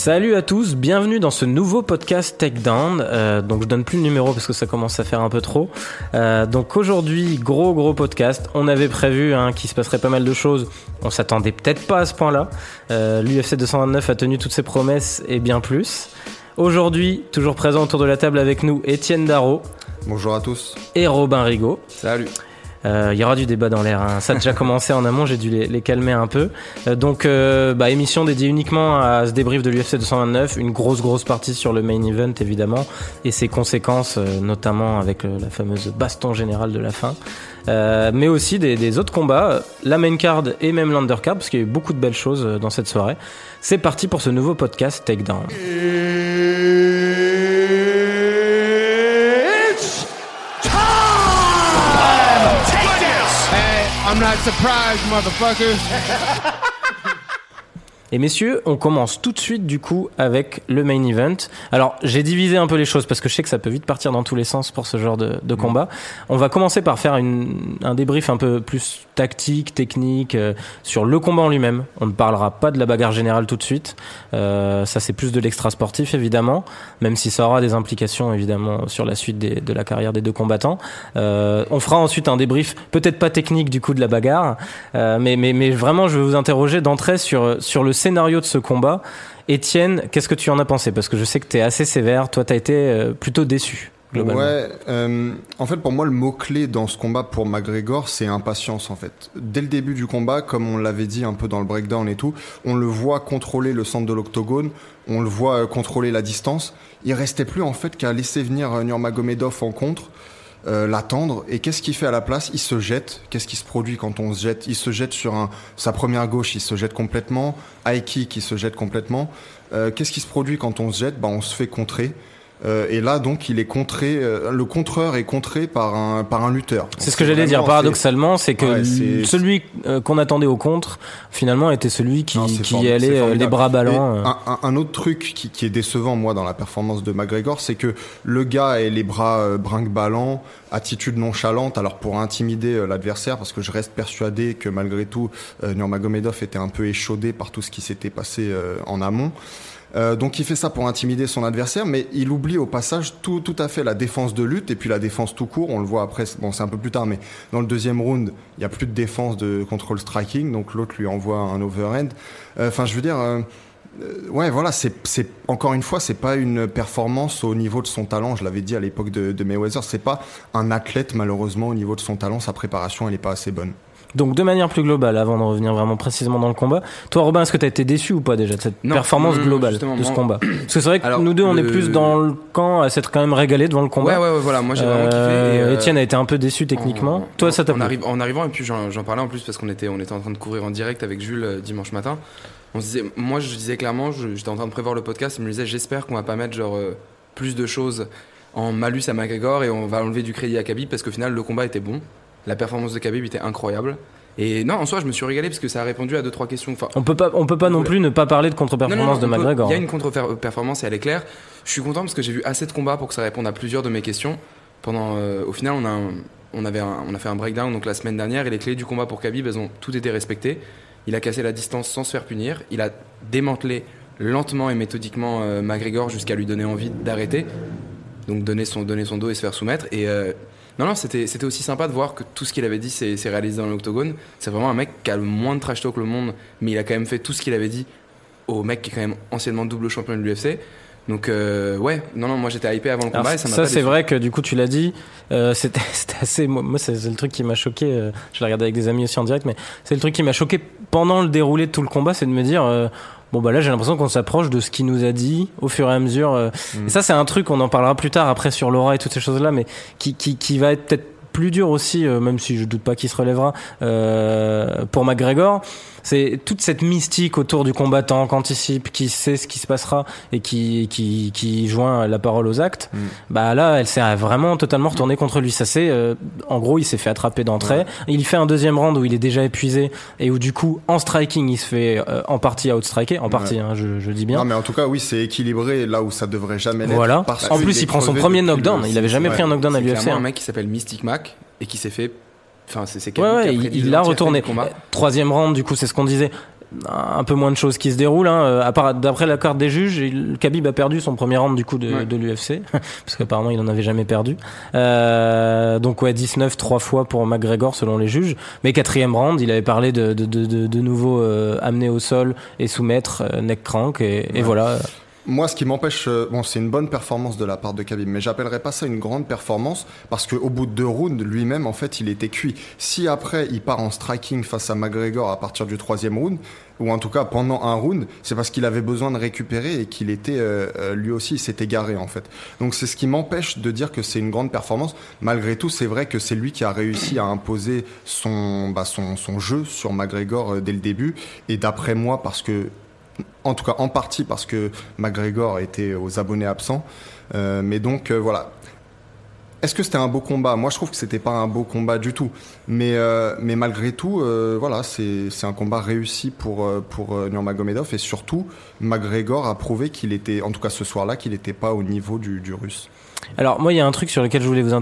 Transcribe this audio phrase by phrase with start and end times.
[0.00, 3.04] Salut à tous, bienvenue dans ce nouveau podcast Takedown.
[3.04, 5.42] Euh, donc je donne plus le numéro parce que ça commence à faire un peu
[5.42, 5.68] trop.
[6.14, 8.48] Euh, donc aujourd'hui, gros gros podcast.
[8.54, 10.70] On avait prévu hein, qu'il se passerait pas mal de choses.
[11.02, 12.48] On s'attendait peut-être pas à ce point-là.
[12.90, 16.08] Euh, L'UFC 229 a tenu toutes ses promesses et bien plus.
[16.56, 19.60] Aujourd'hui, toujours présent autour de la table avec nous, Étienne Darro.
[20.06, 20.76] Bonjour à tous.
[20.94, 21.78] Et Robin Rigaud.
[21.88, 22.28] Salut.
[22.86, 24.00] Euh, il y aura du débat dans l'air.
[24.00, 24.20] Hein.
[24.20, 26.48] Ça a déjà commencé en amont, j'ai dû les, les, calmer un peu.
[26.86, 30.56] Euh, donc, euh, bah, émission dédiée uniquement à ce débrief de l'UFC 229.
[30.56, 32.86] Une grosse, grosse partie sur le main event, évidemment,
[33.24, 37.14] et ses conséquences, euh, notamment avec la fameuse baston générale de la fin.
[37.66, 41.62] mais aussi des, des, autres combats, la main card et même l'undercard, parce qu'il y
[41.62, 43.16] a eu beaucoup de belles choses dans cette soirée.
[43.60, 45.46] C'est parti pour ce nouveau podcast Takedown.
[54.22, 56.46] I'm not surprised, motherfuckers.
[58.12, 61.36] Et messieurs, on commence tout de suite du coup avec le main event.
[61.72, 63.86] Alors j'ai divisé un peu les choses parce que je sais que ça peut vite
[63.86, 65.88] partir dans tous les sens pour ce genre de, de combat.
[66.28, 71.04] On va commencer par faire une, un débrief un peu plus tactique, technique euh, sur
[71.04, 71.84] le combat en lui-même.
[72.00, 73.96] On ne parlera pas de la bagarre générale tout de suite.
[74.34, 76.64] Euh, ça c'est plus de l'extra sportif évidemment,
[77.00, 80.20] même si ça aura des implications évidemment sur la suite des, de la carrière des
[80.20, 80.78] deux combattants.
[81.16, 84.56] Euh, on fera ensuite un débrief peut-être pas technique du coup de la bagarre,
[84.94, 88.46] euh, mais, mais, mais vraiment je vais vous interroger d'entrée sur, sur le scénario de
[88.46, 89.02] ce combat.
[89.48, 90.90] Étienne, qu'est-ce que tu en as pensé?
[90.92, 93.44] Parce que je sais que tu es assez sévère, toi tu as été euh, plutôt
[93.44, 93.92] déçu.
[94.12, 98.90] Ouais, euh, en fait pour moi le mot-clé dans ce combat pour McGregor c'est impatience
[98.90, 99.30] en fait.
[99.36, 102.16] Dès le début du combat, comme on l'avait dit un peu dans le breakdown et
[102.16, 102.34] tout,
[102.64, 104.70] on le voit contrôler le centre de l'octogone,
[105.06, 106.74] on le voit contrôler la distance.
[107.04, 110.10] Il restait plus en fait qu'à laisser venir Nurmagomedov en contre.
[110.66, 112.50] Euh, l'attendre et qu'est-ce qu'il fait à la place?
[112.52, 113.22] Il se jette.
[113.30, 114.66] Qu'est-ce qui se produit quand on se jette?
[114.66, 117.56] Il se jette sur un, sa première gauche, il se jette complètement.
[117.86, 119.30] Aiki qui se jette complètement.
[119.72, 121.18] Euh, qu'est-ce qui se produit quand on se jette?
[121.18, 122.12] Bah, On se fait contrer.
[122.64, 124.18] Euh, et là, donc, il est contré.
[124.20, 126.88] Euh, le contreur est contré par un par un lutteur.
[126.98, 127.64] C'est ce que j'allais dire.
[127.64, 130.98] Paradoxalement, c'est que ouais, celui euh, qu'on attendait au contre,
[131.30, 134.22] finalement, était celui qui, non, qui allait les bras ballants.
[134.24, 137.74] Un, un, autre truc qui, qui, est décevant, moi, dans la performance de McGregor, c'est
[137.74, 143.62] que le gars ait les bras brinque-ballants, attitude nonchalante, alors pour intimider l'adversaire, parce que
[143.62, 145.30] je reste persuadé que malgré tout,
[145.62, 148.52] Nurmagomedov était un peu échaudé par tout ce qui s'était passé
[148.86, 149.32] en amont.
[149.96, 153.40] Euh, donc il fait ça pour intimider son adversaire, mais il oublie au passage tout,
[153.40, 155.70] tout à fait la défense de lutte et puis la défense tout court.
[155.70, 157.18] On le voit après, bon c'est un peu plus tard, mais
[157.52, 160.94] dans le deuxième round, il y a plus de défense de control striking, donc l'autre
[160.98, 162.08] lui envoie un overhand.
[162.58, 163.16] Enfin, euh, je veux dire.
[163.16, 163.40] Euh,
[164.30, 168.36] ouais, voilà, c'est encore une fois, c'est pas une performance au niveau de son talent.
[168.36, 170.22] Je l'avais dit à l'époque de, de Mayweather, c'est pas
[170.54, 172.38] un athlète malheureusement au niveau de son talent.
[172.38, 173.72] Sa préparation, elle est pas assez bonne.
[174.14, 177.42] Donc de manière plus globale, avant de revenir vraiment précisément dans le combat, toi Robin,
[177.42, 180.02] est-ce que tu as été déçu ou pas déjà de cette non, performance globale de
[180.02, 180.38] ce combat?
[180.40, 181.60] Parce que c'est vrai que alors, nous deux, on le...
[181.60, 184.18] est plus dans le camp à s'être quand même régalé devant le combat.
[184.18, 185.18] Ouais, ouais, ouais voilà, moi j'ai vraiment kiffé.
[185.18, 187.16] Euh, Etienne a été un peu déçu techniquement.
[187.16, 187.82] En, toi, ça t'a plu?
[187.82, 190.20] arrive, En arrivant, et puis j'en parlais en plus parce qu'on était, on était en
[190.20, 192.18] train de couvrir en direct avec Jules euh, dimanche matin.
[192.74, 195.42] On se disait, moi je disais clairement, j'étais en train de prévoir le podcast, je
[195.42, 196.96] me disais j'espère qu'on va pas mettre genre euh,
[197.34, 198.06] plus de choses
[198.54, 201.32] en malus à McGregor et on va enlever du crédit à Khabib parce qu'au final
[201.32, 202.00] le combat était bon.
[202.46, 203.96] La performance de Khabib était incroyable.
[204.38, 206.30] Et non, en soi, je me suis régalé parce que ça a répondu à deux
[206.30, 206.72] trois questions.
[206.72, 209.26] Enfin, on peut pas, on peut pas non plus ne pas parler de contre-performance de
[209.26, 209.68] McGregor.
[209.68, 211.24] Il y a une contre-performance et elle est claire.
[211.64, 213.52] Je suis content parce que j'ai vu assez de combats pour que ça réponde à
[213.52, 214.38] plusieurs de mes questions.
[214.82, 216.10] Pendant, euh, au final, on a, un,
[216.54, 218.76] on avait, un, on a fait un breakdown donc la semaine dernière et les clés
[218.76, 220.58] du combat pour Khabib, elles ont toutes été respectées.
[221.06, 222.62] Il a cassé la distance sans se faire punir.
[222.70, 222.90] Il a
[223.30, 223.84] démantelé
[224.18, 227.46] lentement et méthodiquement euh, McGregor jusqu'à lui donner envie d'arrêter.
[228.28, 229.86] Donc donner son, donner son dos et se faire soumettre.
[229.92, 230.32] Et euh,
[230.78, 233.58] non, non, c'était aussi sympa de voir que tout ce qu'il avait dit s'est réalisé
[233.58, 234.14] dans l'octogone.
[234.38, 236.78] C'est vraiment un mec qui a le moins de trash talk le monde, mais il
[236.78, 237.86] a quand même fait tout ce qu'il avait dit
[238.46, 240.58] au mec qui est quand même anciennement double champion de l'UFC.
[241.08, 243.20] Donc euh, ouais, non non, moi j'étais hypé avant le combat.
[243.20, 244.92] Alors, et ça ça c'est vrai que du coup tu l'as dit,
[245.32, 245.80] euh, c'était
[246.20, 247.86] assez, moi c'est le truc qui m'a choqué.
[247.86, 250.22] Euh, je l'ai regardé avec des amis aussi en direct, mais c'est le truc qui
[250.22, 250.60] m'a choqué
[250.90, 252.90] pendant le déroulé de tout le combat, c'est de me dire
[253.32, 255.90] bon bah là j'ai l'impression qu'on s'approche de ce qu'il nous a dit au fur
[255.90, 256.32] et à mesure.
[256.32, 256.86] Euh, mmh.
[256.86, 259.12] Et ça c'est un truc, on en parlera plus tard après sur Laura et toutes
[259.12, 259.66] ces choses là, mais
[259.98, 262.94] qui qui, qui va être peut-être plus dur aussi, euh, même si je doute pas
[262.94, 263.52] qu'il se relèvera,
[263.82, 265.62] euh, pour McGregor,
[266.02, 270.04] c'est toute cette mystique autour du combattant qui anticipe, qui sait ce qui se passera
[270.32, 272.90] et qui, qui, qui joint la parole aux actes.
[272.92, 272.98] Mm.
[273.30, 275.50] Bah là, elle s'est vraiment totalement retournée contre lui.
[275.50, 276.14] Ça c'est, euh,
[276.48, 277.78] en gros, il s'est fait attraper d'entrée.
[277.78, 277.86] Ouais.
[278.08, 280.98] Il fait un deuxième round où il est déjà épuisé et où du coup, en
[280.98, 283.60] striking, il se fait euh, en partie outstriker, en partie, ouais.
[283.60, 284.38] hein, je, je, dis bien.
[284.38, 286.96] Non, mais en tout cas, oui, c'est équilibré là où ça devrait jamais l'être.
[286.96, 287.24] Voilà.
[287.50, 288.84] en plus, il prend son premier knockdown.
[288.86, 289.34] Il avait jamais ouais.
[289.34, 290.08] pris un knockdown à l'UFC.
[290.08, 292.10] un mec qui s'appelle Mystic Mac et qui s'est fait
[292.70, 294.42] Enfin, c'est ouais, ouais, il l'a retourné.
[294.90, 296.30] Troisième round, du coup, c'est ce qu'on disait.
[296.88, 298.28] un peu moins de choses qui se déroulent.
[298.28, 298.42] Hein.
[298.44, 301.56] Euh, À part d'après la carte des juges, il- Khabib a perdu son premier round
[301.56, 302.04] du coup de, Ouais.
[302.06, 304.36] de l'UFC parce qu'apparemment il en avait jamais perdu.
[304.76, 308.36] Euh, donc ouais 19 trois fois pour McGregor selon les juges.
[308.62, 311.98] Mais quatrième round, il avait parlé de de, de, de, de nouveau euh, amener au
[311.98, 314.78] sol et soumettre euh, neck crank et, voilà.
[315.30, 318.20] Moi, ce qui m'empêche, euh, c'est une bonne performance de la part de Khabib, mais
[318.20, 322.00] j'appellerais pas ça une grande performance parce qu'au bout de deux rounds, lui-même, en fait,
[322.00, 322.56] il était cuit.
[322.78, 326.38] Si après, il part en striking face à McGregor à partir du troisième round,
[326.80, 329.86] ou en tout cas pendant un round, c'est parce qu'il avait besoin de récupérer et
[329.86, 332.28] qu'il était, euh, euh, lui aussi, il s'était garé, en fait.
[332.58, 334.96] Donc, c'est ce qui m'empêche de dire que c'est une grande performance.
[335.20, 339.14] Malgré tout, c'est vrai que c'est lui qui a réussi à imposer son, bah, son,
[339.14, 341.14] son jeu sur McGregor dès le début.
[341.48, 342.66] Et d'après moi, parce que
[343.44, 346.84] en tout cas en partie parce que McGregor était aux abonnés absents.
[347.34, 348.50] Euh, mais donc euh, voilà.
[349.62, 350.56] Est-ce que c'était un beau combat?
[350.56, 352.30] Moi je trouve que c'était pas un beau combat du tout.
[352.66, 354.22] Mais, euh, mais malgré tout,
[354.58, 357.88] voilà, c'est un combat réussi pour, pour Nurmagomedov.
[357.92, 358.46] Et surtout,
[358.80, 362.18] McGregor a prouvé qu'il était, en tout cas ce soir-là, qu'il n'était pas au niveau
[362.18, 362.88] du, du russe.
[363.36, 364.74] Alors moi il y a un truc sur lequel je voulais vous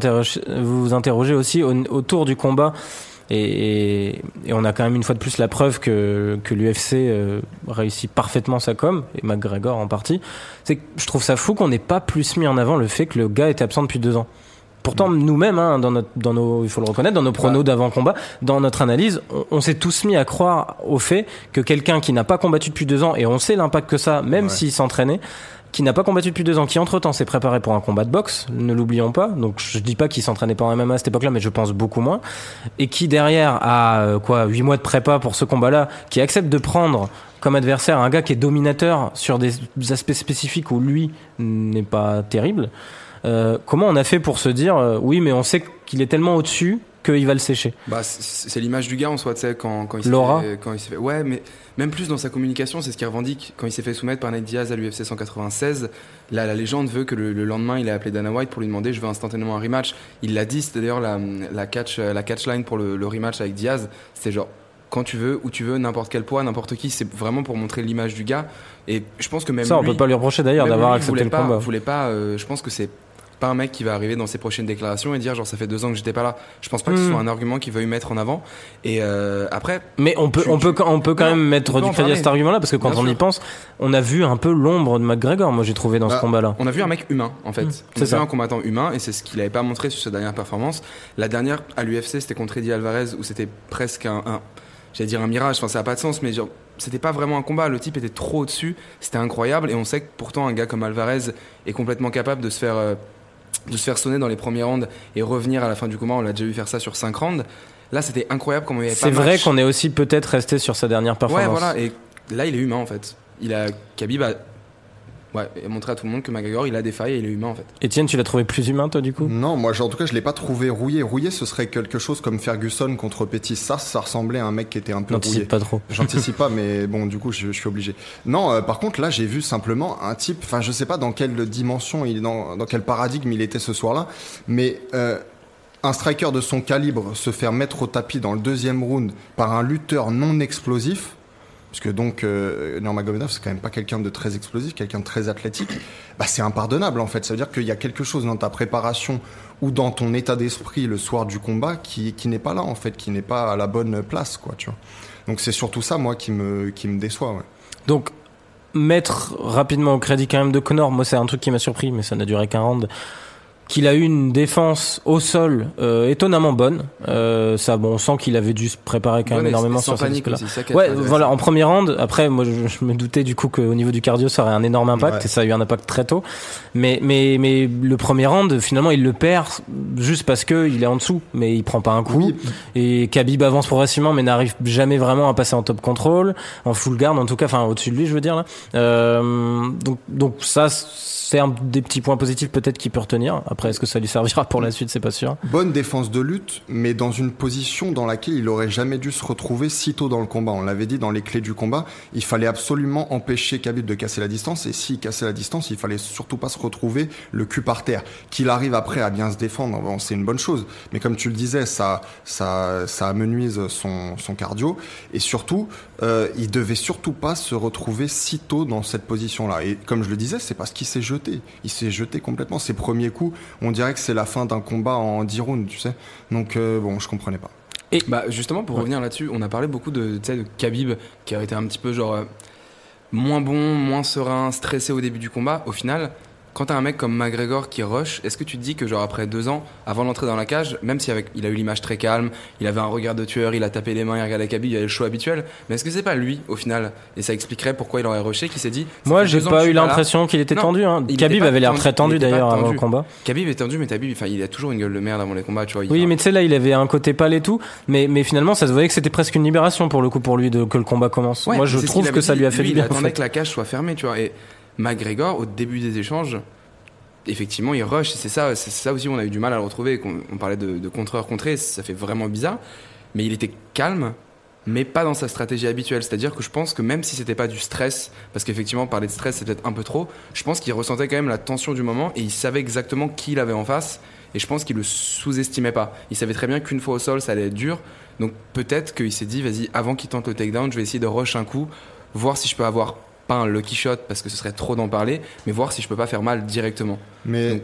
[0.95, 2.73] interroger, aussi au- autour du combat
[3.31, 6.55] et, et- et on a quand même une fois de plus la preuve que, que
[6.55, 10.21] l'UFC euh, réussit parfaitement sa com et McGregor en partie.
[10.65, 13.07] C'est que je trouve ça fou qu'on n'ait pas plus mis en avant le fait
[13.07, 14.27] que le gars était absent depuis deux ans.
[14.85, 18.15] Pourtant, nous-mêmes, hein, dans, notre, dans nos, il faut le reconnaître, dans nos pronos d'avant-combat,
[18.41, 22.15] dans notre analyse, on, on s'est tous mis à croire au fait que quelqu'un qui
[22.15, 24.51] n'a pas combattu depuis deux ans, et on sait l'impact que ça, même Ouais.
[24.51, 25.21] s'il s'entraînait,
[25.73, 28.11] qui n'a pas combattu depuis deux ans, qui entre-temps s'est préparé pour un combat de
[28.11, 29.29] boxe, ne l'oublions pas.
[29.29, 31.73] Donc je dis pas qu'il s'entraînait pas en MMA à cette époque-là, mais je pense
[31.73, 32.21] beaucoup moins.
[32.79, 36.49] Et qui derrière a euh, quoi huit mois de prépa pour ce combat-là, qui accepte
[36.49, 37.09] de prendre
[37.41, 39.53] comme adversaire un gars qui est dominateur sur des
[39.91, 42.71] aspects spécifiques où lui n'est pas terrible.
[43.25, 46.07] Euh, comment on a fait pour se dire euh, oui, mais on sait qu'il est
[46.07, 47.75] tellement au-dessus qu'il va le sécher.
[47.87, 50.73] Bah, c'est l'image du gars en soi, tu sais, quand, quand il s'est fait, quand
[50.73, 50.97] il s'est fait.
[50.97, 51.43] Ouais, mais
[51.77, 53.55] même plus dans sa communication, c'est ce qu'il revendique.
[53.57, 55.91] Quand il s'est fait soumettre par Nate Diaz à l'UFC 196,
[56.33, 58.69] là, la légende veut que le, le lendemain, il a appelé Dana White pour lui
[58.69, 59.95] demander je veux instantanément un rematch.
[60.23, 61.19] Il l'a dit, c'était d'ailleurs la,
[61.53, 63.89] la, catch, la catch line pour le, le rematch avec Diaz.
[64.15, 64.49] C'était genre
[64.91, 66.89] quand tu veux, où tu veux, n'importe quel poids, n'importe qui.
[66.89, 68.47] C'est vraiment pour montrer l'image du gars.
[68.89, 71.11] Et je pense que même Ça, on lui, peut pas lui reprocher d'ailleurs d'avoir accepté
[71.11, 71.59] voulait le pas, combat.
[71.59, 72.07] voulait pas.
[72.07, 72.89] euh, je pense que c'est
[73.39, 75.67] pas un mec qui va arriver dans ses prochaines déclarations et dire genre ça fait
[75.67, 76.37] deux ans que j'étais pas là.
[76.61, 77.11] Je pense pas que ce Hmm.
[77.13, 78.43] soit un argument qu'il veuille mettre en avant.
[78.85, 81.81] Et euh, après, Mais on peut, Tu- on peut, on peut quand Non, même mettre
[81.81, 83.41] du crédit à cet argument-là parce que quand Bien on y pense,
[83.79, 85.53] on a vu un peu l'ombre de McGregor.
[85.53, 86.57] Moi, j'ai trouvé dans ce Bah, combat-là.
[86.59, 87.65] on a vu un mec humain en fait.
[87.65, 88.21] Hmm, c'est ça.
[88.21, 90.83] un combattant humain et c'est ce qu'il avait pas montré sur sa dernière performance.
[91.17, 94.41] La dernière à l'UFC, c'était contre Eddie Alvarez où c'était presque un, un-
[94.95, 95.57] j'allais dire un mirage.
[95.59, 96.49] Enfin, ça a pas de sens, mais genre,
[96.79, 97.69] c'était pas vraiment un combat.
[97.69, 98.77] Le type était trop au-dessus.
[99.01, 101.33] C'était incroyable et on sait que pourtant un gars comme Alvarez
[101.67, 102.95] est complètement capable de se faire euh,
[103.67, 106.15] de se faire sonner dans les premiers rounds et revenir à la fin du combat.
[106.15, 107.45] On l'a déjà vu faire ça sur 5 rounds.
[107.93, 110.77] Là, c'était incroyable comme il y avait C'est vrai qu'on est aussi peut-être resté sur
[110.77, 111.49] sa dernière performance.
[111.49, 111.79] Ouais, voilà.
[111.79, 111.93] Et
[112.31, 113.17] là, il est humain en fait.
[113.41, 113.67] Il a
[113.97, 114.35] Khabib a
[115.39, 117.25] ouais, a montré à tout le monde que McGregor, il a des failles et il
[117.25, 117.65] est humain en fait.
[117.81, 119.27] Étienne, tu l'as trouvé plus humain, toi, du coup?
[119.29, 121.03] Non, moi, en tout cas, je l'ai pas trouvé rouillé.
[121.03, 123.57] Rouillé, ce serait quelque chose comme Ferguson contre Pettis.
[123.57, 125.29] Ça, ça ressemblait à un mec qui était un peu rouillé.
[125.29, 125.81] N'anticipe pas trop.
[125.91, 127.95] J'anticipe pas, mais bon, du coup, je, je suis obligé.
[128.27, 130.39] Non, euh, par contre, là, j'ai vu simplement un type.
[130.43, 133.73] Enfin, je sais pas dans quelle dimension, il, dans, dans quel paradigme il était ce
[133.73, 134.09] soir-là,
[134.47, 135.19] mais euh,
[135.83, 139.53] un striker de son calibre se faire mettre au tapis dans le deuxième round par
[139.53, 141.15] un lutteur non explosif.
[141.71, 145.05] Parce que donc, euh, Nurmagomedov, c'est quand même pas quelqu'un de très explosif, quelqu'un de
[145.05, 145.71] très athlétique.
[146.19, 147.25] Bah, c'est impardonnable en fait.
[147.25, 149.21] Ça veut dire qu'il y a quelque chose dans ta préparation
[149.61, 152.75] ou dans ton état d'esprit le soir du combat qui, qui n'est pas là en
[152.75, 154.55] fait, qui n'est pas à la bonne place, quoi.
[154.57, 154.79] Tu vois.
[155.27, 157.45] Donc c'est surtout ça, moi, qui me, qui me déçoit.
[157.87, 158.11] Donc,
[158.75, 161.93] mettre rapidement au crédit quand même de Connor, moi, c'est un truc qui m'a surpris,
[161.93, 162.89] mais ça n'a duré qu'un round.
[163.69, 166.85] Qu'il a eu une défense au sol euh, étonnamment bonne.
[167.07, 169.93] Euh, ça, bon, on sent qu'il avait dû se préparer quand même Ouais, énormément sans
[169.93, 170.35] sur ce panique disque-là.
[170.37, 171.95] aussi, c'est ça qui est Ouais, voilà, en premier round.
[171.99, 174.63] Après, moi, je, je me doutais du coup qu'au niveau du cardio, ça aurait un
[174.63, 175.25] énorme impact, Ouais.
[175.27, 176.23] et ça a eu un impact très tôt.
[176.75, 179.47] Mais, mais, mais le premier round, finalement, il le perd
[179.99, 182.33] juste parce que il est en dessous, mais il prend pas un coup.
[182.33, 182.37] Oui,
[182.75, 186.35] Et Khabib avance progressivement, mais n'arrive jamais vraiment à passer en top control,
[186.65, 188.45] en full guard, en tout cas, enfin au-dessus de lui, je veux dire là.
[188.75, 190.69] Euh, donc, donc ça,
[191.31, 193.43] c'est un des petits points positifs peut-être qu'il peut retenir.
[193.45, 195.37] Après, est-ce que ça lui servira pour la suite, c'est pas sûr.
[195.45, 199.23] Bonne défense de lutte, mais dans une position dans laquelle il aurait jamais dû se
[199.23, 200.53] retrouver si tôt dans le combat.
[200.53, 204.23] On l'avait dit dans les clés du combat, il fallait absolument empêcher Khabib de casser
[204.23, 207.61] la distance, et s'il cassait la distance, il fallait surtout pas se retrouver le cul
[207.61, 208.05] par terre.
[208.31, 210.65] Qu'il arrive après à bien se défendre, c'est une bonne chose.
[210.95, 214.79] Mais comme tu le disais, ça, ça, ça amenuise son cardio,
[215.13, 215.69] et surtout,
[216.03, 219.65] euh, il devait surtout pas se retrouver si tôt dans cette position-là.
[219.65, 221.41] Et comme je le disais, c'est parce qu'il s'est jeté.
[221.65, 222.59] Il s'est jeté complètement.
[222.59, 225.79] Ses premiers coups, on dirait que c'est la fin d'un combat en 10 rounds, tu
[225.79, 225.95] sais.
[226.31, 227.51] Donc, euh, bon, je comprenais pas.
[228.07, 228.83] Bah justement pour Ouais.
[228.83, 230.93] revenir là-dessus, on a parlé beaucoup de, de Khabib
[231.25, 232.25] qui a été un petit peu genre euh,
[233.13, 235.63] moins bon, moins serein, stressé au début du combat.
[235.67, 236.13] Au final,
[236.59, 239.03] quand t'as un mec comme McGregor qui rush, est-ce que tu te dis que genre
[239.03, 241.81] après deux ans, avant d'entrer dans la cage, même si avec, il a eu l'image
[241.81, 244.49] très calme, il avait un regard de tueur, il a tapé les mains, il regardait
[244.49, 246.91] Khabib, il avait le show habituel, mais est-ce que c'est pas lui au final?
[247.17, 248.89] Et ça expliquerait pourquoi il aurait rushé, qui s'est dit.
[249.05, 250.85] Moi, j'ai pas eu l'impression qu'il était Non, tendu.
[250.85, 251.07] Hein.
[251.17, 253.05] Khabib avait l'air très tendu d'ailleurs avant le combat.
[253.23, 255.45] Khabib est tendu, mais Khabib, enfin, il a toujours une gueule de merde avant les
[255.45, 255.85] combats, tu vois.
[255.89, 258.57] Oui, mais tu sais, là, il avait un côté pâle et tout, mais, mais finalement,
[258.57, 260.77] ça se voyait que c'était presque une libération pour le coup, pour lui, de, que
[260.77, 261.47] le combat commence.
[261.47, 262.87] Ouais, Moi, je trouve que ça lui a fait Lui, du bien.
[262.91, 264.19] Il attendait que la cage soit fermée, tu vois.
[264.19, 264.33] Et
[264.79, 266.39] McGregor, au début des échanges,
[267.27, 268.11] effectivement, il rush.
[268.11, 270.01] C'est ça, c'est ça aussi, on a eu du mal à le retrouver.
[270.33, 272.59] On parlait de, de contreur contré, ça fait vraiment bizarre.
[273.15, 274.15] Mais il était calme,
[274.67, 276.03] mais pas dans sa stratégie habituelle.
[276.03, 279.13] C'est-à-dire que je pense que même si c'était pas du stress, parce qu'effectivement, parler de
[279.13, 281.83] stress, c'est peut-être un peu trop, je pense qu'il ressentait quand même la tension du
[281.83, 284.01] moment et il savait exactement qui il avait en face.
[284.35, 285.97] Et je pense qu'il le sous-estimait pas.
[286.11, 287.81] Il savait très bien qu'une fois au sol, ça allait être dur.
[288.21, 291.07] Donc peut-être qu'il s'est dit, vas-y, avant qu'il tente le takedown, je vais essayer de
[291.07, 291.67] rush un coup,
[292.13, 292.97] voir si je peux avoir
[293.29, 295.87] pas un lucky shot parce que ce serait trop d'en parler, mais voir si je
[295.89, 296.99] peux pas faire mal directement.
[297.25, 297.63] Mais Donc-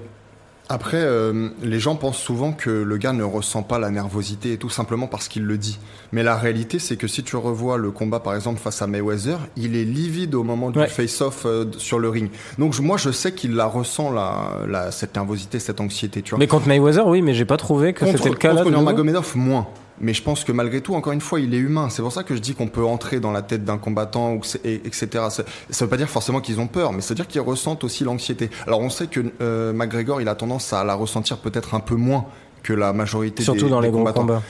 [0.71, 4.57] après, euh, les gens pensent souvent que le gars ne ressent pas la nervosité et
[4.57, 5.79] tout simplement parce qu'il le dit.
[6.13, 9.39] Mais la réalité, c'est que si tu revois le combat, par exemple, face à Mayweather,
[9.57, 10.87] il est livide au moment du Ouais.
[10.87, 12.31] face-off euh, sur le ring.
[12.59, 16.39] Donc moi, je sais qu'il la ressent, la, la- cette nervosité, cette anxiété, tu vois.
[16.39, 18.55] Mais contre Mayweather, oui, mais j'ai pas trouvé que Contre, c'était le cas là.
[18.63, 18.83] contre nouveau.
[18.85, 19.67] Nurmagomedov, moins.
[20.01, 21.89] Mais je pense que malgré tout, encore une fois, il est humain.
[21.89, 24.41] C'est pour ça que je dis qu'on peut entrer dans la tête d'un combattant, ou
[24.65, 25.07] etc.
[25.31, 27.85] Ça, ça veut pas dire forcément qu'ils ont peur, mais ça veut dire qu'ils ressentent
[27.85, 28.51] aussi l'anxiété.
[28.67, 31.95] Alors on sait que euh, McGregor, il a tendance à la ressentir peut-être un peu
[31.95, 32.27] moins
[32.63, 34.21] que la majorité Surtout des, dans les combattants.
[34.23, 34.43] combats.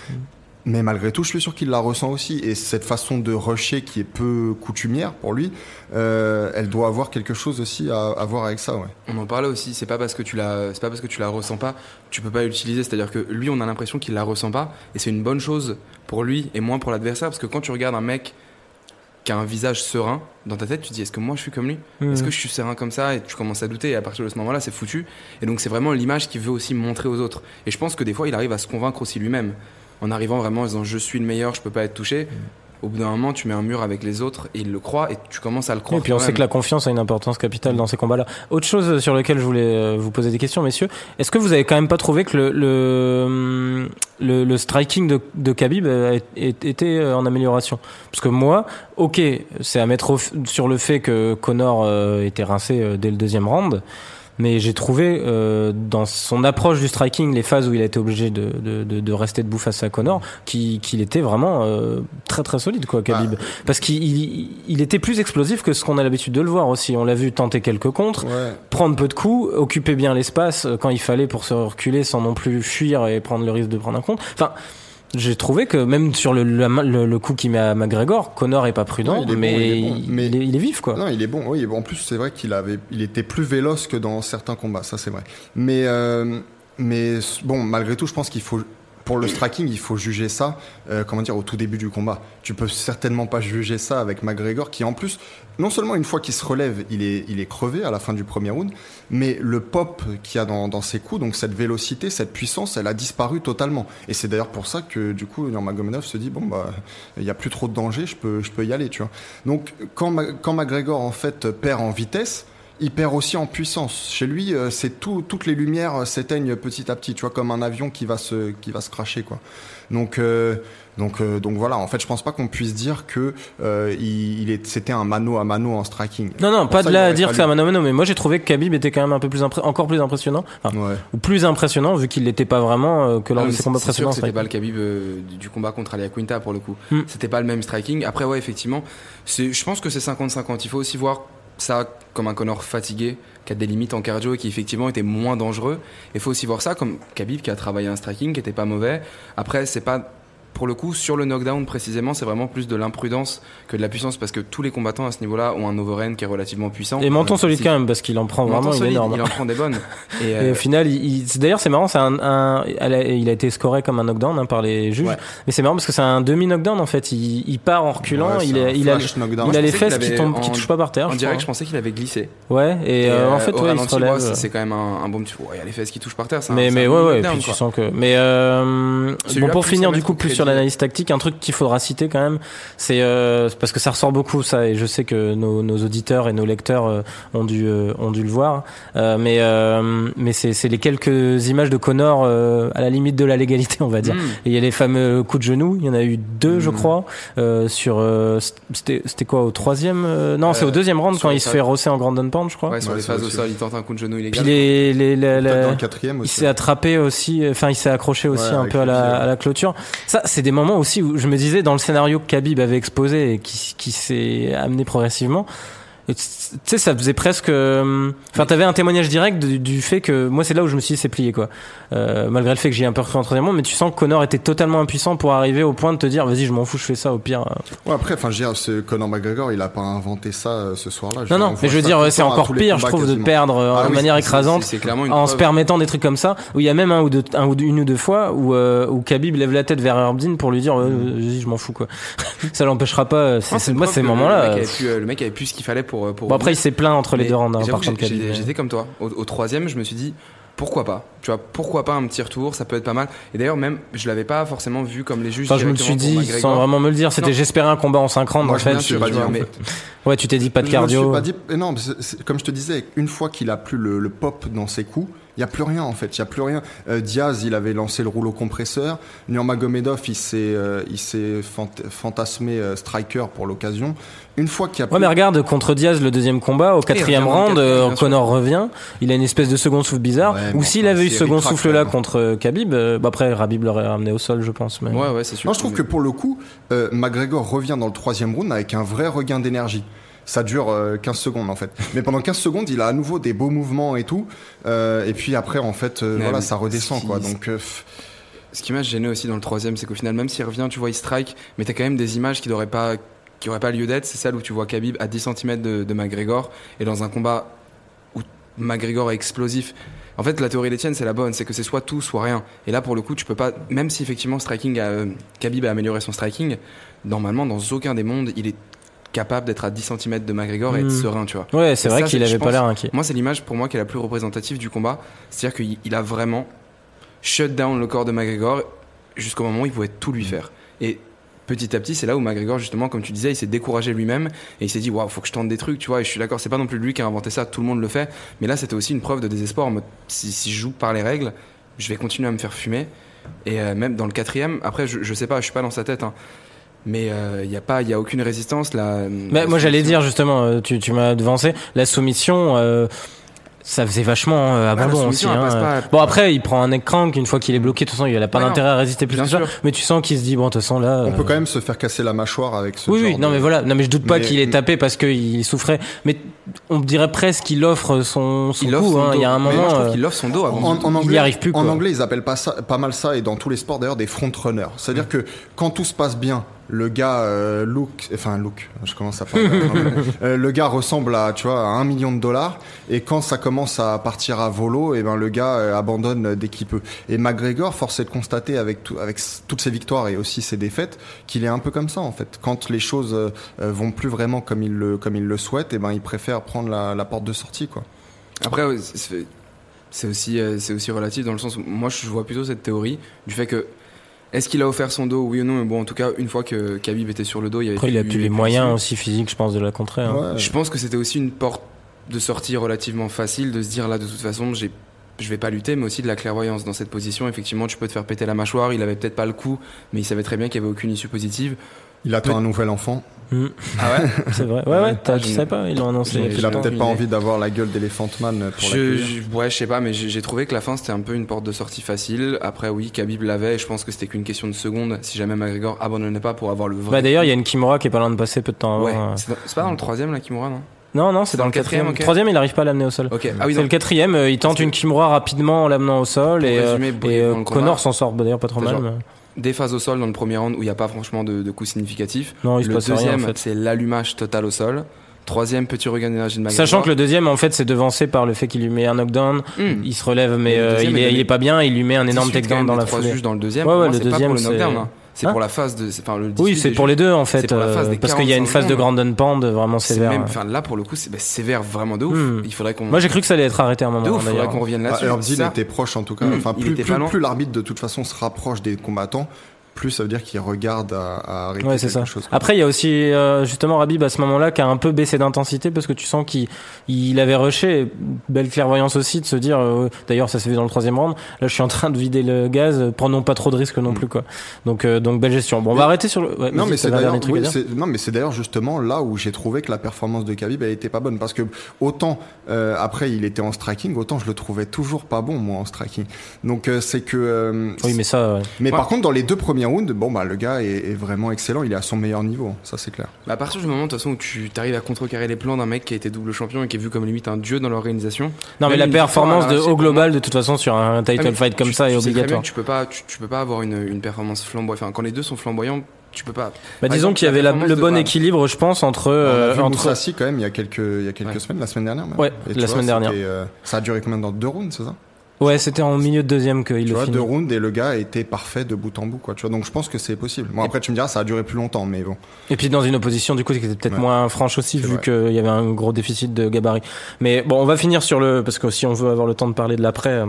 [0.66, 2.38] Mais malgré tout, je suis sûr qu'il la ressent aussi.
[2.38, 5.52] Et cette façon de rusher qui est peu coutumière pour lui,
[5.94, 8.76] euh, elle doit avoir quelque chose aussi à, à voir avec ça.
[8.76, 8.88] Ouais.
[9.08, 11.20] On en parlait aussi, c'est pas parce que tu la, c'est pas parce que tu
[11.20, 11.74] la ressens pas,
[12.10, 12.82] tu peux pas l'utiliser.
[12.82, 15.76] C'est-à-dire que lui, on a l'impression qu'il la ressent pas, et c'est une bonne chose
[16.06, 18.34] pour lui et moins pour l'adversaire, parce que quand tu regardes un mec
[19.24, 21.40] qui a un visage serein, dans ta tête, tu te dis, est-ce que moi je
[21.42, 21.78] suis comme lui?
[22.00, 22.12] Mhm.
[22.12, 23.14] Est-ce que je suis serein comme ça?
[23.14, 25.06] Et tu commences à douter, et à partir de ce moment-là, c'est foutu.
[25.40, 27.42] Et donc, c'est vraiment l'image qu'il veut aussi montrer aux autres.
[27.66, 29.54] Et je pense que des fois, il arrive à se convaincre aussi lui-même,
[30.00, 32.28] en arrivant vraiment en disant, je suis le meilleur, je peux pas être touché.
[32.82, 35.10] Au bout d'un moment, tu mets un mur avec les autres, et il le croit,
[35.10, 36.00] et tu commences à le croire.
[36.00, 38.26] Et puis on sait que la confiance a une importance capitale dans ces combats-là.
[38.50, 41.54] Autre chose sur lequel je voulais euh, vous poser des questions, messieurs, est-ce que vous
[41.54, 43.88] avez quand même pas trouvé que le le,
[44.20, 47.78] le, le striking de, de Khabib euh, était euh, en amélioration?
[48.10, 48.66] Parce que moi,
[48.98, 49.18] ok,
[49.60, 53.82] c'est à mettre au sur le fait que Connor était rincé dès le deuxième round.
[54.38, 57.98] Mais j'ai trouvé euh, dans son approche du striking, les phases où il a été
[58.00, 62.00] obligé de, de, de, de rester debout face à Connor, qui- qu'il était vraiment euh,
[62.28, 63.34] très très solide quoi, Khabib.
[63.64, 66.68] Parce qu'il il, il était plus explosif que ce qu'on a l'habitude de le voir
[66.68, 66.96] aussi.
[66.96, 68.52] On l'a vu tenter quelques contres, Ouais.
[68.70, 72.20] prendre peu de coups, occuper bien l'espace euh, quand il fallait pour se reculer sans
[72.20, 74.22] non plus fuir et prendre le risque de prendre un contre.
[74.34, 74.50] Enfin,
[75.16, 78.66] j'ai trouvé que même sur le, le, le- le coup qu'il met à McGregor, Connor
[78.66, 79.96] est pas prudent, est bon, mais, il est bon.
[80.04, 80.96] il, Mais- il est, il est vif quoi.
[80.96, 81.42] Non, il est bon.
[81.46, 84.82] Oui, en plus, c'est vrai qu'il avait, il était plus véloce que dans certains combats.
[84.82, 85.22] Ça, c'est vrai.
[85.56, 86.40] Mais, euh,
[86.78, 88.60] mais bon, malgré tout, je pense qu'il faut,
[89.04, 90.58] pour le striking, il faut juger ça,
[90.90, 92.22] euh, comment dire, au tout début du combat.
[92.42, 95.18] Tu peux certainement pas juger ça avec McGregor, qui en plus,
[95.58, 98.14] non seulement une fois qu'il se relève, il est, il est crevé à la fin
[98.14, 98.72] du premier round,
[99.10, 102.76] mais le pop qu'il y a dans, dans ses coups, donc cette vélocité, cette puissance,
[102.76, 103.86] elle a disparu totalement.
[104.08, 106.72] Et c'est d'ailleurs pour ça que du coup, Nurmagomedov se dit bon bah,
[107.18, 109.10] il y a plus trop de danger, je peux, je peux y aller, tu vois.
[109.44, 112.46] Donc quand, quand McGregor en fait perd en vitesse,
[112.80, 114.08] il perd aussi en puissance.
[114.10, 117.30] Chez lui, euh, c'est tout, toutes les lumières euh, s'éteignent petit à petit, tu vois,
[117.30, 119.38] comme un avion qui va se, qui va se cracher, quoi.
[119.90, 120.56] Donc, euh,
[120.96, 121.76] donc, euh, donc voilà.
[121.76, 125.04] En fait, je pense pas qu'on puisse dire que euh, il, il est, c'était un
[125.04, 126.30] mano à mano en striking.
[126.40, 127.82] Non, non, Pour pas ça, de là à dire que c'est un mano à mano,
[127.82, 130.00] mais moi j'ai trouvé que Khabib était quand même un peu plus impré- encore plus
[130.00, 130.94] impressionnant, enfin, Ouais.
[131.12, 133.62] ou plus impressionnant vu qu'il l'était pas vraiment euh, que lors Ah, de ses c'est-
[133.64, 134.08] combats précédents.
[134.10, 136.76] que C'était pas le Khabib euh, du- combat contre Alia Quinta pour le coup.
[136.90, 137.02] Hmm.
[137.06, 138.04] C'était pas le même striking.
[138.04, 138.82] Après, ouais, effectivement,
[139.26, 140.64] je pense que c'est 50-50.
[140.64, 141.20] Il faut aussi voir
[141.58, 145.02] ça comme un Connor fatigué, qui a des limites en cardio et qui effectivement était
[145.02, 145.80] moins dangereux.
[146.14, 148.64] Il faut aussi voir ça comme Khabib qui a travaillé un striking qui était pas
[148.64, 149.02] mauvais.
[149.36, 150.12] Après, c'est pas.
[150.54, 153.88] Pour le coup, sur le knockdown précisément, c'est vraiment plus de l'imprudence que de la
[153.88, 156.70] puissance parce que tous les combattants à ce niveau-là ont un overhand qui est relativement
[156.70, 157.00] puissant.
[157.00, 159.14] Et menton solide quand même parce qu'il en prend vraiment une solide, énorme.
[159.16, 159.74] il en prend des bonnes.
[160.22, 163.82] Et, Et euh, au final, il, d'ailleurs, c'est marrant, c'est un, il a été scoré
[163.82, 165.08] comme un knockdown hein, par les juges.
[165.08, 165.16] Ouais.
[165.46, 167.10] Mais c'est marrant parce que c'est un demi-knockdown en fait.
[167.12, 169.48] Il, il part en reculant, Ouais, il, a, un il a, flash knockdown.
[169.50, 171.08] il a je les fesses qui tombent, qui touchent pas par terre.
[171.08, 171.42] en je direct, crois.
[171.42, 172.28] je pensais qu'il avait glissé.
[172.48, 174.18] Ouais, et, Et, euh, en euh, fait, au ouais, il se relève.
[174.34, 175.34] c'est quand même un, bon petit.
[175.52, 176.40] Il y a les fesses qui touchent par terre.
[176.50, 178.16] mais ouais ouais puis tu sens que mais
[179.40, 181.54] bon pour plus finir du coup au plus crédit, sur l'analyse tactique, un truc qu'il
[181.54, 182.38] faudra citer quand même,
[182.76, 186.28] c'est euh, parce que ça ressort beaucoup ça, et je sais que nos, nos auditeurs
[186.28, 188.64] et nos lecteurs euh, ont dû euh, ont dû le voir,
[188.96, 193.16] Euh, mais euh, mais c'est c'est les quelques images de Connor euh, à la limite
[193.16, 194.14] de la légalité, on va dire.
[194.14, 194.18] Mm.
[194.18, 196.60] Et il y a les fameux coups de genou, il y en a eu deux,
[196.60, 196.74] je Mm.
[196.74, 197.04] crois,
[197.38, 198.38] euh, sur euh,
[198.72, 201.48] c'était c'était quoi au troisième euh, Non, c'est au deuxième round quand les il se
[201.48, 202.70] fait rosser en Grand Pound, je crois.
[202.70, 204.44] Ouais, sur Ouais, les phases au sol, il tente un coup de genou Puis illégal.
[204.44, 206.40] les les, les- la- Peut-être dans le quatrième il aussi.
[206.40, 209.36] s'est attrapé aussi, enfin il s'est accroché aussi Ouais, un peu à la, à la
[209.36, 209.74] clôture.
[210.06, 212.76] Ça, c'est des moments aussi où je me disais dans le scénario que Khabib avait
[212.76, 215.46] exposé et qui, qui s'est amené progressivement.
[216.06, 216.14] Tu
[216.64, 217.48] sais, ça faisait presque.
[217.48, 220.76] euh, Enfin, t'avais un témoignage direct du, du fait que moi, c'est là où je
[220.76, 221.48] me suis dit c'est plié quoi.
[221.94, 223.90] Euh, malgré le fait que j'ai un peu cru en troisième round, mais tu sens
[223.90, 226.64] que Connor était totalement impuissant pour arriver au point de te dire vas-y, je m'en
[226.66, 227.44] fous, je fais ça au pire.
[227.86, 230.74] Ouais, après, enfin, je veux dire, ce Conor McGregor, il a pas inventé ça euh,
[230.76, 231.22] ce soir-là.
[231.30, 233.74] Non, non, on mais je veux dire, c'est encore pire, je trouve, de perdre euh,
[233.78, 234.64] Ah de oui, manière écrasante.
[234.80, 237.08] Clairement en se permettant des trucs comme ça, où il y a même un ou
[237.08, 239.80] deux, un ou deux- une ou deux fois où, euh, où Khabib lève la tête
[239.80, 241.86] vers Herbdin pour lui dire euh, vas-y je m'en fous quoi.
[242.52, 243.16] ça l'empêchera pas.
[243.16, 244.48] euh, c'est- Non, c'est- une moi ces moments-là.
[244.48, 245.93] Le mec euh, avait pu, euh, le mec avait pu ce qu'il fallait pour.
[246.06, 248.54] Euh, pour Bon après il s'est plaint entre les deux rounds hein, par contre j'étais
[248.54, 248.86] comme toi.
[249.00, 250.14] Au, au troisième, je me suis dit
[250.56, 251.04] pourquoi pas?
[251.20, 253.08] Tu vois, pourquoi pas un petit retour, ça peut être pas mal.
[253.34, 255.50] Et d'ailleurs même, je l'avais pas forcément vu comme les juges.
[255.50, 256.40] Enfin, je me suis dit McGregor.
[256.40, 257.12] sans vraiment me le dire.
[257.12, 258.98] C'était j'espérais un combat en 5 rounds Moi, en fait.
[258.98, 259.42] pas mais-.
[260.06, 261.10] Ouais tu t'es dit pas de Je me suis cardio.
[261.12, 261.74] pas dit, mais non,
[262.26, 265.10] comme je te disais, une fois qu'il a plus le, le pop dans ses coups,
[265.36, 266.62] il y a plus rien en fait, il y a plus rien.
[266.88, 268.98] Euh, Diaz, il avait lancé le rouleau compresseur.
[269.28, 273.94] Nurmagomedov, il s'est, euh, il s'est fant- fantasmé euh, striker pour l'occasion.
[274.36, 277.24] Une fois qu'il a Ouais plus mais regarde contre Diaz le deuxième combat au quatrième
[277.26, 277.94] round quatrième, euh.
[277.94, 278.66] Connor revient
[279.00, 281.40] il a une espèce de second souffle bizarre Ouais, ou s'il avait eu ce second
[281.40, 284.90] souffle là contre Khabib euh, bah après Rabib l'aurait ramené au sol je pense mais
[284.90, 285.48] Ouais, ouais, c'est sûr.
[285.48, 286.38] Non, je trouve que pour le coup,
[286.72, 289.84] euh, McGregor revient dans le troisième round avec un vrai regain d'énergie.
[290.26, 291.70] Ça dure euh, 15 secondes en fait.
[291.94, 294.26] Mais pendant 15 secondes, il a à nouveau des beaux mouvements et tout.
[294.66, 297.20] Euh, et puis après, en fait, euh, voilà, ça redescend ce quoi.
[297.20, 297.58] qui- Donc, euh,
[298.52, 300.78] Ce qui m'a gêné aussi dans le troisième, c'est qu'au final, même s'il revient, tu
[300.78, 302.94] vois, il strike, mais t'as quand même des images qui n'auraient pas,
[303.40, 304.04] qui auraient pas lieu d'être.
[304.06, 306.50] C'est celle où tu vois Khabib à 10 cm de, de McGregor
[306.80, 307.48] et dans un combat
[308.14, 308.20] où
[308.56, 309.74] McGregor est explosif.
[310.16, 312.22] En fait, la théorie des tiennes, c'est la bonne, c'est que c'est soit tout, soit
[312.22, 312.44] rien.
[312.68, 315.06] Et là, pour le coup, tu peux pas, même si effectivement striking a, euh,
[315.40, 316.56] Khabib a amélioré son striking,
[317.04, 318.54] normalement, dans aucun des mondes, il est
[319.14, 321.02] capable d'être à 10 cm de McGregor et être Mm.
[321.02, 321.46] serein, tu vois.
[321.54, 322.90] ouais c'est vrai qu'il avait pas l'air inquiet.
[322.92, 325.00] Moi, c'est l'image pour moi qui est la plus représentative du combat.
[325.30, 326.46] C'est-à-dire qu'il il a vraiment
[327.22, 328.62] shut down le corps de McGregor
[329.16, 330.52] jusqu'au moment où il pouvait tout lui faire.
[330.80, 330.98] Et
[331.46, 334.28] petit à petit, c'est là où McGregor, justement, comme tu disais, il s'est découragé lui-même
[334.60, 336.00] et il s'est dit, waouh, faut que je tente des trucs, tu vois.
[336.00, 337.66] Et je suis d'accord, c'est pas non plus lui qui a inventé ça, tout le
[337.66, 338.10] monde le fait.
[338.40, 339.66] Mais là, c'était aussi une preuve de désespoir.
[339.66, 341.32] en mode, si, si je joue par les règles,
[341.78, 342.86] je vais continuer à me faire fumer.
[343.46, 345.70] Et euh, même dans le quatrième, après, je, je sais pas, je suis pas dans
[345.70, 346.12] sa tête, hein.
[346.86, 347.10] Mais
[347.42, 348.98] il n'y a pas, il y a aucune résistance là.
[349.30, 352.86] Bah, moi j'allais dire justement, euh, tu, tu m'as devancé, la soumission, euh,
[353.66, 355.26] ça faisait vachement euh, abandon aussi.
[355.26, 355.38] hein.
[355.48, 355.80] pas.
[355.90, 358.06] Bon après il prend un neck crank une fois qu'il est bloqué, de toute façon
[358.06, 359.38] il a pas Ouais, d'intérêt à résister plus Bien que ça.
[359.38, 359.48] sûr.
[359.64, 361.04] Mais tu sens qu'il se dit bon de toute façon là.
[361.06, 363.16] on euh, peut quand même se faire casser la mâchoire avec ce Oui genre oui
[363.18, 365.42] non de- mais voilà non mais je doute pas Mais- qu'il ait tapé parce qu'il
[365.46, 365.78] souffrait.
[366.04, 366.18] Mais
[366.68, 368.92] on dirait presque qu'il offre son, son il offre coup.
[368.92, 369.10] son hein.
[369.12, 369.14] dos.
[369.14, 369.68] Il y a un Mais moi, moment.
[369.70, 370.58] je trouve euh, qu'il offre son dos avant.
[370.58, 371.62] En, en Il y anglais, arrive plus, quoi.
[371.62, 373.96] En anglais, ils appellent pas, ça, pas mal ça, et dans tous les sports d'ailleurs,
[373.96, 374.66] des front runners.
[374.76, 375.24] C'est-à-dire que
[375.56, 379.48] quand tout se passe bien, le gars euh, look, enfin look, je commence à parler.
[380.22, 383.36] Euh, le gars ressemble à, tu vois, à un million de dollars, et quand ça
[383.36, 386.80] commence à partir à volo, et ben le gars euh, abandonne dès qu'il peut.
[387.08, 390.56] Et McGregor, force est de constater avec tout, avec toutes ses victoires et aussi ses
[390.56, 392.38] défaites, qu'il est un peu comme ça en fait.
[392.40, 395.72] Quand les choses euh, euh, vont plus vraiment comme il le, comme il le souhaite,
[395.72, 397.82] et ben il préfère prendre la, la porte de sortie quoi.
[398.44, 398.64] Après,
[399.90, 402.98] c'est aussi, c'est aussi relatif dans le sens où moi je vois plutôt cette théorie
[403.26, 403.66] du fait que
[404.34, 406.28] est-ce qu'il a offert son dos, oui ou non, mais bon, en tout cas, une
[406.28, 408.28] fois que Khabib était sur le dos, il y avait Après il a plus- les
[408.28, 410.02] moyens aussi physiques je pense de la contrer.
[410.02, 410.14] hein.
[410.34, 410.38] Ouais.
[410.38, 411.62] Je pense que c'était aussi une porte
[412.10, 414.70] de sortie relativement facile de se dire là, de toute façon, j'ai
[415.20, 417.28] je vais pas lutter, mais aussi de la clairvoyance dans cette position.
[417.28, 418.72] Effectivement, tu peux te faire péter la mâchoire.
[418.72, 419.60] Il avait peut-être pas le coup,
[419.92, 421.54] mais il savait très bien qu'il y avait aucune issue positive.
[422.04, 423.02] Il attend un nouvel enfant.
[423.30, 423.46] Mm.
[423.80, 424.62] Ah ouais C'est vrai.
[424.66, 425.18] Ouais ouais.
[425.18, 426.30] je- sais pas ils l'ont annoncé.
[426.30, 429.56] je- il a peut-être pas envie d'avoir la gueule d'éléphant man pour Je, ouais, je
[429.56, 431.80] sais pas, mais j'ai trouvé que la fin c'était un peu une porte de sortie
[431.80, 432.38] facile.
[432.42, 433.54] Après, oui, Khabib l'avait.
[433.54, 434.98] et Je pense que c'était qu'une question de seconde.
[435.02, 436.92] Si jamais McGregor abandonnait pas pour avoir le vrai.
[436.92, 438.58] Bah d'ailleurs il y a une Kimura qui est pas loin de passer peu de
[438.58, 438.84] temps avant.
[438.84, 439.14] Ouais, euh.
[439.16, 440.60] c'est pas dans le troisième la Kimura, non?
[440.94, 441.88] Non, non, c'est dans, le quatrième.
[441.88, 441.98] ok.
[441.98, 443.08] Troisième, il arrive pas à l'amener au sol.
[443.10, 443.28] Ok.
[443.40, 446.40] Ah oui, c'est le quatrième, euh, il tente une Kimura rapidement en l'amenant au sol
[446.42, 448.76] Pour et, euh, résumer et euh, Connor s'en sort bah, d'ailleurs pas trop mal.
[449.36, 451.42] Des phases au sol dans le premier round où il n'y a pas franchement de,
[451.42, 452.34] de coups significatifs.
[452.44, 453.38] Non, il se le passe rien deuxième, en fait.
[453.38, 454.84] c'est l'allumage total au sol.
[455.26, 456.66] Troisième, petit regain d'énergie de McGregor.
[456.66, 458.94] Sachant que le deuxième, en fait, c'est devancé par le fait qu'il lui met un
[458.94, 459.82] knockdown, Hmm.
[459.82, 462.28] il se relève, mais euh, il, est il pas bien, il lui met un énorme
[462.28, 463.10] 18 quand takedown dans la trois foulée.
[463.12, 463.66] juges dans le deuxième.
[463.66, 464.72] Ouais, Pour ouais, moi, le pas deuxième, pour le knockdown.
[464.74, 464.88] c'est- hein.
[465.16, 465.90] C'est Hein pour la phase de.
[465.90, 467.86] c'est- Enfin, le Oui, 18 c'est pour les deux en fait, C'est pour la phase
[467.86, 468.96] euh, des parce qu'il y a une 45 phase de secondes.
[469.14, 470.10] Grand Pound vraiment sévère.
[470.10, 472.16] même, enfin, là pour le coup, c'est bah, sévère vraiment de ouf.
[472.18, 472.42] Hmm.
[472.44, 472.86] Il faudrait qu'on.
[472.86, 474.04] Moi j'ai cru que ça allait être arrêté à un moment.
[474.04, 475.36] de ouf, il faudrait qu'on revienne Ah, là-dessus.
[475.36, 476.26] Ça- était proche en tout cas.
[476.26, 479.28] Mm, enfin, plus l'arbitre de toute façon se rapproche des combattants,
[479.74, 482.04] plus ça veut dire qu'il regarde à, à arrêter Ouais, c'est quelque ça.
[482.04, 482.26] chose.
[482.28, 482.36] quoi.
[482.36, 484.92] Après, il y a aussi euh, justement Rabib à ce moment-là qui a un peu
[484.92, 486.48] baissé d'intensité parce que tu sens qu'il
[486.88, 487.90] il avait rushé.
[488.28, 489.58] Belle clairvoyance aussi de se dire.
[489.58, 491.14] euh, D'ailleurs, ça s'est vu dans le troisième round.
[491.40, 492.78] Là, je suis en train de vider le gaz.
[492.80, 494.22] euh, Prenons pas trop de risques non plus, quoi.
[494.66, 495.60] Donc, euh, donc belle gestion.
[495.62, 496.38] Bon, on va arrêter sur le.
[496.40, 497.40] ouais, Non mais c'est d'ailleurs oui,
[497.76, 500.88] non mais c'est justement là où j'ai trouvé que la performance de Khabib elle était
[500.88, 501.42] pas bonne parce que
[501.80, 505.58] autant euh, après il était en striking autant je le trouvais toujours pas bon moi
[505.58, 506.04] en striking
[506.44, 508.34] donc euh, c'est que euh, Oui, mais ça.
[508.34, 508.42] ouais.
[508.60, 508.76] mais Ouais.
[508.76, 511.62] par contre dans les deux premiers rounds bon bah le gars est, est vraiment excellent
[511.62, 513.88] il est à son meilleur niveau ça c'est clair Bah, à partir du moment de
[513.88, 516.32] toute façon où tu arrives à contrecarrer les plans d'un mec qui a été double
[516.32, 518.32] champion et qui est vu comme limite un dieu dans l'organisation.
[518.60, 521.32] Non, mais la performance de au global, de toute façon, sur un title Ah, mais
[521.36, 522.42] fight comme tu- ça, est tu obligatoire.
[522.42, 524.82] tu peux pas, tu, tu peux pas avoir une, une performance flamboyante.
[524.82, 526.52] Enfin, quand les deux sont flamboyants, tu peux pas.
[526.82, 529.08] Bah, disons qu'il y avait la- le bon équilibre, je pense, entre.
[529.08, 529.76] on a euh, vu entre...
[529.78, 531.38] Moussassi quand même il y a quelques il y a quelques Ouais.
[531.40, 532.18] semaines la semaine dernière même.
[532.18, 533.12] Ouais, Et la semaine dernière.
[533.14, 534.94] euh, ça a duré combien dans deux rounds c'est ça?
[535.44, 537.14] Ouais, c'était en milieu de deuxième qu'il le vois finit.
[537.14, 539.64] deux rounds et le gars était parfait de bout en bout quoi tu vois donc
[539.64, 541.84] je pense que c'est possible bon après tu me diras ça a duré plus longtemps
[541.86, 542.16] mais bon
[542.50, 544.00] Et puis dans une opposition du coup qui était peut-être Ouais.
[544.00, 546.82] moins franche aussi vu qu'il y avait un gros déficit de gabarit.
[547.20, 549.48] Mais bon, on va finir sur le parce que si on veut avoir le temps
[549.48, 550.26] de parler de l'après, euh,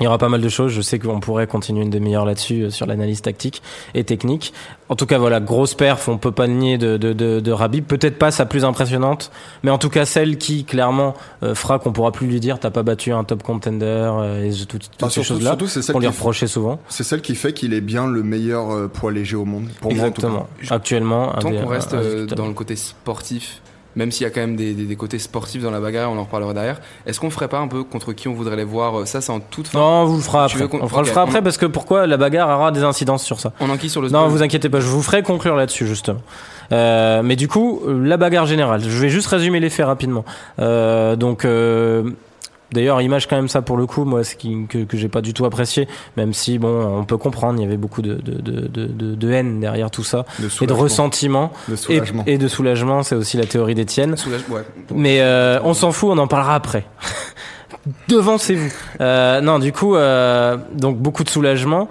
[0.00, 0.72] il y aura pas mal de choses.
[0.72, 3.62] Je sais qu'on pourrait continuer une demi-heure là-dessus euh, sur l'analyse tactique
[3.94, 4.52] et technique.
[4.88, 7.52] En tout cas, voilà, grosse perf, on peut pas le nier de de de, de
[7.52, 7.84] Rabib.
[7.84, 9.30] Peut-être pas sa plus impressionnante,
[9.62, 12.70] mais en tout cas celle qui clairement euh, fera qu'on pourra plus lui dire t'as
[12.70, 15.92] pas battu un top contender euh, et toutes, toutes Bah, ces choses-là surtout, c'est celle
[15.92, 16.80] qu'on lui reprochait souvent.
[16.88, 19.92] c'est celle qui fait qu'il est bien le meilleur euh, poids léger au monde pour
[19.94, 20.26] moi en tout cas.
[20.28, 20.48] Exactement.
[20.74, 23.60] Actuellement, un Tant des- qu'on reste un- un euh, dans le côté sportif,
[23.96, 26.18] même s'il y a quand même des, des- des côtés sportifs dans la bagarre, on
[26.18, 26.80] en reparlera derrière.
[27.06, 29.32] Est-ce qu'on ferait pas un peu contre qui on voudrait les voir euh, Ça, c'est
[29.32, 29.78] en toute fin.
[29.78, 30.64] Non, on vous le fera après.
[30.80, 33.52] On fera, le fera après parce que pourquoi la bagarre aura des incidences sur ça?
[33.60, 36.20] On enquille sur le Non, vous inquiétez pas, je vous ferai conclure là-dessus justement.
[36.72, 38.80] Euh, mais du coup, euh, la bagarre générale.
[38.82, 40.24] Je vais juste résumer les faits rapidement.
[40.60, 41.44] Euh, donc.
[41.44, 42.10] Euh,
[42.72, 45.20] D'ailleurs, image quand même ça pour le coup, moi, ce qui, que, que j'ai pas
[45.20, 48.40] du tout apprécié, même si bon, on peut comprendre, il y avait beaucoup de, de,
[48.40, 51.76] de, de, de- haine derrière tout ça, de et de ressentiment, de
[52.26, 54.14] et, de soulagement, c'est aussi la théorie d'Étienne.
[54.48, 54.62] Ouais.
[54.94, 56.84] Mais euh, on s'en fout, on en parlera après.
[58.08, 58.72] Devancez-vous.
[59.00, 61.88] Euh, non, du coup, euh, donc beaucoup de soulagement.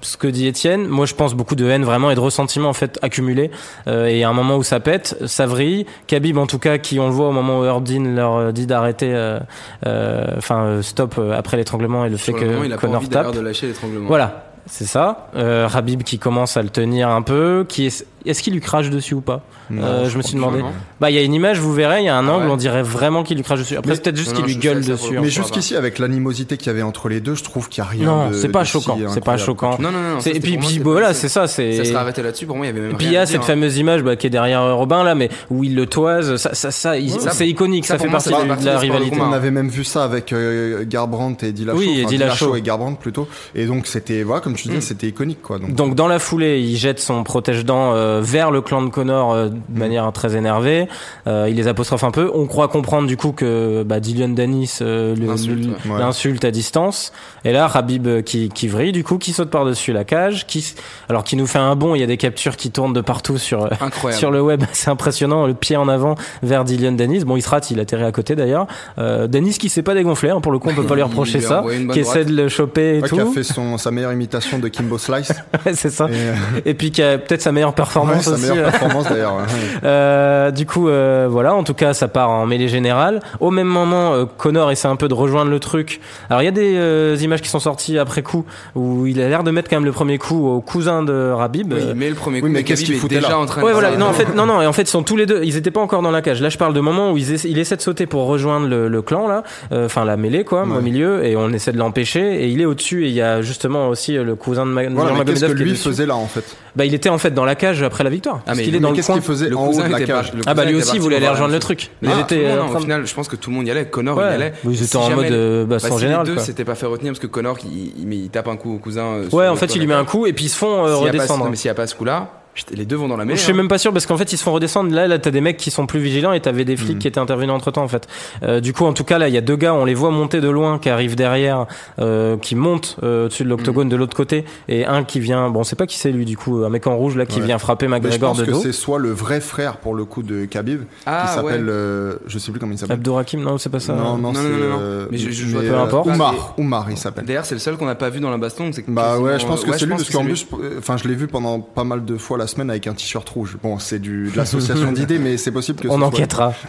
[0.00, 2.72] Ce que dit Étienne, moi je pense beaucoup de haine vraiment et de ressentiment en
[2.72, 3.50] fait accumulé.
[3.88, 5.86] Euh, et à un moment où ça pète, ça vrille.
[6.06, 8.66] Khabib en tout cas, qui on le voit au moment où Erdin leur euh, dit
[8.66, 9.38] d'arrêter, euh,
[9.86, 12.72] euh, enfin euh, stop euh, après l'étranglement et le fait Sur le moment, que il
[12.72, 13.22] a pas Connor envie tape.
[13.24, 14.06] d'ailleurs de lâcher l'étranglement.
[14.08, 15.28] Voilà, c'est ça.
[15.36, 18.90] Euh, Rabib qui commence à le tenir un peu, qui est, est-ce qu'il lui crache
[18.90, 19.42] dessus ou pas?
[19.70, 20.62] Non, Euh, je Je me suis demandé.
[21.00, 22.52] Bah, il y a une image, vous verrez, il y a un Ah angle, ouais.
[22.52, 23.76] on dirait vraiment qu'il lui crache dessus.
[23.76, 25.12] Après, c'est peut-être juste qu'il lui gueule dessus.
[25.12, 27.82] le en Mais jusqu'ici, avec l'animosité qu'il y avait entre les deux, je trouve qu'il
[27.82, 28.34] n'y a rien Non, de.
[28.34, 28.98] c'est pas si choquant.
[29.08, 29.76] C'est pas choquant.
[29.78, 30.14] Non, non, non.
[30.14, 31.46] non, C'est- ça, Et puis, moi, puis voilà, pas- c'est ça.
[31.46, 32.46] Ça serait arrêté là-dessus.
[32.46, 33.44] Pour moi, il y avait même Et puis il y a cette hein.
[33.44, 36.36] fameuse image bah, qui est derrière euh, Robin là, mais où il le toise.
[36.36, 37.86] Ça, c'est iconique.
[37.86, 39.18] ça, fait partie de la rivalité.
[39.20, 41.78] On avait même vu ça avec euh, Garbrandt et Dillashaw.
[41.78, 42.56] Oui, et Dillashaw.
[42.56, 43.28] et Garbrandt plutôt.
[43.54, 44.80] Et donc c'était, voilà, comme disais, Mm.
[44.80, 45.58] c'était iconique quoi.
[45.58, 49.32] Donc, Donc dans la foulée, il jette son protège-dent euh, vers le clan de Connor
[49.32, 49.78] euh, de Mm.
[49.78, 50.88] manière très énervée.
[51.26, 52.30] Euh, il les apostrophe un peu.
[52.34, 56.48] On croit comprendre du coup que bah, Dylan Dennis euh, L'insulte, ouais.
[56.48, 57.12] À distance.
[57.44, 60.74] Et là, Rabib euh, qui, qui vrille du coup, qui saute par-dessus la cage, qui
[61.08, 61.94] alors qui nous fait un bond.
[61.94, 63.68] Il y a des captures qui tournent de partout sur
[64.12, 67.24] sur le web, c'est impressionnant, le pied en avant vers Dylan Dennis.
[67.24, 68.66] Bon, il se rate, il atterrit à côté d'ailleurs.
[68.98, 71.40] Euh, Dennis qui s'est pas dégonflé, hein, pour le coup, on peut pas lui reprocher
[71.40, 71.96] ça, qui droite.
[71.98, 73.16] essaie de le choper et ouais, tout.
[73.16, 75.32] qui a fait son, sa meilleure imitation de Kimbo Slice.
[75.66, 76.06] Ouais, c'est ça.
[76.06, 78.42] et, euh, Et puis qui a peut-être sa meilleure ouais, performance sa aussi.
[78.48, 78.70] meilleure euh.
[78.70, 79.36] performance d'ailleurs.
[79.36, 79.42] ouais.
[79.84, 81.54] Euh, du coup, euh, voilà.
[81.54, 83.20] En tout cas, ça part en mêlée générale.
[83.40, 86.00] Au même moment, euh, Connor essaie un peu de rejoindre le truc.
[86.30, 89.28] Alors, il y a des euh, images qui sont sorties après coup où il a
[89.28, 91.72] l'air de mettre quand même le premier coup au cousin de Rabib.
[91.72, 93.46] Oui, Euh, mais le premier coup, Oui, mais mais qu'est-ce qu'il foutait déjà là en
[93.46, 93.90] train Ouais, de voilà.
[93.90, 94.62] faire- Non, en fait, non, non.
[94.62, 95.42] Et en fait, ils sont tous les deux.
[95.44, 96.40] Ils étaient pas encore dans la cage.
[96.40, 98.88] Là, je parle de moment où ils essa- il essaie de sauter pour rejoindre le,
[98.88, 100.82] le clan là, Euh, enfin la mêlée quoi, au Ouais.
[100.82, 102.44] milieu, et on essaie de l'empêcher.
[102.44, 103.06] Et il est au-dessus.
[103.06, 105.76] Et il y a justement aussi le cousin de Ma- Voilà, mais qu'est-ce que lui
[105.76, 106.56] faisait là en fait?
[106.76, 108.40] Bah, il était en fait dans la cage après la victoire.
[108.44, 109.16] parce mais qu'il est mais dans le Qu'est-ce coin.
[109.16, 111.00] qu'il faisait Le en haut cousin de la était cage Ah bah lui aussi il
[111.00, 111.90] voulait aller rejoindre le truc.
[112.06, 113.86] Ah, euh, au de- final, je pense que tout le monde y allait.
[113.86, 114.52] Connor, y allait.
[114.64, 116.44] Ils étaient Si en jamais mode, euh, bah, baston si général, Les deux quoi.
[116.44, 118.78] s'étaient pas fait retenir parce que Connor, il, il, mais il tape un coup au
[118.78, 119.04] cousin.
[119.04, 121.48] euh, Ouais, en fait, il lui met un coup et puis ils se font redescendre.
[121.50, 123.38] mais s'il n'y a pas ce coup-là, putain, les deux vont dans la Je mêlée.
[123.38, 123.56] suis hein.
[123.56, 124.92] même pas sûr parce qu'en fait ils se font redescendre.
[124.92, 126.98] Là, là t'as des mecs qui sont plus vigilants et t'avais des flics Mhm.
[126.98, 128.08] qui étaient intervenus entre temps en fait.
[128.42, 130.10] Euh, du coup, en tout cas, là, il y a deux gars, on les voit
[130.10, 131.66] monter de loin, qui arrivent derrière,
[132.00, 135.50] euh, qui montent euh, au-dessus de l'octogone de l'autre côté, et un qui vient.
[135.50, 137.38] Bon, on sait pas qui c'est lui du coup, un mec en rouge là qui
[137.40, 137.46] Ouais.
[137.46, 138.60] vient frapper Mais je McGregor pense de que dos.
[138.60, 141.70] c'est soit le vrai frère pour le coup de Khabib, Ah, qui s'appelle, ouais.
[141.70, 142.94] euh, je sais plus comment il s'appelle.
[142.94, 143.92] Abdourakim, non, c'est pas ça.
[143.94, 144.42] Non, non, Non, c'est.
[144.42, 144.78] non, non, non.
[144.80, 146.06] euh, Mais je- je- je vois peu importe.
[146.08, 147.24] Oumar, Oumar, il s'appelle.
[147.24, 148.70] D'ailleurs, c'est le seul qu'on n'a pas vu dans la baston.
[148.88, 150.46] Bah ouais, je pense que c'est lui pense parce que qu'en plus,
[150.78, 153.56] enfin, je l'ai vu pendant pas mal de fois la semaine avec un t-shirt rouge.
[153.62, 155.88] Bon, c'est du de l'association d'idées, mais c'est possible que.
[155.88, 156.52] ce On soit- enquêtera.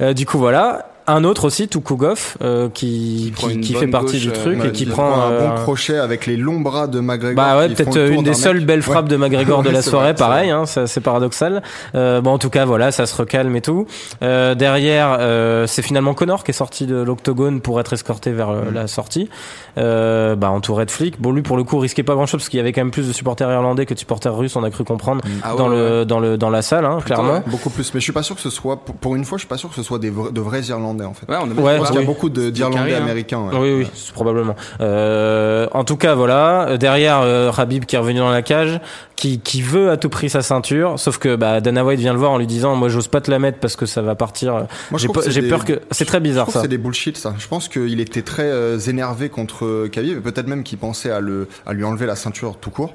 [0.00, 0.91] Euh, du coup, voilà.
[1.06, 4.72] Un autre aussi, Tukugov, euh, qui, qui, qui fait partie gauche, du truc ouais, et
[4.72, 7.34] qui prend un euh, bon crochet avec les longs bras de McGregor.
[7.34, 9.10] Bah ouais, peut-être une des seules belles frappes Ouais.
[9.10, 11.62] de McGregor de la soirée, vrai, pareil, hein, c'est paradoxal.
[11.94, 13.86] Euh, bon, en tout cas, voilà, ça se recalme et tout.
[14.22, 18.50] Euh, derrière, euh, c'est finalement Connor qui est sorti de l'octogone pour être escorté vers
[18.50, 18.74] euh, Mm.
[18.74, 19.28] la sortie,
[19.78, 21.20] euh, bah, entouré de flics.
[21.20, 23.08] Bon, lui, pour le coup, risquait pas grand-chose parce qu'il y avait quand même plus
[23.08, 25.76] de supporters irlandais que de supporters russes, on a cru comprendre Ah ouais, dans ouais,
[25.76, 27.42] le dans le dans la salle, hein, Plutôt, clairement.
[27.46, 29.42] Beaucoup plus, mais je suis pas sûr que ce soit, pour- pour une fois, je
[29.42, 31.26] suis pas sûr que ce soit des vrais- de vrais Irlandais en fait.
[31.30, 33.02] Ouais, on a Ouais, qu'il y a beaucoup de- d'Irlandais hein.
[33.02, 33.40] américains.
[33.40, 33.58] ouais.
[33.58, 34.54] Oui, oui, probablement.
[34.80, 36.68] Euh, en tout cas, voilà.
[36.68, 38.80] Euh, Derrière, euh, Habib qui est revenu dans la cage,
[39.16, 42.18] qui, qui veut à tout prix sa ceinture, sauf que bah, Dana White vient le
[42.18, 44.66] voir en lui disant, moi, j'ose pas te la mettre parce que ça va partir.
[44.90, 46.62] Moi, je J'ai des- peur que c'est très bizarre ça.
[46.62, 47.32] c'est des bullshit ça.
[47.38, 51.20] Je pense qu'il était très euh, énervé contre Khabib et peut-être même qu'il pensait à,
[51.20, 52.94] le, à lui enlever la ceinture tout court.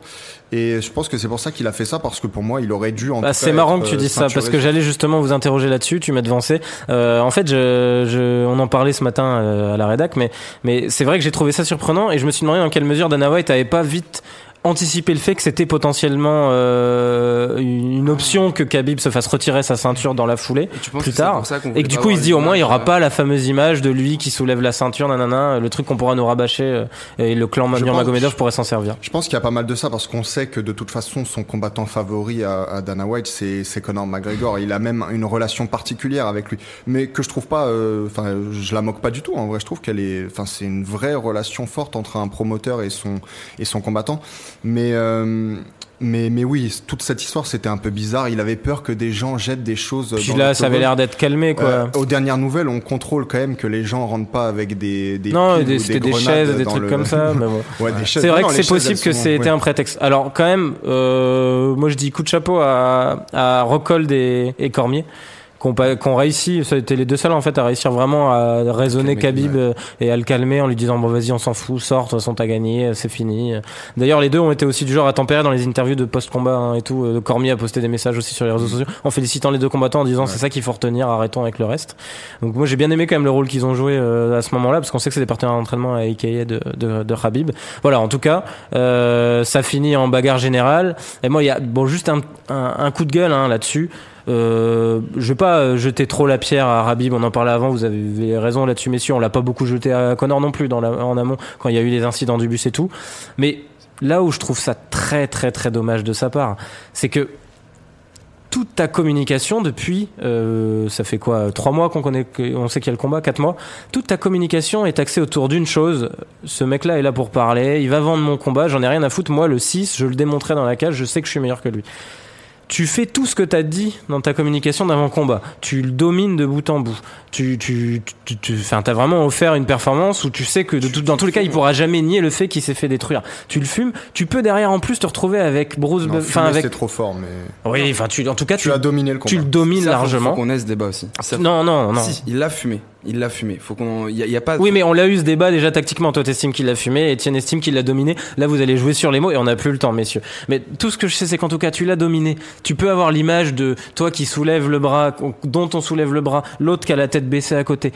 [0.51, 2.61] Et je pense que c'est pour ça qu'il a fait ça parce que pour moi
[2.61, 4.59] il aurait dû en Bah, c'est marrant être, que tu euh, dises ça parce que
[4.59, 5.99] j'allais justement vous interroger là-dessus.
[5.99, 6.61] Tu m'as devancé.
[6.89, 10.31] Euh, en fait, je, je, on en parlait ce matin euh, à la rédac, mais
[10.63, 12.85] mais c'est vrai que j'ai trouvé ça surprenant et je me suis demandé dans quelle
[12.85, 14.23] mesure Dana White avait pas vite
[14.67, 19.75] anticipé le fait que c'était potentiellement euh, une option que Khabib se fasse retirer sa
[19.75, 20.69] ceinture dans la foulée.
[20.99, 21.43] Plus tard.
[21.75, 22.99] Et que du coup, il se dit au moins, il y images, aura euh, pas
[22.99, 26.25] la fameuse image de lui qui soulève la ceinture, nanana, le truc qu'on pourra nous
[26.25, 26.85] rabâcher euh,
[27.17, 28.95] et le clan Je pense- Nurmagomedov pourrait s'en servir.
[29.01, 30.91] Je pense qu'il y a pas mal de ça parce qu'on sait que de toute
[30.91, 34.59] façon son combattant favori à, à Dana White c'est c'est Conor McGregor.
[34.59, 37.65] Il a même une relation particulière avec lui, mais que je trouve pas.
[37.65, 39.33] euh, Enfin, je la moque pas du tout.
[39.35, 40.25] En vrai, je trouve qu'elle est.
[40.25, 43.15] Enfin, c'est une vraie relation forte entre un promoteur et son
[43.59, 44.21] et son combattant.
[44.63, 45.55] Mais euh,
[45.99, 48.29] mais mais oui, toute cette histoire c'était un peu bizarre.
[48.29, 50.13] Il avait peur que des gens jettent des choses.
[50.17, 51.65] Puis dans là, ça avait l'air d'être calmé, quoi.
[51.65, 55.17] Euh, aux dernières nouvelles, on contrôle quand même que les gens rentrent pas avec des,
[55.19, 57.63] des non, des- c'était des, grenades chaises, des trucs le- comme ça, mais bon.
[57.83, 58.21] Ouais, des chaises.
[58.21, 59.47] C'est vrai Non, que c'est possible que c'était ouais.
[59.49, 59.97] un prétexte.
[60.01, 64.69] Alors quand même, euh, moi je dis coup de chapeau à, à Rockhold et, et
[64.69, 65.03] Cormier.
[65.59, 68.31] Qu'on pa- qu'on réussi, ça a été les deux seuls en fait à réussir vraiment
[68.31, 71.53] à raisonner Khabib euh, et à le calmer en lui disant bon vas-y on s'en
[71.55, 73.53] fout, sors, de toute façon t'as gagné, euh, c'est fini.
[73.97, 76.55] D'ailleurs les deux ont été aussi du genre à tempérer dans les interviews de post-combat
[76.55, 77.03] hein, et tout.
[77.05, 79.69] Euh, Cormier a posté des messages aussi sur les réseaux sociaux en félicitant les deux
[79.69, 81.95] combattants en disant c'est ça qu'il faut retenir, arrêtons avec le reste.
[82.43, 84.53] Donc moi j'ai bien aimé quand même le rôle qu'ils ont joué euh, à ce
[84.53, 87.49] moment-là parce qu'on sait que c'est des partenaires d'entraînement à AKA de, de, de Khabib.
[87.81, 88.43] Voilà, en tout cas,
[88.75, 90.95] euh, ça finit en bagarre générale.
[91.23, 93.89] Et moi, il y a bon juste un, un, un coup de gueule hein, là-dessus.
[94.27, 97.69] Euh, je vais pas euh, jeter trop la pierre à Rabib, on en parlait avant,
[97.69, 99.13] vous avez raison là-dessus, messieurs.
[99.13, 101.81] On l'a pas beaucoup jeté à Connor non plus en amont quand il y a
[101.81, 102.89] eu les incidents du bus et tout.
[103.37, 103.61] Mais
[104.01, 106.57] là où je trouve ça très très très dommage de sa part,
[106.93, 107.29] c'est que
[108.49, 112.87] toute ta communication depuis, euh, ça fait quoi, trois mois qu'on connaît, on sait qu'il
[112.87, 113.55] y a le combat, quatre mois.
[113.91, 116.09] Toute ta communication est axée autour d'une chose.
[116.43, 117.81] Ce mec-là est là pour parler.
[117.81, 118.67] Il va vendre mon combat.
[118.67, 119.31] J'en ai rien à foutre.
[119.31, 120.95] Moi, le 6, je le démontrais dans la cage.
[120.95, 121.83] Je sais que je suis meilleur que lui.
[122.67, 125.41] Tu fais tout ce que tu as dit dans ta communication d'avant-combat.
[125.61, 126.99] Tu le domines de bout en bout.
[127.31, 130.87] Tu, tu, tu, tu, enfin, t'as vraiment offert une performance où tu sais que de
[130.89, 133.21] tout, dans tous les cas, il pourra jamais nier le fait qu'il s'est fait détruire.
[133.47, 133.93] Tu le fumes.
[134.13, 136.63] Tu peux derrière en plus te retrouver avec Bruce, enfin fumer, avec.
[136.63, 137.27] c'est trop fort, mais
[137.69, 139.29] Oui, enfin, tu, en tout cas, tu tu, as dominé le combat.
[139.29, 140.29] tu le domines Ça, faut- largement.
[140.31, 141.07] Faut qu'on ait ce débat aussi.
[141.21, 142.01] Ça- Non, non, non.
[142.03, 142.81] Si, il l'a fumé.
[143.07, 143.57] Il l'a fumé.
[143.59, 144.07] Faut qu'on.
[144.09, 144.57] Il y, a- pas.
[144.57, 146.11] Oui, mais on l'a eu ce débat déjà tactiquement.
[146.11, 148.15] Toi, t'estimes qu'il l'a fumé, Etienne estime qu'il l'a dominé.
[148.37, 150.21] Là, vous allez jouer sur les mots et on n'a plus le temps, messieurs.
[150.49, 152.35] Mais tout ce que je sais, c'est qu'en tout cas, tu l'as dominé.
[152.63, 156.43] Tu peux avoir l'image de toi qui soulève le bras, dont on soulève le bras,
[156.59, 157.93] l'autre qui a la tête baissée à côté.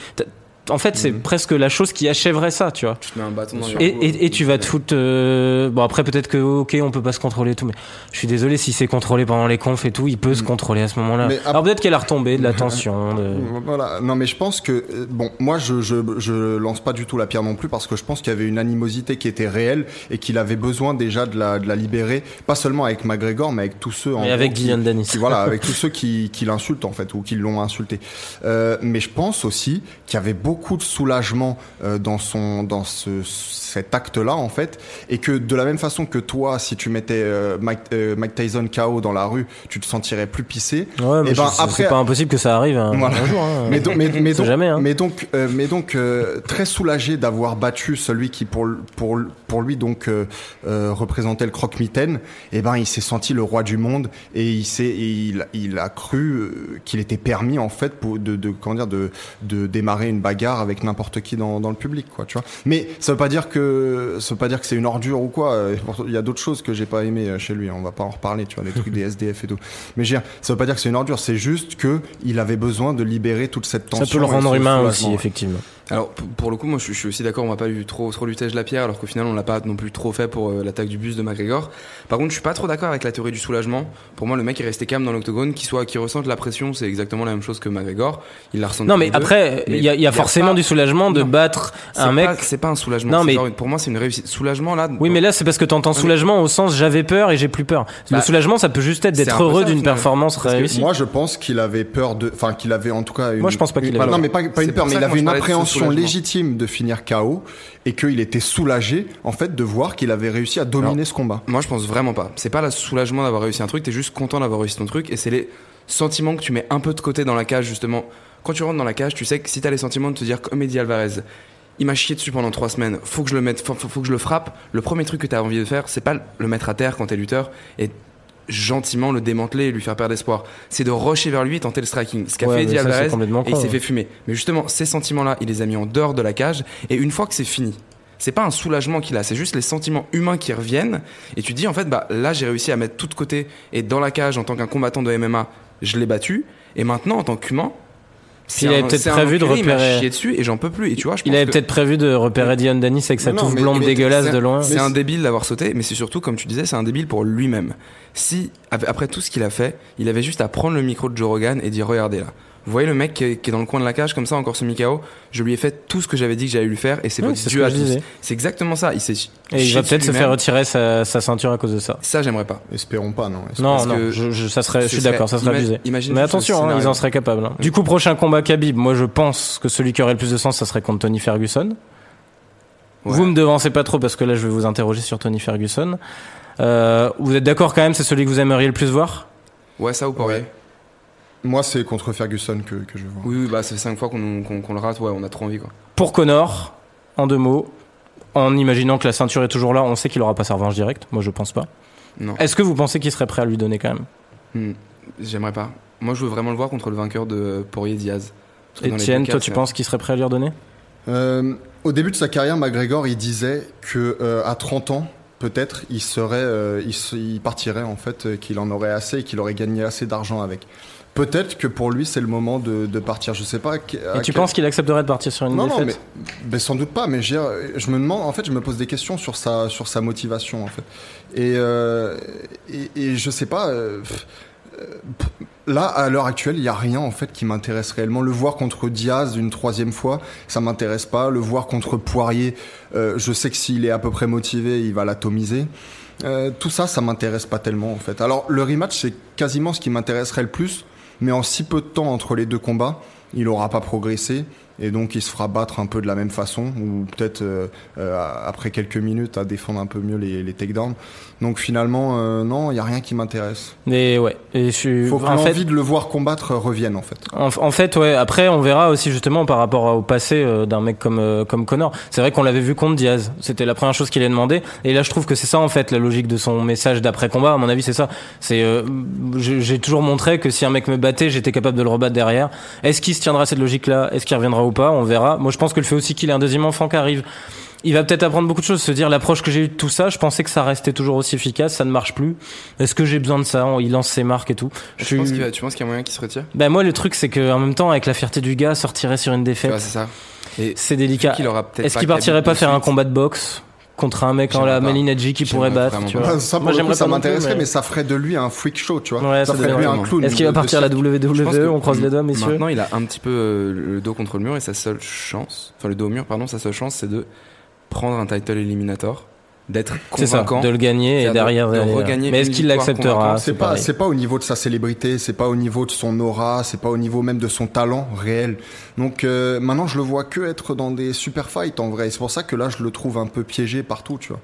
[0.70, 2.96] En fait, c'est presque la chose qui achèverait ça, tu vois.
[3.02, 4.94] Tu te mets un bâton dans Et, et, et tu vas te foutre.
[4.94, 7.74] euh, Bon, après, peut-être que, ok, on peut pas se contrôler et tout, mais
[8.12, 10.82] je suis désolé si c'est contrôlé pendant les confs et tout, il peut se contrôler
[10.84, 11.26] à ce moment-là.
[11.26, 13.14] Ap- Alors peut-être qu'elle a retombé de la tension.
[13.16, 13.34] De...
[13.66, 14.00] Voilà.
[14.02, 17.18] Non, mais je pense que euh, bon, moi, je, je je lance pas du tout
[17.18, 19.50] la pierre non plus parce que je pense qu'il y avait une animosité qui était
[19.50, 23.52] réelle et qu'il avait besoin déjà de la de la libérer, pas seulement avec McGregor,
[23.52, 25.08] mais avec tous ceux en Mais avec Guillaume Danis.
[25.10, 28.00] qui- voilà, avec tous ceux qui, qui l'insultent en fait ou qui l'ont insulté.
[28.46, 32.84] Euh, mais je pense aussi qu'il y avait beaucoup de soulagement euh, dans son dans
[32.84, 36.90] ce cet acte-là en fait, et que de la même façon que toi, si tu
[36.90, 40.88] mettais euh, Mike, euh, Mike Tyson KO dans la rue, tu te sentirais plus pissé.
[41.02, 43.18] Ouais, mais Eh ben, je- après- c'est pas impossible que ça arrive un, Voilà.
[43.18, 43.42] un jour.
[43.42, 43.68] hein.
[43.70, 44.80] Mais donc, mais, mais On sait donc, jamais, hein.
[44.82, 49.78] mais donc, mais donc euh, très soulagé d'avoir battu celui qui pour pour pour lui
[49.78, 50.10] donc
[50.66, 52.20] représentait le croque-mitaine.
[52.52, 55.80] Et ben, il s'est senti le roi du monde et il s'est et il il
[55.80, 59.12] a cru qu'il était permis en fait pour de, de comment dire de
[59.42, 62.44] de démarrer une bagarre avec n'importe qui dans dans le public quoi, tu vois.
[62.66, 65.28] Mais ça veut pas dire que ça veut pas dire que c'est une ordure ou
[65.28, 65.54] quoi.
[65.54, 65.76] Euh,
[66.06, 67.70] Il y a d'autres choses que j'ai pas aimé euh, chez lui.
[67.70, 69.58] On va pas en reparler, tu vois, des trucs des SDF et tout.
[69.98, 71.20] Mais je veux dire, ça veut pas dire que c'est une ordure.
[71.20, 74.06] C'est juste que il avait besoin de libérer toute cette tension.
[74.06, 75.60] Ça peut le rendre humain aussi, effectivement.
[75.92, 78.26] Alors pour le coup, moi je suis- aussi d'accord, on va pas lui trop trop
[78.26, 80.50] lui tèche la pierre, alors qu'au final on l'a pas non plus trop fait pour
[80.50, 81.70] euh, l'attaque du bus de McGregor.
[82.08, 83.86] Par contre, je suis pas trop d'accord avec la théorie du soulagement.
[84.16, 86.74] Pour moi, le mec est resté calme dans l'octogone, qu'il soit, qu'il ressente la pression,
[86.74, 88.22] c'est exactement la même chose que McGregor.
[88.54, 88.86] Il la ressent.
[88.86, 91.12] Non, mais après, il y a, il y a y a forcément pas- du soulagement
[91.12, 91.28] de Non.
[91.28, 92.26] battre un mec.
[92.28, 93.12] pas- c'est pas un soulagement.
[93.12, 94.28] Non, mais- une- pour moi, c'est une réussite.
[94.28, 94.90] Soulagement là.
[95.00, 97.48] Oui, mais là, c'est parce que t'entends mais- soulagement au sens j'avais peur et j'ai
[97.50, 97.86] plus peur.
[98.10, 100.80] le Bah, soulagement, ça peut juste être d'être heureux d'une performance réussie.
[100.80, 103.34] Moi, je pense qu'il avait peur de, enfin, qu'il avait en tout cas.
[103.34, 105.20] Une, Moi, je pense pas qu'il avait Non, mais pas, une peur, mais il avait
[105.20, 107.44] une appréhension légitime de finir KO
[107.86, 111.14] et qu'il était soulagé, en fait, de voir qu'il avait réussi à dominer Alors, ce
[111.14, 111.42] combat.
[111.48, 112.32] Moi, je pense vraiment pas.
[112.36, 115.10] C'est pas le soulagement d'avoir réussi un truc, t'es juste content d'avoir réussi ton truc,
[115.12, 115.50] et c'est les
[115.88, 118.06] sentiments que tu mets un peu de côté dans la cage, justement.
[118.44, 120.24] Quand tu rentres dans la cage, tu sais que si t'as les sentiments de te
[120.24, 121.22] dire, comme Eddie Alvarez,
[121.80, 124.02] il m'a chié dessus pendant trois semaines, faut que je le mette, faut, faut- faut
[124.02, 124.58] que je le frappe.
[124.72, 127.08] Le premier truc que t'as envie de faire, c'est pas le mettre à terre quand
[127.08, 127.90] t'es lutteur et
[128.48, 130.44] gentiment le démanteler et lui faire perdre espoir.
[130.70, 132.28] C'est de rusher vers lui et tenter le striking.
[132.28, 133.70] Ce qu'a Ouais, fait Eddie Alvarez, et il s'est ouais.
[133.70, 134.08] fait fumer.
[134.28, 137.12] Mais justement, ces sentiments-là, il les a mis en dehors de la cage, et une
[137.12, 137.76] fois que c'est fini,
[138.18, 141.02] c'est pas un soulagement qu'il a, c'est juste les sentiments humains qui reviennent.
[141.38, 143.48] Et tu te dis, en fait, bah là, j'ai réussi à mettre tout de côté,
[143.74, 145.48] et dans la cage, en tant qu'un combattant de MMA,
[145.82, 147.72] je l'ai battu, et maintenant, en tant qu'humain,
[148.62, 150.92] Il avait peut-être prévu de Il repérer- dessus, et j'en peux plus.
[150.92, 153.32] Et tu vois, je Il avait que peut-être prévu de repérer Dion Danis avec sa
[153.34, 154.62] touffe blonde mais dégueulasse de loin.
[154.62, 157.24] C'est un débile d'avoir sauté, mais c'est surtout, comme tu disais, c'est un débile pour
[157.24, 157.74] lui-même.
[158.14, 161.10] Si, ap- après tout ce qu'il a fait, il avait juste à prendre le micro
[161.10, 162.34] de Joe Rogan et dire Regardez là.
[162.66, 164.28] Vous voyez le mec qui est, qui est dans le coin de la cage, comme
[164.28, 166.66] ça, encore ce Mikao Je lui ai fait tout ce que j'avais dit que j'allais
[166.68, 167.98] lui faire, et c'est Oui, votre c'est ce dû à tous.
[168.22, 168.94] C'est exactement ça.
[168.94, 169.14] Il s'est
[169.52, 171.98] Et il va peut-être se faire retirer sa, sa ceinture à cause de ça.
[172.02, 172.62] Ça, j'aimerais pas.
[172.72, 173.40] Espérons pas, non.
[173.60, 175.80] Non, Parce non, que je, je- ça serait, je suis d'accord, ça serait abusé.
[175.86, 177.44] imagine Mais attention, hein, ils en seraient capables.
[177.46, 177.54] hein.
[177.60, 180.38] Du coup, prochain combat Khabib, moi je pense que celui qui aurait le plus de
[180.38, 181.70] sens, ça serait contre Tony Ferguson.
[183.06, 183.14] Ouais.
[183.18, 185.98] Vous me devancez pas trop parce que là je vais vous interroger sur Tony Ferguson.
[186.60, 189.28] Euh, vous êtes d'accord quand même, c'est celui que vous aimeriez le plus voir?
[189.80, 190.52] Ouais, ça ou Poirier Ouais.
[191.44, 193.24] Moi, c'est contre Ferguson que, que je vois.
[193.26, 194.20] Oui, oui, bah, ça fait 5 fois qu'on
[194.74, 195.70] le rate, ouais, on a trop envie, quoi.
[195.96, 196.76] Pour Connor,
[197.18, 197.72] en deux mots,
[198.34, 200.76] en imaginant que la ceinture est toujours là, on sait qu'il aura pas sa revanche
[200.76, 201.08] directe.
[201.12, 201.66] Moi je pense pas.
[202.20, 202.36] Non.
[202.38, 204.06] Est-ce que vous pensez qu'il serait prêt à lui donner quand même?
[204.54, 204.74] Hmm.
[205.20, 205.72] J'aimerais pas.
[206.00, 208.34] Moi, je veux vraiment le voir contre le vainqueur de Poirier-Diaz.
[208.84, 210.52] Etienne, toi tu penses qu'il serait prêt à lui redonner?
[211.08, 215.08] Euh, au début de sa carrière, McGregor, il disait que euh, à 30 ans,
[215.40, 216.82] peut-être, il serait, euh,
[217.14, 220.42] il partirait en fait, euh, qu'il en aurait assez et qu'il aurait gagné assez d'argent
[220.42, 220.68] avec.
[221.14, 223.34] Peut-être que pour lui, c'est le moment de, de partir.
[223.34, 223.74] Je sais pas.
[223.74, 223.98] à Et tu
[224.32, 226.90] quel- penses qu'il accepterait de partir sur une non, non, défaite mais, mais sans doute
[226.92, 227.08] pas.
[227.08, 230.00] Mais je, me demande, en fait, je me pose des questions sur sa, sur sa
[230.02, 230.84] motivation, en fait.
[231.36, 232.18] Et, euh,
[232.70, 233.68] et, et je sais pas.
[233.68, 234.26] euh, pff,
[235.68, 238.22] là, à l'heure actuelle, il y a rien en fait qui m'intéresse réellement.
[238.22, 241.30] Le voir contre Diaz une troisième fois, ça m'intéresse pas.
[241.30, 242.56] Le voir contre Poirier,
[242.96, 245.68] euh, je sais que s'il est à peu près motivé, il va l'atomiser.
[246.24, 248.22] Euh, tout ça, ça m'intéresse pas tellement en fait.
[248.22, 250.86] Alors le rematch, c'est quasiment ce qui m'intéresserait le plus,
[251.22, 253.02] mais en si peu de temps entre les deux combats,
[253.34, 254.46] il aura pas progressé
[254.80, 257.68] et donc il se fera battre un peu de la même façon ou peut-être euh,
[257.98, 260.96] euh, après quelques minutes à défendre un peu mieux les takedowns.
[261.42, 263.76] Donc finalement, euh, non, il y a rien qui m'intéresse.
[263.88, 265.08] Mais ouais, et je suis.
[265.08, 267.18] Faut que en fait, de le voir combattre revienne en fait.
[267.34, 268.14] En, en fait, ouais.
[268.14, 271.66] Après, on verra aussi justement par rapport au passé euh, d'un mec comme euh, comme
[271.66, 271.94] Connor.
[272.12, 273.32] C'est vrai qu'on l'avait vu contre Diaz.
[273.40, 274.62] C'était la première chose qu'il a demandé.
[274.84, 277.28] Et là, je trouve que c'est ça en fait la logique de son message d'après
[277.28, 277.54] combat.
[277.54, 278.08] À mon avis, c'est ça.
[278.40, 278.84] C'est euh,
[279.38, 282.14] j'ai j'ai toujours montré que si un mec me battait, j'étais capable de le rebattre
[282.14, 282.52] derrière.
[282.84, 284.10] Est-ce qu'il se tiendra à cette logique-là?
[284.14, 284.92] Est-ce qu'il reviendra ou pas?
[284.92, 285.38] On verra.
[285.38, 287.24] Moi, je pense que le fait aussi qu'il ait un deuxième enfant qui arrive.
[287.84, 289.90] Il va peut-être apprendre beaucoup de choses, se dire l'approche que j'ai eue de tout
[289.90, 292.36] ça, je pensais que ça restait toujours aussi efficace, ça ne marche plus.
[292.80, 294.70] Est-ce que j'ai besoin de ça Il lance ses marques et tout.
[294.98, 296.22] Je Tu penses suis- qu'il y a- tu penses qu'il y a moyen qu'il se
[296.22, 296.44] retire?
[296.54, 299.18] Ben moi le truc c'est que en même temps avec la fierté du gars sortirait
[299.18, 300.08] sur une défaite vois, c'est ça.
[300.60, 301.32] Et c'est délicat.
[301.32, 303.64] qu'il aura peut-être Est-ce qu'il partirait pas faire un combat de boxe
[303.98, 304.88] contre un mec en la pas.
[304.88, 307.66] Malinadji qui pourrait battre tu vois Enfin, ça, pour Moi j'aimerais ça m'intéresserait, mais- mais...
[307.66, 309.24] ça ferait de lui un freak show, tu vois.
[309.30, 310.24] Ouais, ça ça ferait de lui un clown.
[310.24, 312.48] Est-ce qu'il va partir à la WWE que On croise les doigts messieurs.
[312.52, 315.00] Maintenant, il a un petit peu euh, le dos contre le mur et sa seule
[315.02, 317.26] chance, enfin le dos au mur, pardon, sa seule chance, c'est de
[317.92, 319.28] prendre un title eliminator,
[319.70, 320.00] d'être ça,
[320.40, 320.62] convaincant.
[320.62, 321.96] de le gagner et derrière de- de derrière.
[321.96, 325.34] regagner Mais est-ce qu'il l'acceptera C'est pas, c'est pas au niveau de sa célébrité, c'est
[325.34, 328.58] pas au niveau de son aura, c'est pas au niveau même de son talent réel.
[328.98, 332.10] Donc euh, maintenant, je le vois que être dans des super fights en vrai.
[332.10, 334.40] C'est pour ça que là, je le trouve un peu piégé partout, tu vois.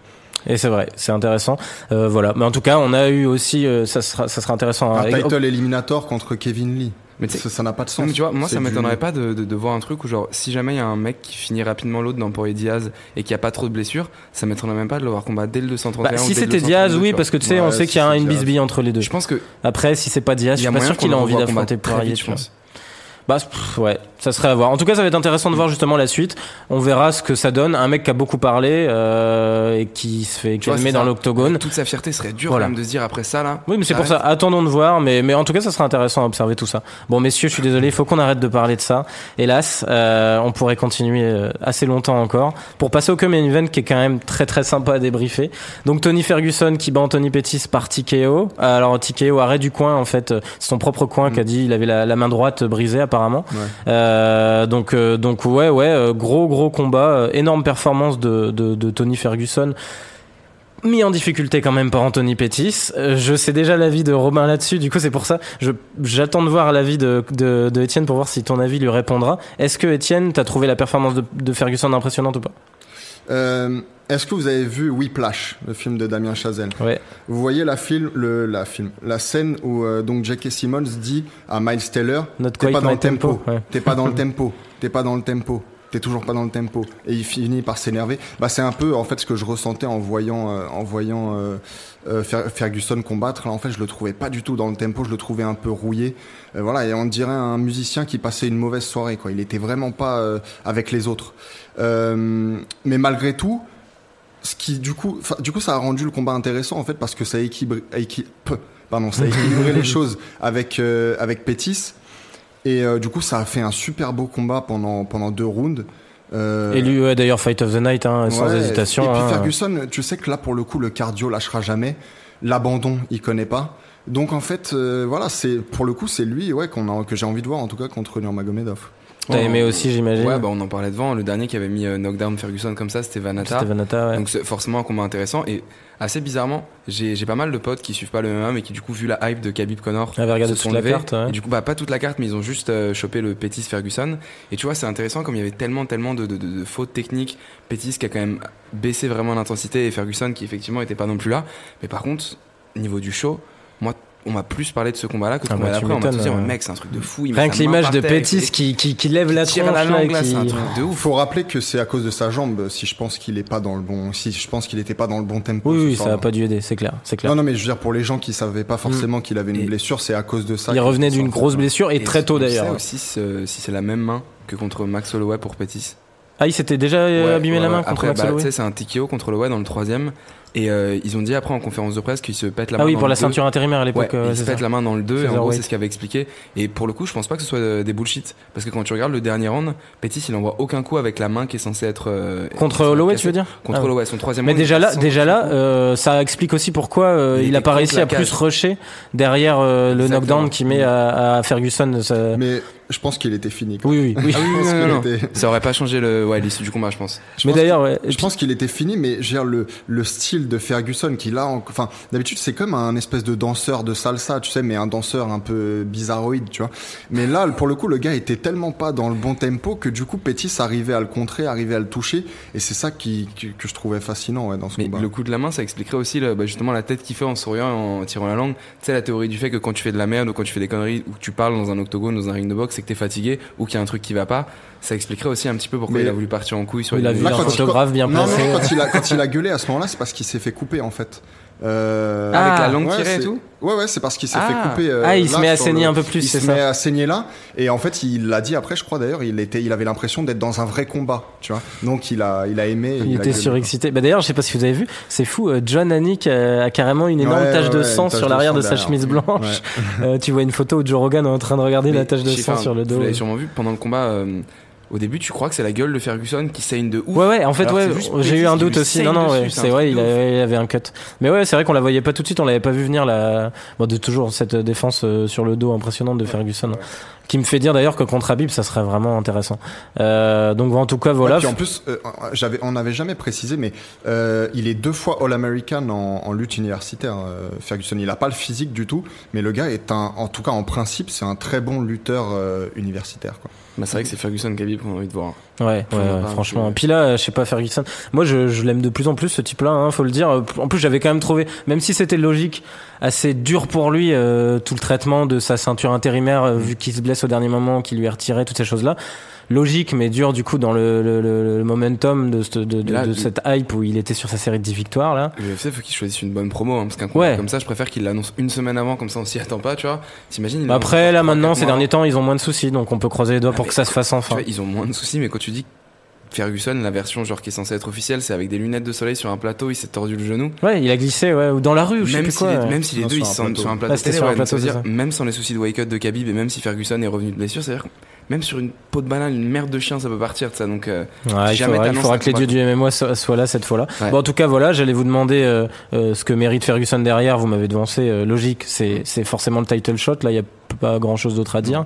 [0.45, 1.57] Et c'est vrai, c'est intéressant.
[1.91, 4.53] Euh, voilà, mais en tout cas, on a eu aussi, euh, ça sera, ça sera
[4.53, 4.93] intéressant.
[4.93, 5.01] Un hein.
[5.01, 6.91] Avec- title éliminator contre Kevin Lee.
[7.19, 7.99] Mais ça ça n'a pas de sens.
[7.99, 10.03] Non, mais tu vois, moi ça du- m'étonnerait pas de, de, de voir un truc
[10.03, 12.53] où genre si jamais il y a un mec qui finit rapidement l'autre dans Poirier
[12.53, 15.23] Diaz et qui a pas trop de blessures, ça m'étonnerait même pas de le voir
[15.23, 16.12] combattre dès le 231.
[16.12, 18.01] Bah, si c'était 232, Diaz, oui, parce que tu sais, Ouais, on sait si qu'il
[18.01, 19.01] y a c'est une bisbille entre les deux.
[19.01, 21.17] Je pense que Après, si c'est pas Diaz, je suis a pas sûr qu'il a
[21.17, 22.15] envie d'affronter Poirier.
[22.15, 22.51] je pense.
[23.27, 24.69] Bah pff, ouais, ça serait à voir.
[24.69, 26.35] En tout cas, ça va être intéressant de voir justement la suite.
[26.69, 27.75] On verra ce que ça donne.
[27.75, 31.57] Un mec qui a beaucoup parlé euh, et qui se fait calmer dans l'octogone.
[31.57, 32.65] Toute sa fierté serait dur Voilà.
[32.65, 33.59] quand même de se dire après ça là.
[33.67, 34.17] Oui, mais c'est pour ça.
[34.17, 35.01] Attendons de voir.
[35.01, 36.84] Mais, mais en tout cas, ça sera intéressant à observer tout ça.
[37.09, 37.88] Bon, messieurs, je suis désolé.
[37.88, 39.05] Il faut qu'on arrête de parler de ça.
[39.38, 42.53] Hélas, euh, on pourrait continuer euh, assez longtemp encore.
[42.78, 45.51] Pour passer au main event qui est quand même très très sympa à débriefer.
[45.86, 48.49] Donc, Tony Ferguson qui bat Anthony Pettis par TKO.
[48.57, 50.32] Alors, TKO, arrêt du coin, en fait.
[50.32, 53.01] euh, C'est son propre coin qui a dit il avait la, la main droite brisée,
[53.18, 53.45] apparemment.
[53.51, 53.57] Ouais.
[53.88, 57.30] Euh, donc, euh, donc, ouais, ouais, euh, gros gros combat.
[57.34, 59.74] énorme performance de, de, de Tony Ferguson
[60.84, 62.91] mis en difficulté quand même par Anthony Pettis.
[62.95, 65.39] Je sais déjà l'avis de Robin là-dessus, du coup c'est pour ça.
[66.03, 69.39] J'attends de voir l'avis de, de, pour voir si ton avis lui répondra.
[69.57, 72.51] Est-ce que Étienne, t'as trouvé la performance de, de Ferguson impressionnante ou pas?
[73.32, 76.70] Euh, Est-ce que vous avez vu Whiplash, le film de Damien Chazelle?
[76.80, 77.01] Ouais.
[77.28, 80.49] Vous voyez la film, le, la film, la scène où euh, donc J.K.
[80.49, 83.62] Simmons dit à Miles Taylor, Not t'es pas dans le tempo, tempo, ouais.
[83.70, 86.49] t'es pas dans le tempo, t'es pas dans le tempo, t'es toujours pas dans le
[86.49, 88.18] tempo, et il finit par s'énerver.
[88.39, 91.36] Bah c'est un peu en fait ce que je ressentais en voyant, euh, en voyant
[91.36, 91.58] euh,
[92.08, 93.45] euh, Fer- Ferguson combattre.
[93.47, 95.43] Là en fait je le trouvais pas du tout dans le tempo, je le trouvais
[95.43, 96.16] un peu rouillé.
[96.55, 99.34] Euh, voilà et on dirait un musicien qui passait une mauvaise soirée quoi.
[99.34, 101.34] Il était vraiment pas euh, avec les autres.
[101.78, 103.62] Euh, mais malgré tout
[104.41, 107.15] ce qui du coup, du coup, ça a rendu le combat intéressant en fait parce
[107.15, 107.81] que ça équilibre,
[108.89, 111.93] pardon, ça équilibré les choses avec euh, avec Pétis
[112.65, 115.85] et euh, du coup, ça a fait un super beau combat pendant pendant deux rounds.
[116.33, 119.03] Euh, Élu ouais, d'ailleurs Fight of the Night, hein, sans ouais, hésitation.
[119.03, 119.29] Et puis hein.
[119.29, 121.95] Ferguson, tu sais que là pour le coup, le cardio lâchera jamais,
[122.41, 123.77] l'abandon, il connaît pas.
[124.07, 127.41] Donc en fait, voilà, c'est pour le coup, c'est lui, ouais, qu'on que j'ai envie
[127.41, 128.89] de voir en tout cas contre Nurmagomedov.
[129.30, 130.25] T'as aimé aussi, j'imagine.
[130.25, 131.13] Ouais, bah on en parlait devant.
[131.13, 133.55] Le dernier qui avait mis euh, knockdown Ferguson comme ça, c'était Vanata.
[133.59, 134.17] C'était Vanata, ouais.
[134.17, 135.63] Donc c'est forcément un combat intéressant et
[135.99, 138.71] assez bizarrement, j'ai j'ai pas mal de potes qui suivent pas le MMA mais qui
[138.71, 140.91] du coup vu la hype de Khabib Connor Avait regardé se toute sont la levés.
[140.91, 141.30] carte, ouais.
[141.30, 143.34] Et du coup bah pas toute la carte mais ils ont juste euh, chopé le
[143.34, 144.17] Pétis Ferguson
[144.51, 146.65] et tu vois c'est intéressant comme il y avait tellement tellement de, de, de- de
[146.65, 148.39] fautes techniques Pétis qui a quand même
[148.73, 151.45] baissé vraiment l'intensité et Ferguson qui effectivement était pas non plus là
[151.82, 152.38] mais par contre
[152.75, 153.39] niveau du show
[153.82, 153.95] moi
[154.28, 155.99] on m'a plus parlé de ce combat là que de Ah combat bah, d'après on
[155.99, 158.51] m'a dit mec c'est un truc de fou il Rien que l'image de Pétis fait-
[158.51, 160.82] qui, qui, qui lève la tire tronche la langue là qui- c'est un truc de
[160.82, 162.69] Il ouf faut rappeler que c'est à cause de sa jambe.
[162.69, 165.07] Si je pense qu'il est pas dans le bon, si je pense qu'il était pas
[165.07, 165.71] dans le bon tempo.
[165.71, 167.32] Oui, oui, ça a pas dû aider, c'est clair, c'est clair.
[167.32, 169.51] Non, non, mais je veux dire pour les gens qui savaient pas forcément qu'il avait
[169.51, 170.71] une Et- blessure, c'est à cause de ça.
[170.73, 172.75] il revenait d'une grosse blessure et, très tôt d'ailleurs.
[172.75, 173.19] aussi si
[173.61, 175.95] c'est la même main que contre Max Holloway pour Pétis
[176.39, 177.84] Ah, il s'était déjà euh, Ouais, abîmé ouais, la main ouais.
[177.84, 180.11] contre Après, Max bah, Holloway tu sais, c'est un TKO contre le dans le troisième.
[180.56, 182.84] Et euh, ils ont dit après en conférence de presse qu'ils se pètent la main.
[182.84, 183.22] Ah oui, dans pour le la deux.
[183.22, 184.14] ceinture intérimaire à l'époque.
[184.14, 185.76] euh, ils se pètent la main dans le 2 et en gros c'est ce qu'il
[185.76, 186.28] avait expliqué.
[186.56, 188.34] Et pour le coup, je pense pas que ce soit euh, des bullshit.
[188.54, 191.30] Parce que quand tu regardes le dernier round, Pettis il envoie aucun coup avec la
[191.30, 192.06] main qui est censée être.
[192.10, 193.86] euh, Contre censée Holloway, être tu veux dire Contre Ah ouais.
[193.86, 197.06] Holloway, son troisième Mais round, déjà il là, déjà là, euh, ça explique aussi pourquoi
[197.08, 198.78] euh, Il il a pas réussi à plus rusher
[199.14, 202.02] derrière euh, le knockdown qu'il met à, à Ferguson.
[202.02, 203.78] ça- Mais je pense qu'il était fini.
[203.78, 203.91] quoi.
[203.91, 204.34] Oui, oui, oui.
[204.36, 205.02] Ah oui, non, non, non.
[205.02, 207.22] était- Ça aurait pas changé ouais, l'issue du combat, je pense.
[207.38, 207.88] Je Mais d'ailleurs.
[208.08, 210.04] Je pense qu'il était fini, mais le, le
[210.38, 213.93] style de Ferguson qui là, en- enfin, d'habitude c'est comme un espèce de danseur de
[213.93, 216.71] salsa, tu sais, mais un danseur un peu bizarroïde, tu vois.
[217.11, 219.89] Mais là, pour le coup, le gars était tellement pas dans le bon tempo que
[219.89, 223.27] du coup, Pétis arrivait à le contrer, arrivait à le toucher, et c'est ça qui,
[223.35, 224.99] qui- que je trouvais fascinant ouais, dans ce Mais combat.
[224.99, 227.25] le coup de la main, ça expliquerait aussi le- bah, justement la tête qu'il fait
[227.25, 227.67] en souriant
[228.01, 228.53] en tirant la langue.
[228.53, 230.43] Tu sais, la théorie du fait que quand tu fais de la merde ou quand
[230.43, 232.53] tu fais des conneries ou que tu parles dans un octogone, dans un ring de
[232.53, 234.47] boxe, c'est que t'es fatigué ou qu'il y a un truc qui va pas.
[234.82, 236.97] Ça expliquerait aussi un petit peu pourquoi Mais- il a voulu partir en couille sur
[236.99, 238.47] Il a vu un quand il- photographe bien non, placé.
[238.47, 240.39] non, quand il a quand il a gueulé à ce moment-là, c'est parce qu'il s'est
[240.39, 241.21] fait couper en fait.
[241.63, 244.38] Euh, Ah, avec la langue ouais, tirée et tout Ouais, ouais, c'est parce qu'il s'est
[244.39, 244.47] Ah.
[244.47, 244.91] fait couper.
[244.91, 246.53] euh, Ah, il se met à saigner le- un peu plus, Il c'est se ça.
[246.53, 247.25] met à saigner là,
[247.57, 250.21] et en fait, il l'a dit après, je crois d'ailleurs, il était, il avait l'impression
[250.21, 251.63] d'être dans un vrai combat, tu vois.
[251.82, 252.99] Donc, il a, il a aimé.
[253.03, 253.89] Il a était surexcité.
[253.89, 255.49] Bah d'ailleurs, je sais pas si vous avez vu, c'est fou.
[255.49, 258.61] euh, John Hannick a carrément une énorme Ouais, tache de ouais, sang sur l'arrière de
[258.61, 259.63] sa chemise blanche.
[260.03, 262.21] Euh, tu vois une photo où Joe Rogan est en train de regarder la tache
[262.21, 262.95] de sang sur le dos.
[262.97, 264.23] Vous l'avez sûrement vu pendant le combat.
[264.91, 267.15] Euh, au début, tu crois que c'est la gueule de Ferguson qui saigne de ouf.
[267.15, 269.03] Ouais ouais en fait ouais j'ai eu un doute aussi.
[269.03, 270.79] non non ouais, c'est vrai il avait, il avait un cut.
[271.21, 272.83] Mais ouais c'est vrai qu'on la voyait pas tout de suite on l'avait pas vu
[272.83, 276.71] venir la bon, de toujours cette défense euh, sur le dos impressionnante de Ferguson
[277.28, 279.59] qui me fait dire d'ailleurs que contre Habib ça serait vraiment intéressant
[279.99, 281.97] euh, donc en tout cas voilà Ouais, puis en plus, euh,
[282.34, 283.73] j'avais, on n'avait jamais précisé, mais
[284.07, 287.15] euh, il est deux fois All-American en, en lutte universitaire.
[287.17, 289.03] euh, Ferguson, il a pas le physique du tout,
[289.34, 292.28] mais le gars est un, en tout cas en principe, c'est un très bon lutteur
[292.32, 293.39] euh, universitaire.
[293.41, 293.51] Quoi.
[293.78, 295.34] Bah, c'est vrai que c'est Ferguson Khabib qu'on a envie de voir.
[295.59, 296.71] Ouais, ouais, franchement.
[296.73, 297.84] Puis là, je sais pas, Ferguson.
[298.11, 300.43] Moi, je, je l'aime de plus en plus, ce type-là, hein, faut le dire.
[300.57, 302.63] En plus, j'avais quand même trouvé, même si c'était logique,
[303.01, 306.93] assez dur pour lui, euh, tout le traitement de sa ceinture intérimaire, euh, vu qu'il
[306.93, 308.95] se blesse au dernier moment, qu'il lui est retiré, toutes ces choses-là.
[309.49, 312.91] logique mais dur du coup dans le, le, le- le momentum de, ce- de, de-
[312.93, 315.32] Là, de il- cette hype où il était sur sa série de 10 victoires là.
[315.38, 317.38] Le UFC, faut qu'il choisisse une bonne promo, hein, parce qu'un combat Ouais.
[317.38, 319.78] comme ça, je préfère qu'il l'annonce une semaine avant, comme ça on s'y attend pas,
[319.78, 320.01] tu vois.
[320.30, 322.99] T'imagines Bah après là maintenant ces derniers temps ils ont moins de soucis donc on
[322.99, 324.36] peut croiser les doigts Ah, pour mais- que ça se fasse enfin.
[324.36, 325.65] vois, ils ont moins de soucis, mais quand tu dis
[326.32, 329.15] Ferguson, la version genre qui est censée être officielle, c'est avec des lunettes de soleil
[329.15, 330.51] sur un plateau, il s'est tordu le genou.
[330.63, 332.38] Ouais il a glissé ouais ou dans la rue ou je sais Même plus si,
[332.39, 332.53] quoi.
[332.65, 334.36] les, même si les Non, deux ils sont sur un plateau télé, sur un ouais,
[334.36, 337.07] plateau, dire, même sans les soucis de wake-up de Khabib et même si Ferguson est
[337.07, 337.86] revenu de blessure, c'est-à-dire
[338.30, 340.65] même sur une peau de banane, une merde de chien, ça peut partir de ça.
[340.67, 343.47] Donc, euh, Ouais, il jamais faudra, il que les dieux du MMA so- soient là
[343.47, 343.88] cette fois-là.
[344.01, 344.11] Ouais.
[344.11, 347.38] Bon, en tout cas, voilà, j'allais vous demander euh, euh, ce que mérite Ferguson derrière.
[347.38, 348.01] Vous m'avez devancé.
[348.09, 350.15] euh, logique, c'est c'est forcément le title shot.
[350.23, 350.43] Là, il y a
[350.76, 351.86] pas grand-chose d'autre à dire.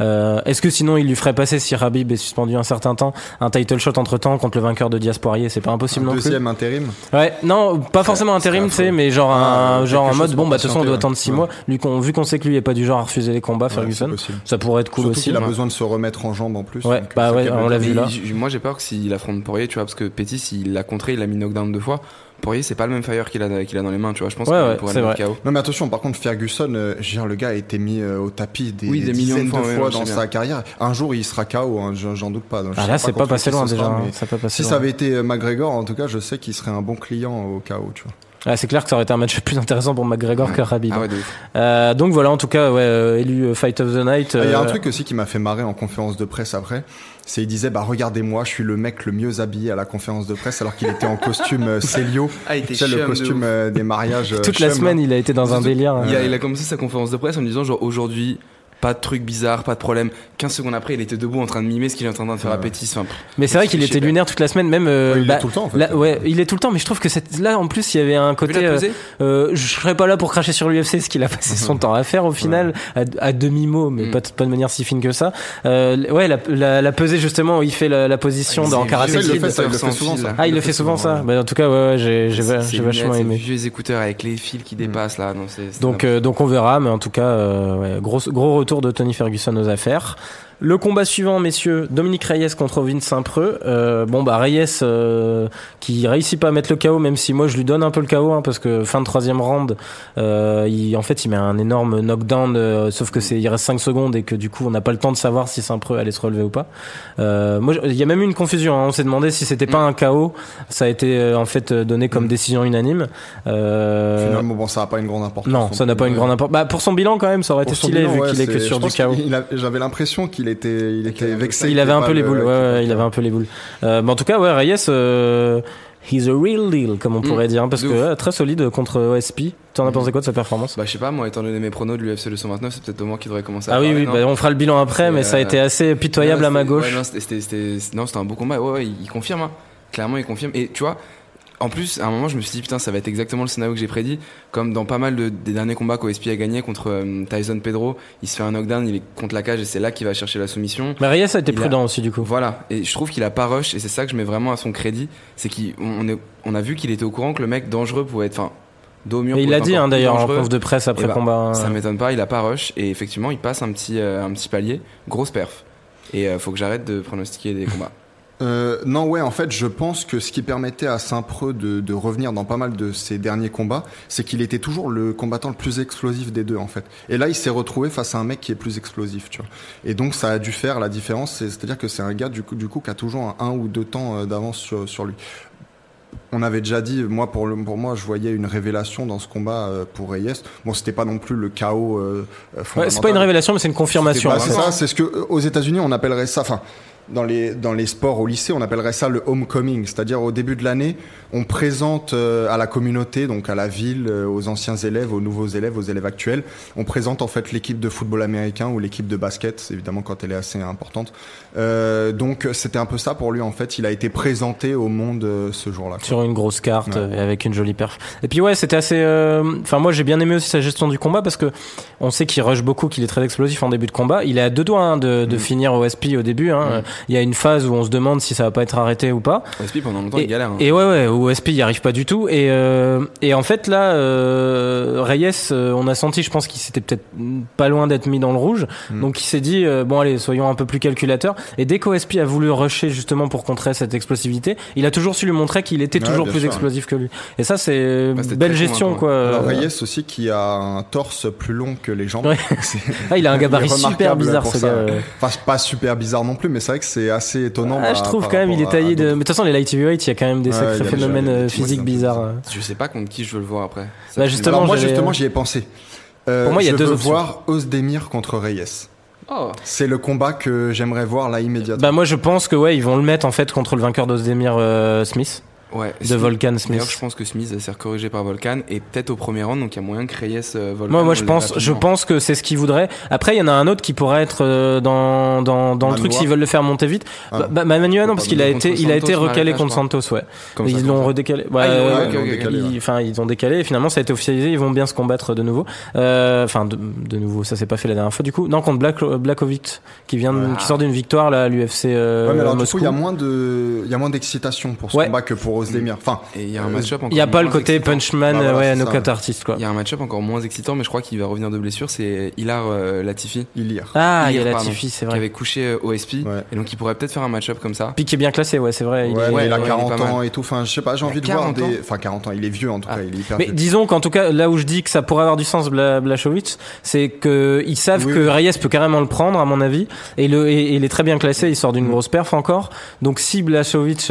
[0.00, 3.12] Euh, Est-ce que sinon, il lui ferait passer si Rabib est suspendu un certain temps
[3.40, 5.48] un title shot entre temps contre le vainqueur de Diaz Poirier?
[5.48, 6.24] C'est pas impossible Un non plus.
[6.24, 6.88] deuxième intérim?
[7.12, 10.18] Ouais, non, pas forcément intérim, tu sais, mais genre Ah, un, quelque genre en chose
[10.18, 11.36] mode bon, bah de toute façon, on doit attendre 6 ouais.
[11.36, 11.48] mois.
[11.68, 13.66] Lui, qu'on- vu qu'on sait que lui est pas du genre à refuser les combats,
[13.66, 14.10] Ouais, Ferguson,
[14.44, 15.24] ça pourrait être cool Surtout aussi.
[15.30, 15.46] qu'il a Ouais.
[15.46, 16.84] besoin de se remettre en jambe en plus.
[16.84, 18.06] Ouais, bah ouais, on l'a vu là.
[18.08, 20.82] il- moi j'ai peur que s'il affronte Poirier, tu vois, parce que Petit, s'il l'a
[20.82, 22.00] contré, il l'a mis knockdown deux fois.
[22.42, 24.28] Poirier, c'est pas le même fire qu'il a, qu'il a dans les mains, tu vois.
[24.28, 25.36] Je pense Ouais, qu'il ouais, pourrait le mettre KO.
[25.44, 28.00] Non mais attention, par contre Ferguson, euh, je veux dire, le gars a été mis
[28.00, 30.26] euh, au tapis des, Oui, des millions de fois, de ouais, fois je dans sa
[30.26, 30.62] carrière.
[30.80, 32.62] Un jour il sera KO, hein, j'en j'en doute pas.
[32.62, 33.84] Donc, Ah là, c'est pas passé loin ce déjà.
[33.86, 34.02] sera, hein.
[34.12, 34.70] Ça Si loin.
[34.70, 37.32] ça avait été euh, McGregor, en tout cas, je sais qu'il serait un bon client
[37.44, 38.12] au KO, tu vois.
[38.44, 40.92] Ah, c'est clair que ça aurait été un match plus intéressant pour McGregor que Rabib.
[40.96, 41.32] Ah ouais, ouf.
[41.54, 44.34] Euh, donc voilà, en tout cas, ouais, euh, élu Fight of the Night.
[44.34, 46.52] Ah, Il y a un truc aussi qui m'a fait marrer en conférence de presse
[46.54, 46.82] après.
[47.24, 50.26] C'est il disait bah regardez-moi, je suis le mec le mieux habillé à la conférence
[50.26, 52.28] de presse alors qu'il était en costume euh, Célio.
[52.48, 54.32] Ah, il Tu sais, le costume euh, des mariages.
[54.32, 55.04] euh, toute la semaine, là.
[55.04, 56.02] il a été dans un délire.
[56.06, 58.38] Il a, il a commencé sa conférence de presse en disant genre aujourd'hui
[58.82, 60.10] pas de trucs bizarres, pas de problème.
[60.36, 62.26] 15 secondes après, il était debout en train de mimer ce qu'il est en train
[62.26, 62.60] de faire à Ouais.
[62.60, 62.88] Pétis.
[62.90, 64.86] Enfin, pff, Mais c'est vrai qu'il était lunaire toute la semaine, même.
[64.88, 65.78] euh, Ouais, il bah, est tout le temps en fait.
[65.78, 67.94] là, ouais, il est tout le temps, mais je trouve que cette, là, en plus,
[67.94, 68.66] il y avait un côté.
[68.66, 68.78] euh,
[69.20, 71.94] euh, je serais pas là pour cracher sur l'UFC, ce qu'il a passé son temps
[71.94, 74.10] à faire au final, à, à demi mot, mais Mm.
[74.10, 75.32] pas, de, pas de manière si fine que ça.
[75.64, 78.88] Euh, ouais, la, la, la pesée justement où il fait la, la position dans C'est
[78.90, 79.40] Karate il le Kid.
[79.40, 80.34] fait, ça, il le sans fait souvent, ça.
[80.38, 81.22] Ah, il le fait souvent ça.
[81.24, 83.36] Bah, en tout cas, ouais, ouais, j'ai vachement aimé.
[83.36, 85.34] vieux écouteurs avec les fils qui dépassent là.
[85.80, 87.36] Donc, euh, donc on verra, mais en tout cas,
[88.00, 90.16] gros, gros de Tony Ferguson aux affaires.
[90.64, 93.58] Le combat suivant, messieurs, Dominique Reyes contre Vince Saint-Preux.
[93.66, 95.48] Euh, bon, bah Reyes euh,
[95.80, 97.98] qui réussit pas à mettre le KO, même si moi je lui donne un peu
[98.00, 99.76] le KO, hein, parce que fin de troisième round,
[100.18, 103.80] euh, il, en fait, il met un énorme knockdown, sauf que c'est il reste 5
[103.80, 106.12] secondes et que du coup, on n'a pas le temps de savoir si Saint-Preux allait
[106.12, 106.66] se relever ou pas.
[107.18, 108.74] Moi, il y a même eu une confusion.
[108.80, 108.86] hein.
[108.86, 110.32] on s'est demandé si c'était pas un KO.
[110.68, 112.28] Ça a été en fait donné comme Mm.
[112.28, 113.08] décision unanime.
[113.44, 115.52] Finalement, bon, ça n'a pas une grande importance.
[115.52, 116.52] non, ça n'a pas une grande importance.
[116.52, 118.40] Bah, pour son bilan, quand même, ça aurait été Pour stylé, bilan, vu ouais, qu'il
[118.40, 118.86] est que sur du
[119.34, 121.70] a- J'avais l'impression qu'il était, il était vexé.
[121.70, 123.46] Il avait ait un peu les le- boules, ouais, il avait un peu les boules.
[123.82, 125.60] Mais en tout cas, ouais, Reyes, euh,
[126.10, 128.68] he's a real deal, comme on Mm, pourrait dire, parce de que ouais, très solide
[128.70, 129.54] contre OSP.
[129.74, 129.92] T'en as Mm.
[129.92, 130.76] pensé quoi de sa performance?
[130.76, 133.18] Bah, je sais pas, moi, étant donné mes pronos de l'UFC 229, c'est peut-être moi
[133.18, 135.10] qui devrait commencer à Ah oui, parler, oui, non bah, on fera le bilan après,
[135.10, 136.86] mais ça a euh, été assez pitoyable à ma gauche.
[136.86, 138.60] ouais, non, c'était, c'était- c'était- non, c'était un beau combat.
[138.60, 139.42] Ouais, ouais, il, il confirme.
[139.42, 139.50] hein.
[139.92, 140.52] Clairement, il confirme.
[140.54, 140.96] Et tu vois,
[141.62, 143.48] en plus, à un moment, je me suis dit, putain, ça va être exactement le
[143.48, 144.18] scénario que j'ai prédit.
[144.50, 147.96] Comme dans pas mal de, des derniers combats qu'OSP a gagné contre euh, Tyson Pedro,
[148.22, 150.14] il se fait un knockdown, il est contre la cage et c'est là qu'il va
[150.14, 150.94] chercher la soumission.
[151.00, 152.22] Mais Reyes a été Il a- prudent aussi, du coup.
[152.24, 154.52] Voilà, et je trouve qu'il a pas rush, et c'est ça que je mets vraiment
[154.52, 155.08] à son crédit.
[155.36, 158.04] C'est qu'on on est- on a vu qu'il était au courant que le mec dangereux
[158.04, 158.38] pouvait être.
[158.38, 158.52] Enfin,
[159.06, 159.36] dos mur.
[159.38, 161.32] Et il l'a dit, hein, d'ailleurs, en conf de presse après Eh bah, combat.
[161.34, 161.54] hein.
[161.54, 164.30] Ça m'étonne pas, il a pas rush, et effectivement, il passe un petit, euh, un
[164.32, 165.64] petit palier, grosse perf.
[166.12, 167.90] Et euh, faut que j'arrête de pronostiquer des combats.
[168.42, 171.94] Euh, non, ouais, en fait, je pense que ce qui permettait à Saint-Preux de, de
[171.94, 175.54] revenir dans pas mal de ses derniers combats, c'est qu'il était toujours le combattant le
[175.54, 176.84] plus explosif des deux, en fait.
[177.08, 179.46] Et là, il s'est retrouvé face à un mec qui est plus explosif, tu vois.
[179.84, 181.32] Et donc, ça a dû faire la différence.
[181.36, 183.50] c'est- C'est-à-dire que c'est un gars, du coup, du coup, qui a toujours un, un
[183.52, 185.14] ou deux temps euh, d'avance sur, sur lui.
[186.34, 189.28] On avait déjà dit, moi pour, le, pour moi, je voyais une révélation dans ce
[189.28, 190.42] combat euh, pour Reyes.
[190.64, 191.98] Bon, c'était pas non plus le chaos.
[191.98, 192.26] Euh,
[192.76, 194.30] Ouais, c'est pas une révélation, mais c'est une confirmation.
[194.30, 194.42] Bah, hein.
[194.44, 196.40] c'est ça, c'est ce que aux États-Unis on appellerait ça.
[196.42, 196.60] Enfin,
[197.08, 200.56] dans les dans les sports au lycée, on appellerait ça le homecoming, c'est-à-dire au début
[200.56, 200.96] de l'année,
[201.32, 205.20] on présente euh, à la communauté, donc à la ville, euh, aux anciens élèves, aux
[205.20, 206.42] nouveaux élèves, aux élèves actuels,
[206.76, 210.32] on présente en fait l'équipe de football américain ou l'équipe de basket, évidemment quand elle
[210.32, 211.12] est assez importante.
[211.56, 213.78] Euh, donc c'était un peu ça pour lui en fait.
[213.78, 215.96] Il a été présenté au monde euh, ce jour-là.
[216.02, 217.16] sur une grosse carte Ouais.
[217.16, 217.98] et avec une jolie perf.
[218.22, 218.96] Et puis ouais, c'était assez.
[218.98, 221.50] euh, Enfin moi j'ai bien aimé aussi sa gestion du combat parce que
[222.00, 224.24] on sait qu'il rush beaucoup, qu'il est très explosif en début de combat.
[224.24, 225.38] Il est à deux doigts hein, de, de Mm.
[225.38, 226.50] finir au SP au début.
[226.50, 226.80] Hein.
[226.80, 226.82] Mm.
[227.08, 229.12] Il y a une phase où on se demande si ça va pas être arrêté
[229.12, 229.42] ou pas.
[229.62, 230.50] OSP pendant longtemps, Et, il galère.
[230.50, 230.56] hein.
[230.60, 232.28] et ouais ouais, au SP il y arrive pas du tout.
[232.28, 236.60] Et euh, et en fait là, euh, Reyes, euh, on a senti, je pense qu'il
[236.60, 237.04] s'était peut-être
[237.56, 238.66] pas loin d'être mis dans le rouge.
[238.90, 239.00] Mm.
[239.00, 241.34] Donc il s'est dit euh, bon allez, soyons un peu plus calculateurs.
[241.58, 245.26] Et dès qu'OSP a voulu rusher justement pour contrer cette explosivité, il a toujours su
[245.26, 246.46] lui montrer qu'il était Ouais, toujours plus sûr.
[246.48, 247.08] explosif que lui.
[247.38, 249.28] Et ça c'est Bah, belle gestion quoi.
[249.28, 252.26] Alors Reyes aussi qui a un torse plus long que les jambes.
[252.26, 252.38] Ouais.
[253.10, 254.72] Ah, il a un gabarit super bizarre ce gars.
[255.20, 257.78] Enfin, pas super bizarre non plus, mais c'est vrai que c'est assez étonnant.
[257.80, 259.04] Ah, bah, je trouve par quand même, il est taillé de.
[259.06, 260.78] Mais de toute façon, les light heavyweight, il y a quand même des Ouais, sacrés
[260.80, 262.32] déjà phénomènes euh, physiques bizarres.
[262.54, 263.88] Je sais pas contre qui je veux le voir après.
[264.16, 265.66] Bah, justement, Alors moi justement j'y ai pensé.
[266.28, 267.10] Euh, Pour moi, il y a je deux veux options.
[267.10, 268.88] voir Ozdemir contre Reyes.
[269.28, 271.80] Oh, C'est le combat que j'aimerais voir là immédiatement.
[271.80, 274.06] Bah, moi, je pense que, ouais, ils vont le mettre en fait contre le vainqueur
[274.06, 275.42] d'Ozdemir euh, Smith,
[275.74, 275.94] ouais.
[276.00, 276.90] de Smith- Volkan D'ailleurs, Smith.
[276.90, 279.76] je pense que Smith s'est corrigé par Volkan et peut-être au premier round, donc il
[279.76, 280.92] y a moyen que Reyes euh, Volkan.
[280.92, 282.88] Moi, moi, je pense, je pense que c'est ce qu'ils voudraient.
[283.10, 285.96] Après, il y en a un autre qui pourrait être euh, dans dans, dans le
[285.96, 287.04] truc s'ils veulent le faire monter vite.
[287.30, 287.40] Ah.
[287.50, 289.72] Bah, bah, Manuel, non, parce qu'il a été, il a été recalé contre.
[289.74, 290.22] Santos, ouais.
[290.54, 291.44] Comme ça, ils l'ont redécalé.
[291.50, 292.30] Ouais, Ah, ils l'ont- ouais, ouais, ouais, ok, ils ok, l'ont ok.
[292.30, 292.68] décalé, ouais.
[292.72, 293.58] ils- Enfin, ils ont décalé.
[293.60, 294.50] Et finalement, ça a été officialisé.
[294.50, 295.64] Ils vont bien se combattre de nouveau.
[295.96, 298.22] Euh, Enfin, de, de nouveau, ça s'est pas fait la dernière fois.
[298.22, 301.48] Du coup, non, contre Black, Blackovic, qui vient, de- qui sort d'une victoire là à
[301.48, 303.98] l'UFC euh, Ouais, mais alors du coup il y a moins de il y a
[303.98, 305.56] moins d'excitation pour ce combat que pour
[305.92, 307.92] Enfin il y a un Euh, match-up encore Il y a pas le côté excitant.
[307.92, 309.54] punchman, Bah, voilà, ouais, knockout artist quoi.
[309.58, 311.58] Il y a un match-up encore moins excitant, mais je crois qu'il va revenir de
[311.58, 311.90] blessure.
[311.90, 313.90] C'est Hilar euh, Latifi Ilir.
[313.94, 315.16] Ah, il y a Hier, la pardon, Tiffy, c'est qui vrai.
[315.18, 316.24] avait couché euh, OSP.
[316.24, 316.42] Ouais.
[316.52, 317.92] Et donc il pourrait peut-être faire un match-up comme ça.
[317.96, 319.10] Puis qui est bien classé, ouais, c'est vrai.
[319.10, 320.12] il Ouais, est- mais il a ouais, il est 40 pas mal.
[320.12, 320.40] ans et tout.
[320.40, 321.78] Enfin, je sais pas, j'ai envie de voir 40 ans des.
[321.80, 322.96] Enfin, 40 ans, il est vieux en tout Ah.
[322.96, 323.54] cas, il est hyper Mais vieux.
[323.54, 326.00] disons qu'en tout cas, là où je dis que ça pourrait avoir du sens, Bla-
[326.00, 328.26] Blachowicz, c'est que ils savent Oui, que.
[328.28, 329.86] Reyes peut carrément le prendre, à mon avis,
[330.16, 331.90] et, le, et, et il est très bien classé, il sort d'une Mm.
[331.90, 332.70] grosse perf encore.
[333.02, 334.10] Donc si Blachowicz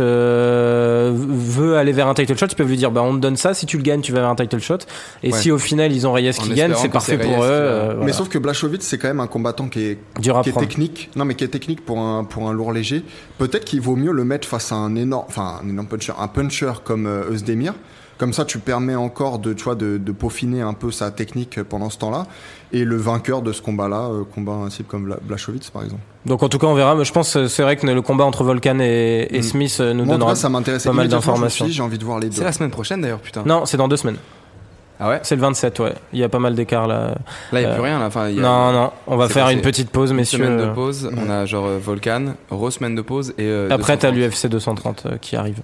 [1.42, 3.36] euh, veut aller vers un title shot, ils peuvent lui dire, bah on te donne
[3.38, 4.78] ça, si tu le gagnes, tu vas vers un title shot.
[5.24, 5.38] Et Ouais.
[5.38, 7.38] si au final ils ont Reyes En qui gagne, c'est que parfait pour Reyes eux.
[7.38, 8.14] qui va- euh, Mais voilà.
[8.14, 11.10] sauf que Blachowicz, c'est quand même un combattant qui est, Dur à qui est technique.
[11.16, 13.04] Non, mais qui est technique pour un, pour un lourd léger.
[13.38, 16.28] Peut-être qu'il vaut mieux le mettre face à un énorme, enfin, un énorme puncher, un
[16.28, 17.74] puncher comme euh, Özdemir.
[18.22, 21.64] Comme ça, tu permets encore de, tu vois, de, de peaufiner un peu sa technique
[21.64, 22.28] pendant ce temps-là.
[22.72, 26.04] Et le vainqueur de ce combat-là, euh, combat un type comme Bla- Blachowicz, par exemple.
[26.28, 26.94] Donc en tout cas, on verra.
[26.94, 29.42] Mais je pense que c'est vrai que le combat entre Volkan et, et Mm.
[29.42, 30.34] Smith euh, nous Moi, donnera.
[30.34, 31.66] cas, ça m'intéresse pas mal d'informations.
[31.68, 32.36] J'ai envie de voir les deux.
[32.36, 33.42] C'est la semaine prochaine d'ailleurs, putain.
[33.44, 34.18] Non, c'est dans deux semaines.
[35.04, 35.94] Ah ouais C'est le 27, ouais.
[36.14, 37.16] Il y a pas mal d'écart là.
[37.52, 37.98] Là, il n'y a Euh, plus rien.
[38.00, 38.06] Là.
[38.06, 40.38] Enfin, il y a Non, non, on va faire une petite pause, une messieurs.
[40.38, 41.10] semaine de pause.
[41.18, 43.46] On a genre euh, Volcan, re-semaine de pause et.
[43.48, 44.16] euh, Après, t'as 230.
[44.16, 45.60] l'UFC 230 euh, qui arrive.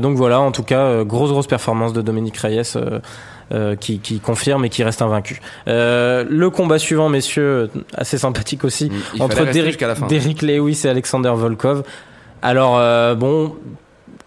[0.00, 2.62] Donc voilà, en tout cas, grosse grosse performance de Dominique Reyes
[3.80, 5.40] qui, qui confirme et qui reste invaincu.
[5.66, 9.44] Le combat suivant, messieurs, assez sympathique aussi, Mm, Il entre
[10.08, 11.82] Derrick, Lewis et Alexander Volkov.
[12.42, 13.56] Alors bon.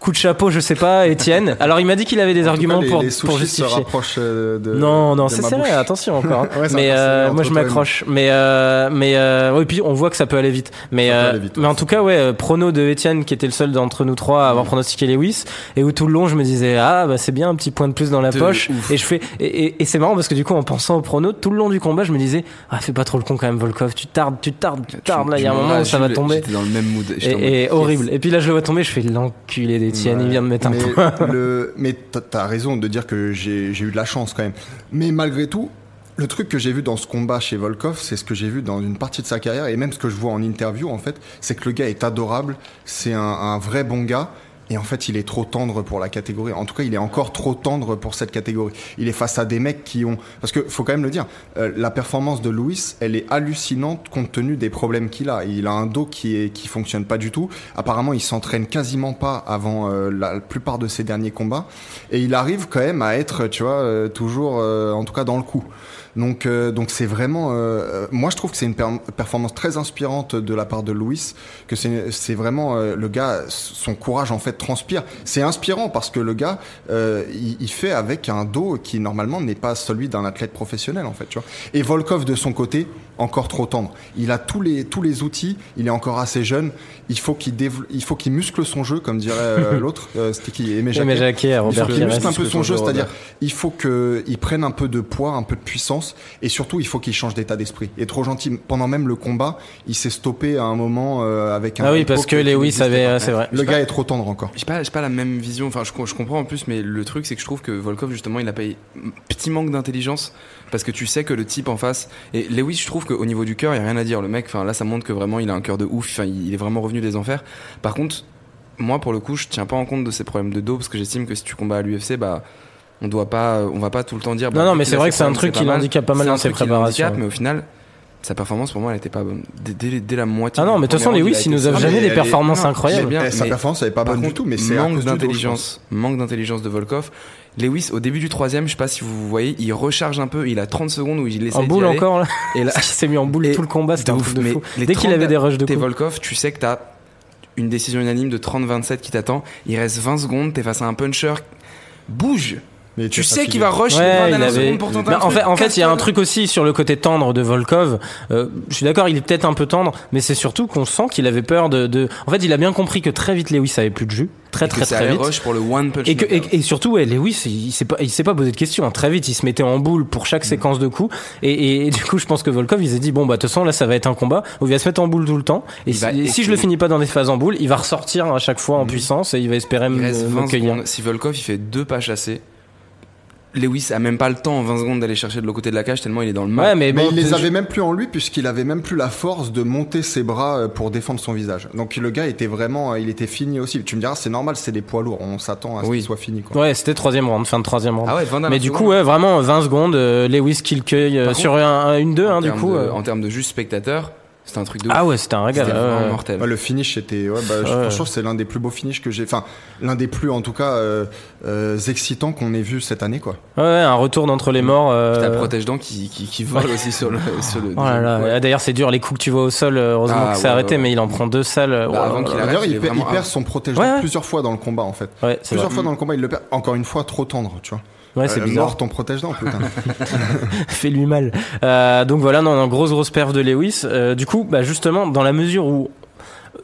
[0.00, 1.56] Coup de chapeau, je sais pas, Étienne.
[1.60, 3.38] Alors il m'a dit qu'il avait des En arguments cas, les, pour, les pour se
[3.40, 3.66] justifier.
[3.74, 4.72] rapprochent euh, de.
[4.72, 6.42] Non, non, c'est serré, attention encore.
[6.42, 6.48] hein.
[6.60, 8.04] Ouais, mais euh, moi je et m'accroche.
[8.06, 10.70] Mais euh, mais euh, oui, puis on voit que ça peut aller vite.
[10.92, 13.46] Mais euh, aller vite, mais en tout cas, ouais, euh, prono de Étienne qui était
[13.46, 14.68] le seul d'entre nous trois à avoir Mm.
[14.68, 15.44] pronostiqué Lewis
[15.76, 17.88] et où tout le long je me disais ah bah c'est bien un petit point
[17.88, 18.70] de plus dans la De poche.
[18.70, 18.90] ouf.
[18.92, 21.00] Et je fais et, et- et c'est marrant parce que du coup en pensant au
[21.00, 23.36] prono tout le long du combat je me disais ah fais pas trop le con
[23.36, 25.80] quand même Volkov, tu tardes, tu tardes, tu tardes là il y a un moment
[25.80, 26.40] où ça va tomber.
[26.52, 27.06] Dans le même mood.
[27.20, 28.08] Et, et horrible.
[28.12, 30.30] Et puis là je le vois tomber, je fais l'enculé d'Étienne, il Ouais.
[30.30, 31.12] vient de mettre un mais point.
[31.30, 34.52] le, mais t'as- raison de dire que j'ai j'ai eu de la chance quand même.
[34.92, 35.70] Mais malgré tout,
[36.16, 38.62] le truc que j'ai vu dans ce combat chez Volkov, c'est ce que j'ai vu
[38.62, 40.98] dans une partie de sa carrière et même ce que je vois en interview en
[40.98, 44.30] fait, c'est que le gars est adorable, c'est un, un vrai bon gars.
[44.70, 46.52] Et en fait, il est trop tendre pour la catégorie.
[46.52, 48.72] En tout cas, il est encore trop tendre pour cette catégorie.
[48.98, 50.18] Il est face à des mecs qui ont...
[50.40, 54.08] Parce que faut quand même le dire, euh, la performance de Louis, elle est hallucinante
[54.08, 55.44] compte tenu des problèmes qu'il a.
[55.44, 57.48] Il a un dos qui est qui fonctionne pas du tout.
[57.76, 61.66] Apparemment, il s'entraîne quasiment pas avant euh, la plupart de ses derniers combats,
[62.10, 65.24] et il arrive quand même à être, tu vois, euh, toujours, euh, en tout cas,
[65.24, 65.64] dans le coup.
[66.18, 67.50] Donc, euh, donc c'est vraiment.
[67.52, 70.92] euh, moi, je trouve que c'est une per- performance très inspirante de la part de
[70.92, 71.34] Louis.
[71.66, 75.04] Que c'est c'est vraiment euh, le gars, son courage en fait transpire.
[75.24, 76.58] C'est inspirant parce que le gars,
[76.90, 81.06] euh, il, il fait avec un dos qui normalement n'est pas celui d'un athlète professionnel
[81.06, 81.26] en fait.
[81.30, 81.48] Tu vois.
[81.72, 82.86] Et Volkov de son côté,
[83.18, 83.92] encore trop tendre.
[84.16, 85.56] Il a tous les tous les outils.
[85.76, 86.70] Il est encore assez jeune.
[87.08, 90.08] Il faut qu'il développe, il faut qu'il muscle son jeu, comme dirait euh, l'autre.
[90.16, 90.72] Euh, C'était qui?
[90.72, 91.16] Aimé Jacquet.
[91.16, 93.06] Jacquet, Il faut qu'il muscle un peu son jeu, c'est-à-dire
[93.40, 96.86] il faut qu'il prenne un peu de poids, un peu de puissance, et surtout il
[96.86, 97.90] faut qu'il change d'état d'esprit.
[97.96, 98.58] Il est trop gentil.
[98.68, 101.84] Pendant même le combat, il s'est stoppé à un moment euh, avec un.
[101.86, 103.48] Ah oui, parce que Lewis avait, euh, c'est vrai.
[103.52, 104.50] Le gars est trop tendre encore.
[104.54, 107.04] J'ai pas, j'ai pas la même vision, enfin je, je comprends en plus, mais le
[107.04, 108.76] truc c'est que je trouve que Volkov justement il a pas eu-
[109.28, 110.32] petit manque d'intelligence
[110.70, 113.44] parce que tu sais que le type en face et Lewis je trouve qu'au niveau
[113.44, 115.12] du cœur il y a rien à dire le mec, enfin là ça montre que
[115.12, 117.42] vraiment il a un cœur de ouf, enfin il est vraiment revenu des enfers.
[117.82, 118.24] Par contre
[118.78, 120.88] moi pour le coup je tiens pas en compte de ses problèmes de dos parce
[120.88, 122.42] que j'estime que si tu combats à l'UFC bah
[123.02, 124.50] on doit pas, on va pas tout le temps dire.
[124.50, 126.36] bah, Non, non, mais c'est vrai que c'est un truc qui l'handicape pas mal dans
[126.36, 127.12] ses préparations.
[127.16, 127.64] Mais au final
[128.20, 129.42] sa performance pour moi elle était pas bonne.
[129.64, 130.60] Dès, dès- dès la moitié.
[130.62, 132.14] Ah non, mais de toute façon, Lewis, a il nous a Non, jamais mais des
[132.14, 133.06] performances incroyables.
[133.08, 136.60] bien, sa performance elle est pas bonne du tout, mais c'est manque d'intelligence, manque d'intelligence
[136.62, 137.10] de Volkov.
[137.62, 140.48] Lewis, au début du troisième, je sais pas si vous voyez, il recharge un peu.
[140.48, 141.96] Il a 30 secondes où il essaie En d'y boule aller.
[141.96, 142.26] encore, là.
[142.54, 144.26] Et là, Il s'est mis en boule Et- tout le combat, c'était de un ouf,
[144.26, 144.62] truc de mais fou.
[144.76, 145.80] les Dès qu'il 30 avait des rushs de t'es coups.
[145.82, 146.78] Volkov, tu sais que t'as
[147.56, 149.42] une décision unanime de 30-27 qui t'attend.
[149.66, 151.34] Il reste 20 secondes, t'es face à un puncher.
[152.08, 152.56] Bouge,
[152.96, 153.50] Mais Tu sais fatigué.
[153.52, 154.64] qu'il va rush les 20 Ouais, il dernières avait.
[154.66, 155.96] secondes pour tenter Bah, un en truc, fait, en fait, il y a un casse-toi.
[156.04, 158.00] truc aussi sur le côté tendre de Volkov.
[158.32, 161.04] Euh, je suis d'accord, il est peut-être un peu tendre, mais c'est surtout qu'on sent
[161.12, 162.08] qu'il avait peur de, de.
[162.26, 164.66] En fait, il a bien compris que très vite Lewis avait plus de jus, très
[164.66, 165.20] Et très très vite.
[165.20, 166.08] rush pour le one punch.
[166.08, 166.54] Et, que, et, knockout.
[166.54, 168.84] et surtout, ouais, Lewis, il, il s'est pas, il s'est pas posé de questions.
[168.86, 168.90] hein.
[168.90, 170.48] Très vite, il se mettait en boule pour chaque Mm.
[170.48, 171.14] séquence de coups.
[171.42, 173.64] Et, du coup, je pense que Volkov, il s'est dit bon, bah, de toute façon,
[173.64, 175.42] là, ça va être un combat où il va se mettre en boule tout le
[175.42, 175.64] temps.
[175.86, 178.38] Et si, je le finis pas dans des phases en boule, il va ressortir à
[178.38, 179.94] chaque fois en puissance et il va espérer Mm.
[179.94, 180.76] Il me, reste me 20 cueillir.
[180.84, 182.40] Si Volkov il fait deux pas chassés,
[183.54, 185.74] Lewis a même pas le temps en 20 secondes d'aller chercher de l'autre côté de
[185.74, 186.66] la cage tellement il est dans le mal.
[186.66, 188.96] Ouais, mais, Mais bon, il les avait même plus en lui puisqu'il avait même plus
[188.96, 191.68] la force de monter ses bras euh, pour défendre son visage.
[191.74, 193.82] Donc le gars était vraiment, euh, il était fini aussi.
[193.82, 195.96] Tu me diras, c'est normal, c'est des poids lourds, on s'attend à ce Oui.
[195.98, 196.42] qu'il soit fini.
[196.42, 196.60] Quoi.
[196.60, 198.10] Ouais, c'était troisième round, fin de troisième round.
[198.12, 201.18] Ah ouais, 20 Mais du coup, ouais, vraiment 20 secondes, euh, Lewis qui le cueille
[201.18, 202.72] euh, sur un, un- une 2 en hein, du coup.
[202.72, 202.92] de- euh.
[202.92, 204.12] en termes de juste spectateur,
[204.48, 205.66] c'était un truc de Ah ouais, c'était un régal.
[205.66, 206.08] C'était ouais, vraiment ouais.
[206.10, 206.40] mortel.
[206.40, 209.22] Le finish était, ouais, bah, je- franchement, c'est l'un des plus beaux finishes que j'ai,
[209.24, 209.44] enfin,
[209.80, 211.04] l'un des plus, en tout cas, euh,
[211.46, 213.34] euh, excitants qu'on ait vu cette année, quoi.
[213.56, 214.90] Ouais, ouais, un retour d'entre les morts.
[214.90, 218.00] euh, T'as le protège-dents qui, qui, qui vole aussi sur le, sur le Oh là
[218.00, 218.40] là, Ouais.
[218.40, 220.48] D'ailleurs, c'est dur, les coups que tu vois au sol, heureusement Ah, que c'est ouais,
[220.50, 220.82] arrêté, ouais.
[220.82, 221.72] mais il en prend deux salles.
[221.72, 223.98] euh, Bah, avant qu'il D'ailleurs, il perd- il son protège Ouais, ouais.
[224.00, 225.10] plusieurs fois dans le combat, en fait.
[225.22, 225.74] Ouais, c'est Plusieurs vrai.
[225.74, 226.42] fois dans le combat, il le perd.
[226.50, 227.80] Encore une fois, trop tendre, tu vois.
[228.18, 228.64] Ouais, c'est Euh, bizarre.
[228.66, 229.58] Mort ton protège-dents, putain.
[230.68, 231.32] Fais-lui mal.
[231.62, 233.82] Euh, donc voilà, non, non, grosse, grosse perf de Lewis.
[233.84, 235.90] Euh, du coup, bah, justement, dans la mesure où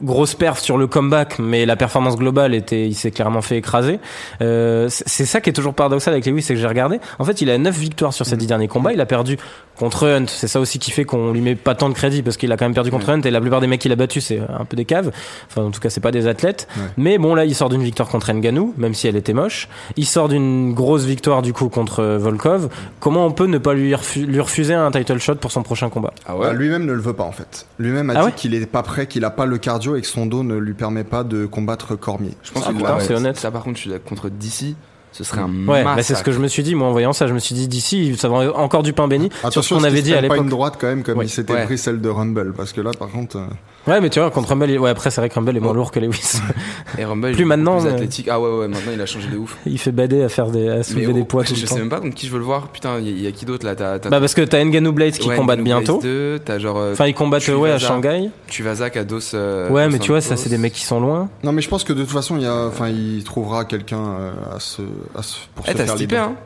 [0.02, 4.00] grosse perf sur le comeback, mais la performance globale était, il s'est clairement fait écraser.
[4.42, 7.00] Euh, c'est ça qui est toujours paradoxal avec Lewis, c'est que j'ai regardé.
[7.18, 8.92] En fait, il a 9 victoires sur ses 10 derniers combats.
[8.92, 9.38] Il a perdu
[9.78, 10.26] contre Hunt.
[10.28, 12.56] C'est ça aussi qui fait qu'on lui met pas tant de crédit parce qu'il a
[12.56, 14.64] quand même perdu contre Hunt et la plupart des mecs qu'il a battus, c'est un
[14.64, 15.10] peu des caves.
[15.48, 16.68] Enfin, en tout cas, c'est pas des athlètes.
[16.76, 16.82] Ouais.
[16.96, 19.68] Mais bon, là, il sort d'une victoire contre Nganou, même si elle était moche.
[19.96, 22.68] Il sort d'une grosse victoire, du coup, contre euh, Volkov.
[23.00, 25.88] Comment on peut ne pas lui, refu- lui refuser un title shot pour son prochain
[25.88, 26.12] combat?
[26.26, 27.66] Ah Bah, ouais Lui-même ne le veut pas en fait.
[27.78, 28.32] Lui-même a Ah dit ouais?
[28.32, 30.74] qu'il est pas prêt, qu'il a pas le cardio et que son dos ne lui
[30.74, 32.32] permet pas de combattre Cormier.
[32.42, 33.36] Je pense Ah, que putain, là, c'est honnête.
[33.36, 34.74] Ça, par contre, je suis contre DC,
[35.12, 37.12] ce serait un Ouais, bah, c'est ce que je me suis dit, moi, en voyant
[37.12, 37.26] ça.
[37.26, 39.84] Je me suis dit, d'ici, ça va encore du pain béni sur ce Attention, qu'on
[39.84, 40.44] avait dit à prenne pas l'époque.
[40.44, 41.26] une droite quand même comme Ouais.
[41.26, 41.64] il s'était Ouais.
[41.66, 43.46] pris celle de Rumble parce que là par contre euh,
[43.86, 45.74] Ouais, mais tu vois, contre Rumble, il- ouais, après, c'est vrai que Rumble est moins
[45.74, 46.40] lourd que Lewis.
[46.96, 48.28] Et Rumble, Plus maintenant, Plus mais- athlétique.
[48.30, 49.56] Ah ouais, ouais, maintenant il a changé de ouf.
[49.66, 51.66] il fait bader à faire des, à soulever Mais des oh, poids tout je le
[51.66, 51.80] sais temps.
[51.80, 52.68] même pas contre qui je veux le voir.
[52.68, 53.74] Putain, il y, a- il y a qui d'autre là?
[53.74, 55.98] Bah, parce que t'as Ngannou Blades qui ouais, combattent bientôt.
[56.00, 56.78] Blaze 2, T'as genre.
[56.78, 58.30] euh, Enfin, ils combattent, Tu ouais, à vas Shanghai.
[58.48, 59.18] Tuvazak à Dos.
[59.34, 61.28] euh, Ouais, mais tu vois, ça, c'est des mecs qui sont loin.
[61.42, 63.98] non mais je pense que de toute façon il y a enfin il trouvera quelqu'un
[63.98, 64.80] euh, à se,
[65.14, 66.36] à se pour Eh, se t'as faire hein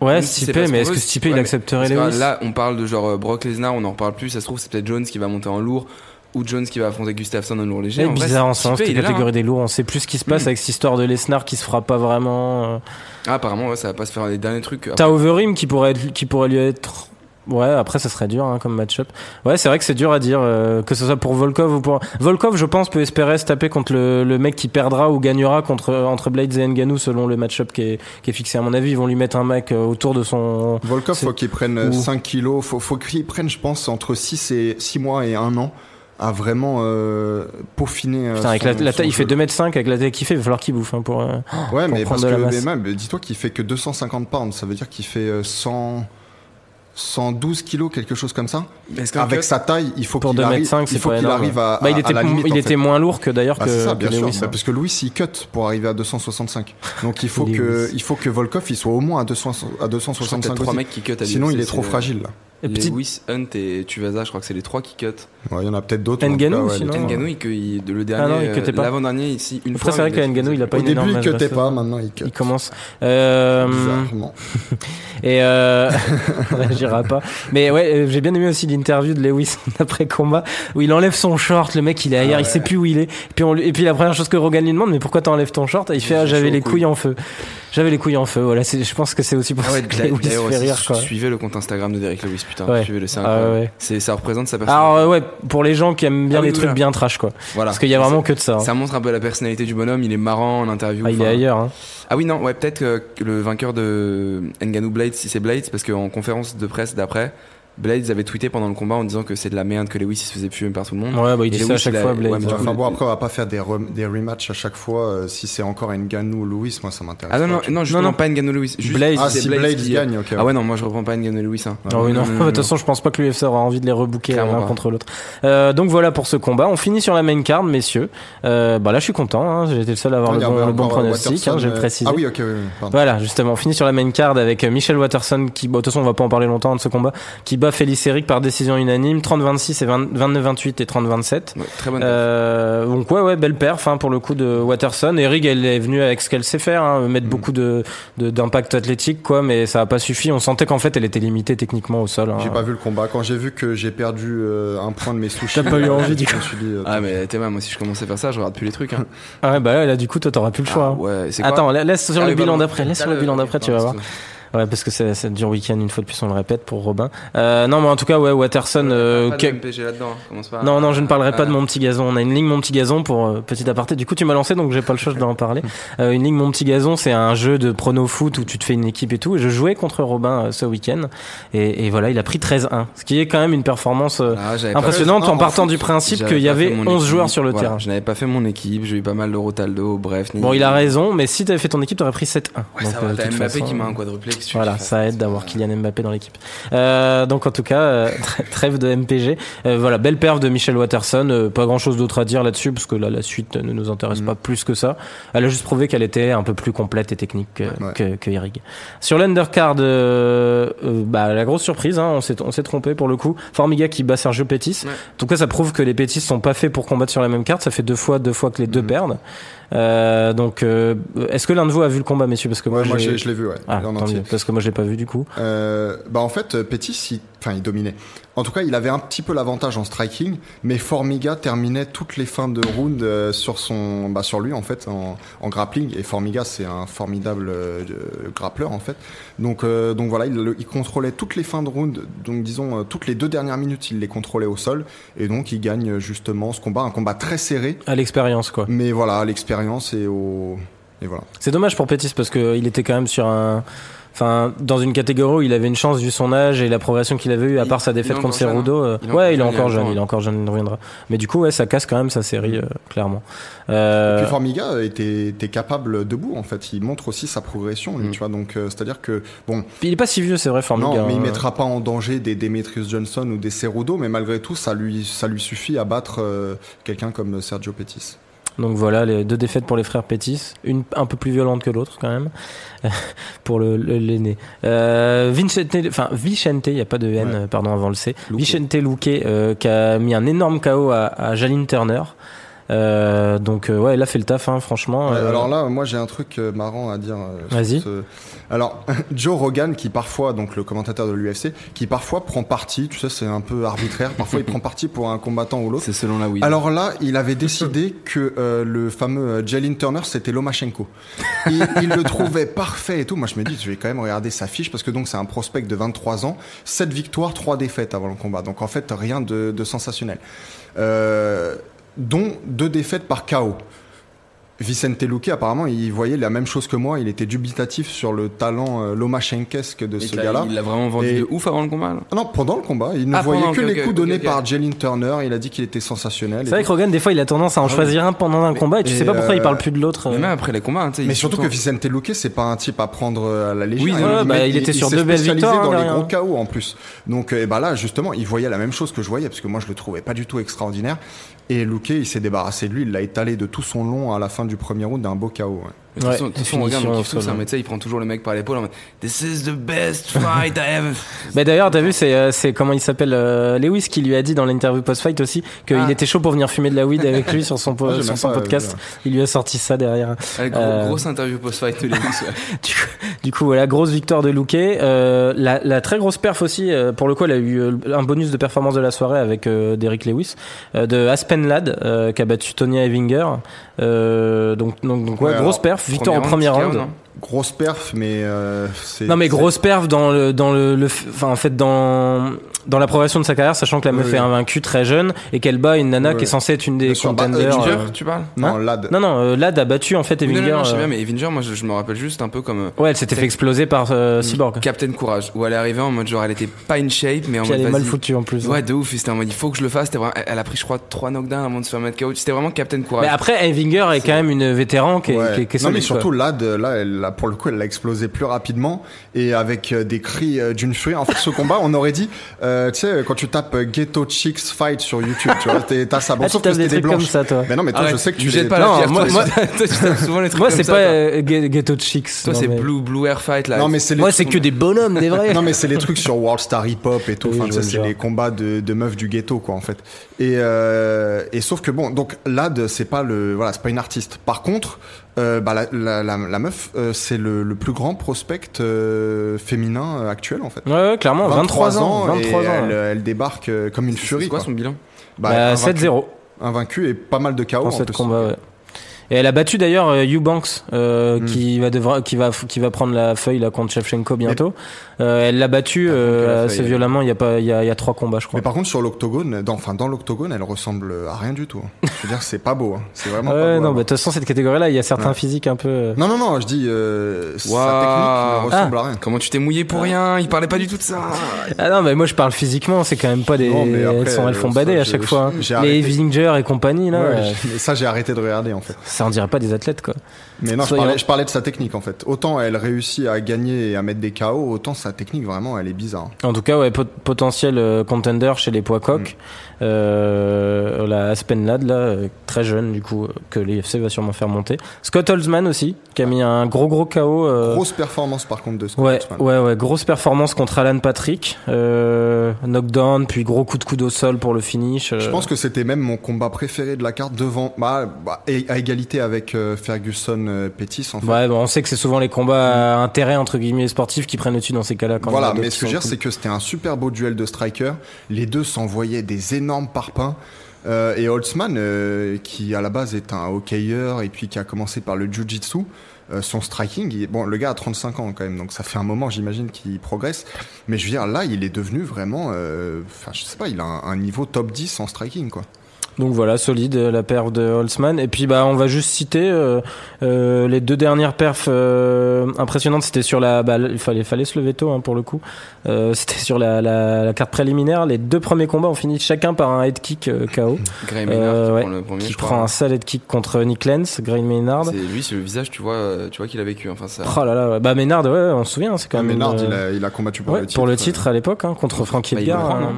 [0.00, 2.18] Ouais, Même Stipe, mais est-ce que Stipe, ouais, il accepterait Lewis?
[2.18, 4.30] Là, on parle de genre euh, Brock Lesnar, on en reparle plus.
[4.30, 5.86] Ça se trouve, c'est peut-être Jones qui va monter en lourd
[6.34, 8.02] ou Jones qui va affronter Gustafsson en lourd léger.
[8.02, 9.32] C'est En vrai, bizarre en moment, cette catégorie hein.
[9.32, 9.58] des lourds.
[9.58, 10.48] On sait plus ce qui se passe Mm.
[10.48, 12.64] avec cette histoire de Lesnar qui se fera pas vraiment.
[12.64, 12.78] euh.
[13.26, 14.90] Ah, apparemment, ouais, ça va pas se faire les derniers trucs.
[14.96, 17.06] T'as Overeem qui pourrait être, qui pourrait lui être.
[17.48, 19.08] Ouais, après ça serait dur hein, comme match-up.
[19.44, 21.80] Ouais, c'est vrai que c'est dur à dire euh, que ce soit pour Volkov ou
[21.80, 25.18] pour Volkov, je pense peut espérer se taper contre le, le mec qui perdra ou
[25.18, 28.58] gagnera contre entre Blades et Ngannou selon le match-up qui est, qui est fixé.
[28.58, 30.78] À mon avis, ils vont lui mettre un mec euh, autour de son.
[30.84, 34.14] Volkov faut qu'il prenne euh, Ou- 5 kilos, faut, faut qu'il prenne je pense entre
[34.14, 35.72] 6 et 6 mois et 1 an
[36.28, 37.46] à vraiment euh,
[37.76, 39.36] peaufiner euh, Putain, avec son- la, la taille, il fait jeu.
[39.36, 41.20] 2m5 avec la taille qu'il fait, il va falloir qu'il bouffe hein, pour.
[41.22, 41.38] euh,
[41.72, 42.76] Ouais, mais pour parce prendre de la que masse.
[42.82, 46.06] mais dis-toi qu'il fait que 250 pounds, ça veut dire qu'il fait euh, 100
[46.94, 48.66] 112 kilos, quelque chose comme ça.
[49.14, 51.24] Avec cut- sa taille, il faut Pour qu'il 2 arrive, mètres 5, il faut qu'il
[51.26, 52.76] arrive à, Bah, il était, à la limite, il en était fait.
[52.76, 54.26] moins lourd que d'ailleurs Ah, que, c'est ça, que bien sûr.
[54.26, 54.38] Lewis.
[54.42, 56.74] Bah, parce que Louis, il cut pour arriver à 265.
[57.02, 59.52] Donc il faut que, il faut que Volkov, il soit au moins à, 200, à
[59.54, 61.82] Je crois que t'as 265 trois mecs qui cut à Sinon, il est trop euh,
[61.82, 62.20] fragile.
[62.24, 62.28] Là.
[62.62, 65.06] Et Lewis, Hunt et Tuvaza, je crois que c'est les trois qui cut.
[65.50, 66.20] Ouais, il y en a peut-être d'autres.
[66.24, 67.06] cas, ouais, Non.
[67.08, 68.82] Ngannou, il, il- le Ah dernier, non, il cutait euh, pas.
[68.82, 69.92] l'avant-dernier ici, une Après, fois.
[69.92, 72.12] c'est vrai qu'à il a pas Au une énorme début, il cutait pas, maintenant il
[72.12, 72.24] cut.
[72.26, 72.70] Il commence.
[73.02, 74.32] Euh, Bizarrement.
[75.24, 75.90] et euh,
[76.52, 77.20] on réagira pas.
[77.52, 80.44] Mais ouais, euh, j'ai bien aimé aussi l'interview de Lewis après combat
[80.76, 81.74] où il enlève son short.
[81.74, 83.02] Le mec, il est ailleurs, il sait plus où il est.
[83.04, 85.20] Et puis, on lui- et puis la première chose que Rogan lui demande, mais pourquoi
[85.20, 85.90] t'enlèves ton short?
[85.90, 86.84] Et il fait, ah, j'avais les couilles.
[86.86, 87.14] en feu.
[87.72, 88.40] J'avais les couilles en feu.
[88.42, 90.82] Voilà, je pense que c'est aussi pour Ah ça ouais, que Lewis fait aussi, rire,
[90.86, 90.96] quoi.
[90.96, 92.66] Suivez le compte Instagram de Derek Lewis, putain.
[92.72, 92.84] Ouais.
[92.84, 93.52] Suivez-le, c'est Ah incroyable.
[93.60, 93.72] ouais.
[93.78, 95.02] C'est, ça représente sa Alors personnalité.
[95.02, 96.74] euh, ouais, pour les gens qui aiment bien Ah oui, les trucs voilà.
[96.74, 97.30] bien trash, quoi.
[97.54, 97.70] voilà.
[97.70, 98.54] Parce qu'il y a vraiment que de ça.
[98.56, 98.60] hein.
[98.60, 100.02] Ça montre un peu la personnalité du bonhomme.
[100.02, 101.04] Il est marrant en interview.
[101.06, 101.56] Ah, il est ailleurs.
[101.58, 101.70] Hein.
[102.10, 105.82] Ah oui, non, ouais, peut-être que le vainqueur de Ngannou Blades, si c'est Blades, parce
[105.82, 107.32] qu'en conférence de presse d'après,
[107.78, 110.12] Blades avait tweeté pendant le combat en disant que c'est de la merde, que Lewis
[110.14, 111.14] il se faisait fumer par tout le monde.
[111.14, 112.32] Ouais, bah il Et dit ça à Lewis, chaque il a- fois, Blade.
[112.32, 114.06] ouais, mais du Ouais, coup, Enfin bon, après, on va pas faire des, rem- des
[114.06, 115.06] rematchs à chaque fois.
[115.06, 117.34] euh, si c'est encore Ngannou ou Louis, moi ça m'intéresse.
[117.34, 118.12] Ah non, pas, non, non, justement, non.
[118.12, 118.76] pas Ngannou Lewis.
[118.78, 119.18] Juste Blades.
[119.20, 120.34] Ah, si Blade qui- gagne, ok.
[120.36, 121.64] Ah ouais, non, moi je reprends pas Ngannou Lewis.
[121.66, 121.76] Hein.
[121.92, 122.22] Ah oui, non.
[122.40, 124.90] De toute façon, je pense pas que l'UFC aura envie de les rebooker l'un contre
[124.90, 125.06] l'autre.
[125.44, 126.68] Euh, donc voilà pour ce combat.
[126.68, 128.10] On finit sur la main card, messieurs.
[128.44, 129.42] Euh, bah là, je suis content.
[129.48, 129.66] Hein.
[129.66, 131.48] J'ai été le seul à avoir Ah, le bon, pronostic.
[131.48, 132.10] Hein, le préciser.
[132.10, 132.96] Ah oui, ok, oui, oui, pardon.
[132.96, 135.92] Voilà, justement, on finit sur la main card avec Michel Watterson qui, bon, de toute
[135.92, 137.12] façon, on va pas en parler longtemps de ce combat,
[137.44, 141.32] qui bat Félix Eric par décision unanime, 30-26 et 20 29-28 et 30-27.
[141.58, 142.00] Ouais, très bonne.
[142.04, 145.16] Euh, donc ouais, ouais, belle perf hein, pour le coup de Watterson.
[145.16, 147.82] Eric, elle est venue avec ce qu'elle sait faire, hein, mettre beaucoup de
[148.18, 150.30] de- d'impact athlétique, quoi, mais ça a pas suffi.
[150.32, 152.30] On sentait qu'en fait, elle était limitée techniquement au sol.
[152.30, 152.38] hein.
[152.42, 153.08] J'ai pas vu le combat.
[153.10, 155.88] Quand j'ai vu que j'ai perdu euh, un point de mes sushis, T'as pas eu
[155.88, 156.66] envie, du je me suis dit.
[156.72, 158.72] euh, Ah mais Théma, moi si je commençais à faire ça, je regarde plus les
[158.72, 158.92] trucs.
[158.92, 159.06] Hein.
[159.42, 160.94] Ah ouais, bah là, du coup, toi, t'auras plus le choix.
[160.98, 162.84] Ah, ouais, quoi Attends, la- laisse sur Ah le bilan d'après.
[162.84, 163.94] Laisse sur le bilan d'après, tu vas voir.
[164.54, 166.82] Ouais, parce que c'est c'est dur week-end une fois de plus, on le répète pour
[166.82, 167.10] Robin.
[167.36, 168.88] Euh, non, mais en tout cas, ouais, Watterson.
[168.90, 170.62] euh, Pas de qui- MPG là-dedans, hein, pas.
[170.62, 172.04] Non, non, je ne parlerai pas de mon petit gazon.
[172.04, 173.96] On a une ligne mon petit gazon pour euh, petit aparté.
[173.96, 175.62] Du coup, tu m'as lancé, donc j'ai pas le choix d'en parler.
[176.00, 178.64] Euh, une ligne mon petit gazon, c'est un jeu de prono foot où tu te
[178.64, 179.36] fais une équipe et tout.
[179.36, 181.02] Et je jouais contre Robin euh, ce week-end,
[181.52, 184.34] et, et voilà, il a pris 13-1, ce qui est quand même une performance euh,
[184.38, 187.08] Ah, impressionnante en en partant foot, du principe qu'il y avait mon 11 équipe.
[187.10, 187.78] joueurs sur le Voilà, terrain.
[187.78, 190.30] Je n'avais pas fait mon équipe, j'ai eu pas mal de Rotaldo, bref.
[190.34, 192.38] Bon, il a raison, mais si t'avais fait ton équipe, t'aurais pris 7-1.
[192.56, 194.32] Ouais, Donc, ça va, euh, de t'as toute Mbappé façon, qui met un quadruplé.
[194.54, 196.36] Voilà, ça aide d'avoir Kylian Mbappé dans l'équipe.
[196.72, 199.38] Euh, donc en tout cas, euh, trê- trêve de MPG.
[199.66, 201.28] Euh, voilà, belle perf de Michel Watterson.
[201.30, 204.20] Euh, pas grand-chose d'autre à dire là-dessus parce que là, la suite ne nous intéresse
[204.22, 204.26] Mm.
[204.26, 204.96] pas plus que ça.
[205.32, 207.92] Elle a juste prouvé qu'elle était un peu plus complète et technique que, Ouais.
[207.94, 208.60] que, que Eric.
[209.00, 213.08] Sur l'undercard, euh, euh, bah, la grosse surprise, hein, on s'est on s'est trompé pour
[213.08, 213.36] le coup.
[213.52, 214.44] Formiga qui bat Sergio.
[214.50, 214.58] Ouais.
[214.68, 217.28] En tout cas, ça prouve que les Pettis sont pas faits pour combattre sur la
[217.28, 217.62] même carte.
[217.62, 218.86] Ça fait deux fois, deux fois que les deux Mm.
[218.86, 219.18] perdent.
[219.72, 220.94] Euh, donc, euh,
[221.28, 223.10] est-ce que l'un de vous a vu le combat, messieurs Parce que ouais, moi, je
[223.10, 223.82] l'ai vu, ouais, ah,
[224.30, 225.26] parce que moi je l'ai pas vu du coup.
[225.38, 227.94] Euh, bah en fait, Pettis, il, enfin, il dominait.
[228.36, 232.16] En tout cas, il avait un petit peu l'avantage en striking, mais Formiga terminait toutes
[232.16, 235.92] les fins de round euh, sur son, bah, sur lui en fait, en, en grappling.
[235.98, 237.84] Et Formiga, c'est un formidable euh,
[238.34, 238.96] grappleur en fait.
[239.38, 242.02] Donc, euh, donc voilà, il, il contrôlait toutes les fins de round.
[242.24, 244.84] Donc disons euh, toutes les deux dernières minutes, il les contrôlait au sol,
[245.18, 247.78] et donc il gagne euh, justement ce combat, un combat très serré.
[247.86, 248.66] À l'expérience quoi.
[248.68, 250.56] Mais voilà, à l'expérience et au,
[251.02, 251.24] et voilà.
[251.40, 253.64] C'est dommage pour Pettis parce que il était quand même sur un.
[254.14, 257.16] Enfin, dans une catégorie où il avait une chance vu son âge et la progression
[257.16, 258.84] qu'il avait eu, à part sa défaite contre Cerudo.
[258.84, 260.50] euh, Il est ouais, encore il est jeune, encore jeune, il est encore jeune, il
[260.50, 260.78] reviendra.
[261.10, 263.22] Mais du coup, ouais, ça casse quand même sa série, euh, clairement.
[263.68, 266.72] Et Euh, puis Formiga était, était capable debout en fait.
[266.72, 268.10] Il montre aussi sa progression, lui, Mm.
[268.10, 268.28] tu vois.
[268.28, 270.88] Donc euh, c'est-à-dire que bon, il est pas si vieux, c'est vrai, Formiga.
[271.00, 271.20] non, mais il hein.
[271.20, 275.04] mettra pas en danger des Demetrius Johnson ou des Cerudo, mais malgré tout, ça lui,
[275.04, 278.16] ça lui suffit à battre euh, quelqu'un comme Sergio Pettis.
[278.58, 281.70] Donc voilà, les deux défaites pour les frères Pettis, une un peu plus violente que
[281.70, 282.28] l'autre quand même,
[283.44, 284.36] pour le le- l'aîné.
[284.64, 287.46] Euh, Vincente, enfin Vicente, il y a pas de N, Ouais.
[287.48, 288.14] pardon avant le C.
[288.30, 288.38] Luque.
[288.40, 292.02] Vicente Luque euh, qui a mis un énorme KO à, à Jaline Turner.
[292.70, 295.10] Euh, donc euh, ouais, il a fait le taf, hein, franchement.
[295.10, 297.16] Ouais, Euh, alors là, moi j'ai un truc euh, marrant à dire.
[297.16, 297.80] euh, Vas-y.
[297.80, 298.02] ce-
[298.50, 298.84] Alors
[299.14, 302.88] Joe Rogan, qui parfois, donc le commentateur de l'UFC, qui parfois prend parti.
[302.88, 304.10] Tu sais, c'est un peu arbitraire.
[304.12, 305.84] Parfois, il prend parti pour un combattant ou l'autre.
[305.84, 306.44] C'est selon la weed.
[306.44, 310.86] Alors là, il avait décidé que euh, le fameux euh, Jalen Turner, c'était Lomachenko.
[311.46, 313.16] Il, il le trouvait parfait et tout.
[313.16, 315.16] Moi, je me dis, je vais quand même regarder sa fiche parce que donc c'est
[315.16, 318.42] un prospect de 23 ans, 7 victoires, 3 défaites avant le combat.
[318.42, 320.18] Donc en fait, rien de, de sensationnel.
[320.78, 321.56] Euh,
[321.96, 323.56] dont deux défaites par KO.
[324.60, 327.00] Vicente Luque, apparemment, il voyait la même chose que moi.
[327.00, 330.44] Il était dubitatif sur le talent euh, lomachenkesque de Et ce gars-là.
[330.46, 331.94] Il l'a vraiment vendu Et- de ouf avant le combat.
[331.94, 332.00] là.
[332.12, 334.44] Ah non, pendant le combat, il ne Ah, voyait pendant, que les coups donnés par
[334.46, 335.16] Jalen Turner.
[335.24, 336.42] Il a dit qu'il était sensationnel.
[336.44, 337.74] C'est vrai que Rogan, des fois, il a tendance à en Ah oui.
[337.74, 339.72] choisir un pendant un combat et tu Et sais pas pourquoi il euh, parle plus
[339.72, 340.10] de l'autre.
[340.10, 340.20] Mais euh.
[340.20, 342.78] même après les combats, hein, Mais il- surtout que Vicente Luque, c'est pas un type
[342.78, 343.84] à prendre euh, à la légère.
[343.84, 346.36] Oui, Il- il bah, il était sur deux belles victoires, dans hein, les gros KO
[346.36, 346.76] en plus.
[347.08, 349.48] Donc, et bah là, justement, il voyait la même chose que je voyais, parce que
[349.48, 350.98] moi, je le trouvais pas du tout extraordinaire.
[351.48, 354.18] Et Luque, il s'est débarrassé de lui, il l'a étalé de tout son long à
[354.18, 355.81] la fin du premier round d'un beau ouais.
[355.94, 357.36] De toute Ouais, façon, regarde, sol, c'est un hein.
[357.36, 358.70] médecin, il prend toujours le mec par l'épaule en mode
[359.00, 360.92] This is the best fight I ever.
[361.34, 364.22] Mais d'ailleurs, t'as vu, c'est, euh, c'est comment il s'appelle euh, Lewis qui lui a
[364.22, 365.90] dit dans l'interview post-fight aussi qu'il Ah.
[365.90, 368.16] était chaud pour venir fumer de la weed avec lui sur son, po- Ah, sur
[368.16, 368.72] son pas, podcast.
[368.74, 370.16] euh, Il lui a sorti ça derrière.
[370.38, 370.86] Gros- Euh.
[370.88, 371.96] Grosse interview post-fight de Lewis.
[371.98, 372.32] ouais.
[372.62, 372.88] Du coup,
[373.24, 374.54] du coup, voilà, grosse victoire de Luque.
[374.54, 377.62] Euh, la, la très grosse perf aussi, euh, pour le coup, elle a eu
[377.92, 380.36] un bonus de performance de la soirée avec euh, Derrick Lewis,
[380.74, 383.26] euh, de Aspen Ladd, euh, qui a battu Tonya Evinger.
[383.80, 386.72] Euh, donc, donc, donc, ouais, Ouais, grosse perf, victoire au premier petit round.
[386.72, 386.88] KO, non
[387.20, 389.06] Grosse perf, mais euh, c'est.
[389.06, 392.32] Non mais grosse perf dans le dans le, le enfin en fait dans
[392.66, 395.12] dans la progression de sa carrière sachant que la meuf Oui, est invaincue très jeune
[395.32, 397.40] et qu'elle bat une nana Oui, qui est censée être une des contenders.
[397.54, 398.88] Evinger, euh, tu parles Non, Lad.
[398.90, 400.50] Non non, euh, Lad a battu en fait Oui, non, Evinger.
[400.52, 402.28] non, non, je sais euh, bien, mais Evinger, moi je, je me rappelle juste un
[402.28, 404.60] peu comme euh, Ouais, elle s'était fait exploser par euh, Cyborg.
[404.60, 407.38] Captain Courage, où elle est arrivée en mode genre elle était pas in shape, mais
[407.40, 408.46] en Puis elle mode est mal foutue en plus.
[408.46, 408.50] hein.
[408.50, 409.90] Ouais, de ouf, c'était en mode il faut que je le fasse.
[409.92, 412.14] Vraiment- elle a pris, je crois, trois knockdowns avant de se faire mettre KO.
[412.14, 413.04] C'était vraiment Captain Courage.
[413.06, 415.34] Mais après Evinger est quand même une vétéran qui est, Ouais.
[415.34, 417.56] qui est- qui est non mais surtout Lad, là, elle, là, pour le coup, elle
[417.56, 418.82] l'a explosé plus rapidement
[419.14, 420.94] et avec des cris d'une furie.
[420.94, 422.08] En fait, ce combat, on aurait dit,
[422.52, 426.00] euh, tu sais, quand tu tapes Ghetto Chicks Fight sur YouTube, tu vois, t'es- t'as
[426.00, 426.14] ça.
[426.16, 427.08] Bon, Ah, tu sauf que tapes des des trucs comme blanches.
[427.08, 427.44] ça, toi.
[427.48, 428.90] Mais non, mais toi, je sais que tu lui les- jette pas Non, la pierre.
[428.90, 429.24] moi- toi, moi-
[429.56, 430.88] toi, tu tapes souvent les trucs Moi, comme c'est ça, pas toi.
[430.88, 432.10] euh, Ghe- Ghetto Chicks.
[432.24, 433.58] Toi, c'est mais- Blue, Blue Air Fight, là.
[433.58, 435.32] Non, mais c'est les Moi, c'est que des bonhommes, des vrais.
[435.34, 437.28] Non mais c'est les trucs sur World Star Hip Hop et tout.
[437.28, 439.78] Oui, Enfin, tu sais, c'est les combats de, de meufs du ghetto quoi en fait.
[440.20, 443.78] Et, euh, et sauf que bon, donc Lad c'est pas le voilà c'est pas une
[443.78, 444.18] artiste.
[444.24, 444.78] Par contre,
[445.18, 449.36] euh, bah, la, la, la, la meuf euh, c'est le, le plus grand prospect euh,
[449.38, 450.62] féminin euh, actuel en fait.
[450.66, 452.06] Ouais, ouais, clairement, 23 ans.
[452.06, 452.52] 23 et ans.
[452.64, 454.24] Elle, elle débarque euh, comme une furie.
[454.24, 454.46] C'est quoi quoi.
[454.46, 454.74] son bilan
[455.18, 456.04] Bah, invaincu- 7-0
[456.40, 457.96] Invaincu et pas mal de chaos en cette plus.
[457.96, 458.36] combat, ouais.
[459.10, 461.24] Et elle a battu d'ailleurs euh, Eubanks, euh, Mm.
[461.26, 464.54] qui va devra, qui va, qui va prendre la feuille là contre Shevchenko bientôt.
[465.00, 467.02] Euh, elle l'a battu euh, assez violemment.
[467.02, 468.38] Il y a pas, il y a, il y a trois combats, je crois.
[468.38, 471.60] Mais par contre sur l'octogone, dans, enfin dans l'octogone, elle ressemble à rien du tout.
[471.64, 471.88] hein.
[472.02, 472.74] Je veux dire c'est pas beau.
[472.78, 472.82] hein.
[472.94, 473.62] C'est vraiment pas Ouais, beau.
[473.64, 475.14] non, bah, de toute façon, cette catégorie-là, il y a certains Ouais.
[475.14, 475.68] physiques un peu.
[475.68, 478.94] euh, Non non non, je dis euh, sa technique ne ressemble à rien.
[479.00, 480.18] Comment tu t'es mouillé pour rien?
[480.20, 480.98] Il parlait pas du tout de ça.
[481.58, 483.48] Ah non, mais moi je parle physiquement, c'est quand même pas des.
[483.50, 485.32] Non, mais après, elles, sont, elles font bader à chaque fois.
[485.36, 485.62] hein.
[485.62, 485.82] Les.
[485.82, 488.74] Vinger et compagnie, là, Ouais, ça j'ai arrêté de regarder en fait.
[488.92, 489.94] Ça en dirait pas des athlètes, quoi.
[490.40, 492.02] Mais non, je parlais, je parlais de sa technique en fait.
[492.06, 495.68] Autant elle réussit à gagner et à mettre des KO, autant sa technique vraiment elle
[495.68, 496.10] est bizarre.
[496.22, 499.16] En tout cas, ouais, pot- potentiel euh, contender chez les poids coqs.
[499.62, 504.28] Euh, la Aspen Lad, là, euh, très jeune, du coup, que l'IFC va sûrement faire
[504.28, 504.56] monter.
[504.82, 507.26] Scott Holzman aussi, qui a mis un gros gros KO.
[507.26, 509.20] euh, Grosse performance par contre de Scott Ouais, Holtzman.
[509.20, 513.90] ouais, ouais, grosse performance contre Alan Patrick, euh, knockdown, puis gros coup de coude au
[513.90, 514.94] sol pour le finish.
[514.98, 518.58] Je pense que c'était même mon combat préféré de la carte devant, bah, bah, à
[518.58, 521.06] égalité avec Ferguson Pettis en fait.
[521.06, 524.16] Ouais, bon, on sait que c'est souvent les combats à intérêt entre guillemets sportifs qui
[524.16, 524.98] prennent le dessus dans ces cas-là.
[525.02, 527.26] Voilà, mais ce que je veux dire, c'est que c'était un super beau duel de
[527.26, 527.72] striker.
[528.10, 530.16] Les deux s'envoyaient des énormes parpaings.
[530.64, 534.44] Euh, et Holtzman, euh, qui à la base est un hockeyeur et puis qui a
[534.44, 535.58] commencé par le jiu-jitsu,
[536.12, 538.82] euh, son striking, bon, le gars a 35 ans quand même, donc ça fait un
[538.82, 540.26] moment, j'imagine, qu'il progresse.
[540.68, 543.60] Mais je veux dire, là, il est devenu vraiment, euh, enfin, je sais pas, il
[543.60, 545.42] a un niveau top 10 en striking, quoi.
[545.98, 547.98] Donc voilà, solide euh, la perf de Holtzman.
[548.00, 549.60] Et puis bah on va juste citer euh,
[550.02, 552.82] euh, les deux dernières perfs euh, impressionnantes.
[552.82, 555.20] C'était sur la, bah, il fallait fallait se lever tôt hein, pour le coup.
[555.66, 557.84] Euh, C'était sur la, la, la carte préliminaire.
[557.86, 560.58] Les deux premiers combats ont fini chacun par un head kick euh, KO.
[560.86, 562.38] Gray Euh, Maynard qui ouais, prend le premier, qui je prend crois.
[562.38, 564.64] un sale head kick contre Nick Lenz, Grain Maynard.
[564.66, 565.78] C'est lui, c'est le visage, tu vois,
[566.10, 566.70] tu vois qu'il a vécu.
[566.70, 567.02] Enfin, ça.
[567.16, 567.60] Oh là là, ouais.
[567.60, 569.08] bah Maynard, ouais, on se souvient, c'est quand même.
[569.08, 570.58] Ménard, une, il, a, il a combattu pour ouais, le titre.
[570.58, 572.72] pour le titre à l'époque, hein, contre Frankie Bah, il Edgar.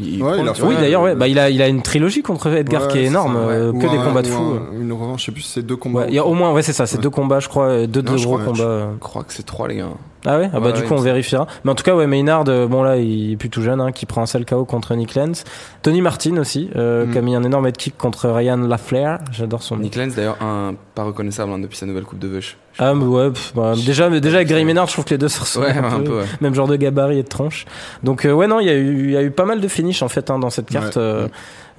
[0.00, 0.04] Hein.
[0.06, 1.14] Il, Ouais, il a fait- Oui, d'ailleurs, ouais.
[1.14, 3.72] Bah, il a, il a une trilogie contre Edgar Ouais, qui est énorme, ça, euh,
[3.72, 4.42] que des combats de ou fou.
[4.42, 6.00] un- Une revanche, je sais plus si c'est deux combats.
[6.00, 8.02] Ouais, il y a au moins, ouais, c'est ça, c'est deux combats, je crois, deux,
[8.02, 8.88] Non, deux je gros crois, combats.
[8.94, 9.88] Je crois que c'est trois, les gars.
[10.26, 11.46] Ah ouais, ah bah Ouais, du ouais, coup on vérifiera.
[11.64, 13.90] Mais en tout cas, ouais, Maynard, euh, bon là, il est plus tout jeune, hein,
[13.92, 15.44] qui prend un sale KO contre Nick Lenz.
[15.82, 17.10] Tony Martin aussi, euh, Mm.
[17.12, 19.18] qui a mis un énorme head kick contre Ryan Lafleur.
[19.32, 19.82] J'adore son nom.
[19.82, 22.56] Nick Lenz, d'ailleurs, un pas reconnaissable hein, depuis sa nouvelle coupe de Vush.
[22.78, 25.18] Ah mais ouais, pff, bah, déjà, mais déjà avec Gary Maynard, je trouve que les
[25.18, 26.04] deux se ressemblent un, un peu.
[26.04, 26.24] peu, ouais.
[26.40, 27.64] Même genre de gabarit et de tronche.
[28.04, 29.68] Donc euh, ouais, non, il y a eu, il y a eu pas mal de
[29.68, 30.96] finish en fait hein, dans cette carte.
[30.96, 31.26] Ouais.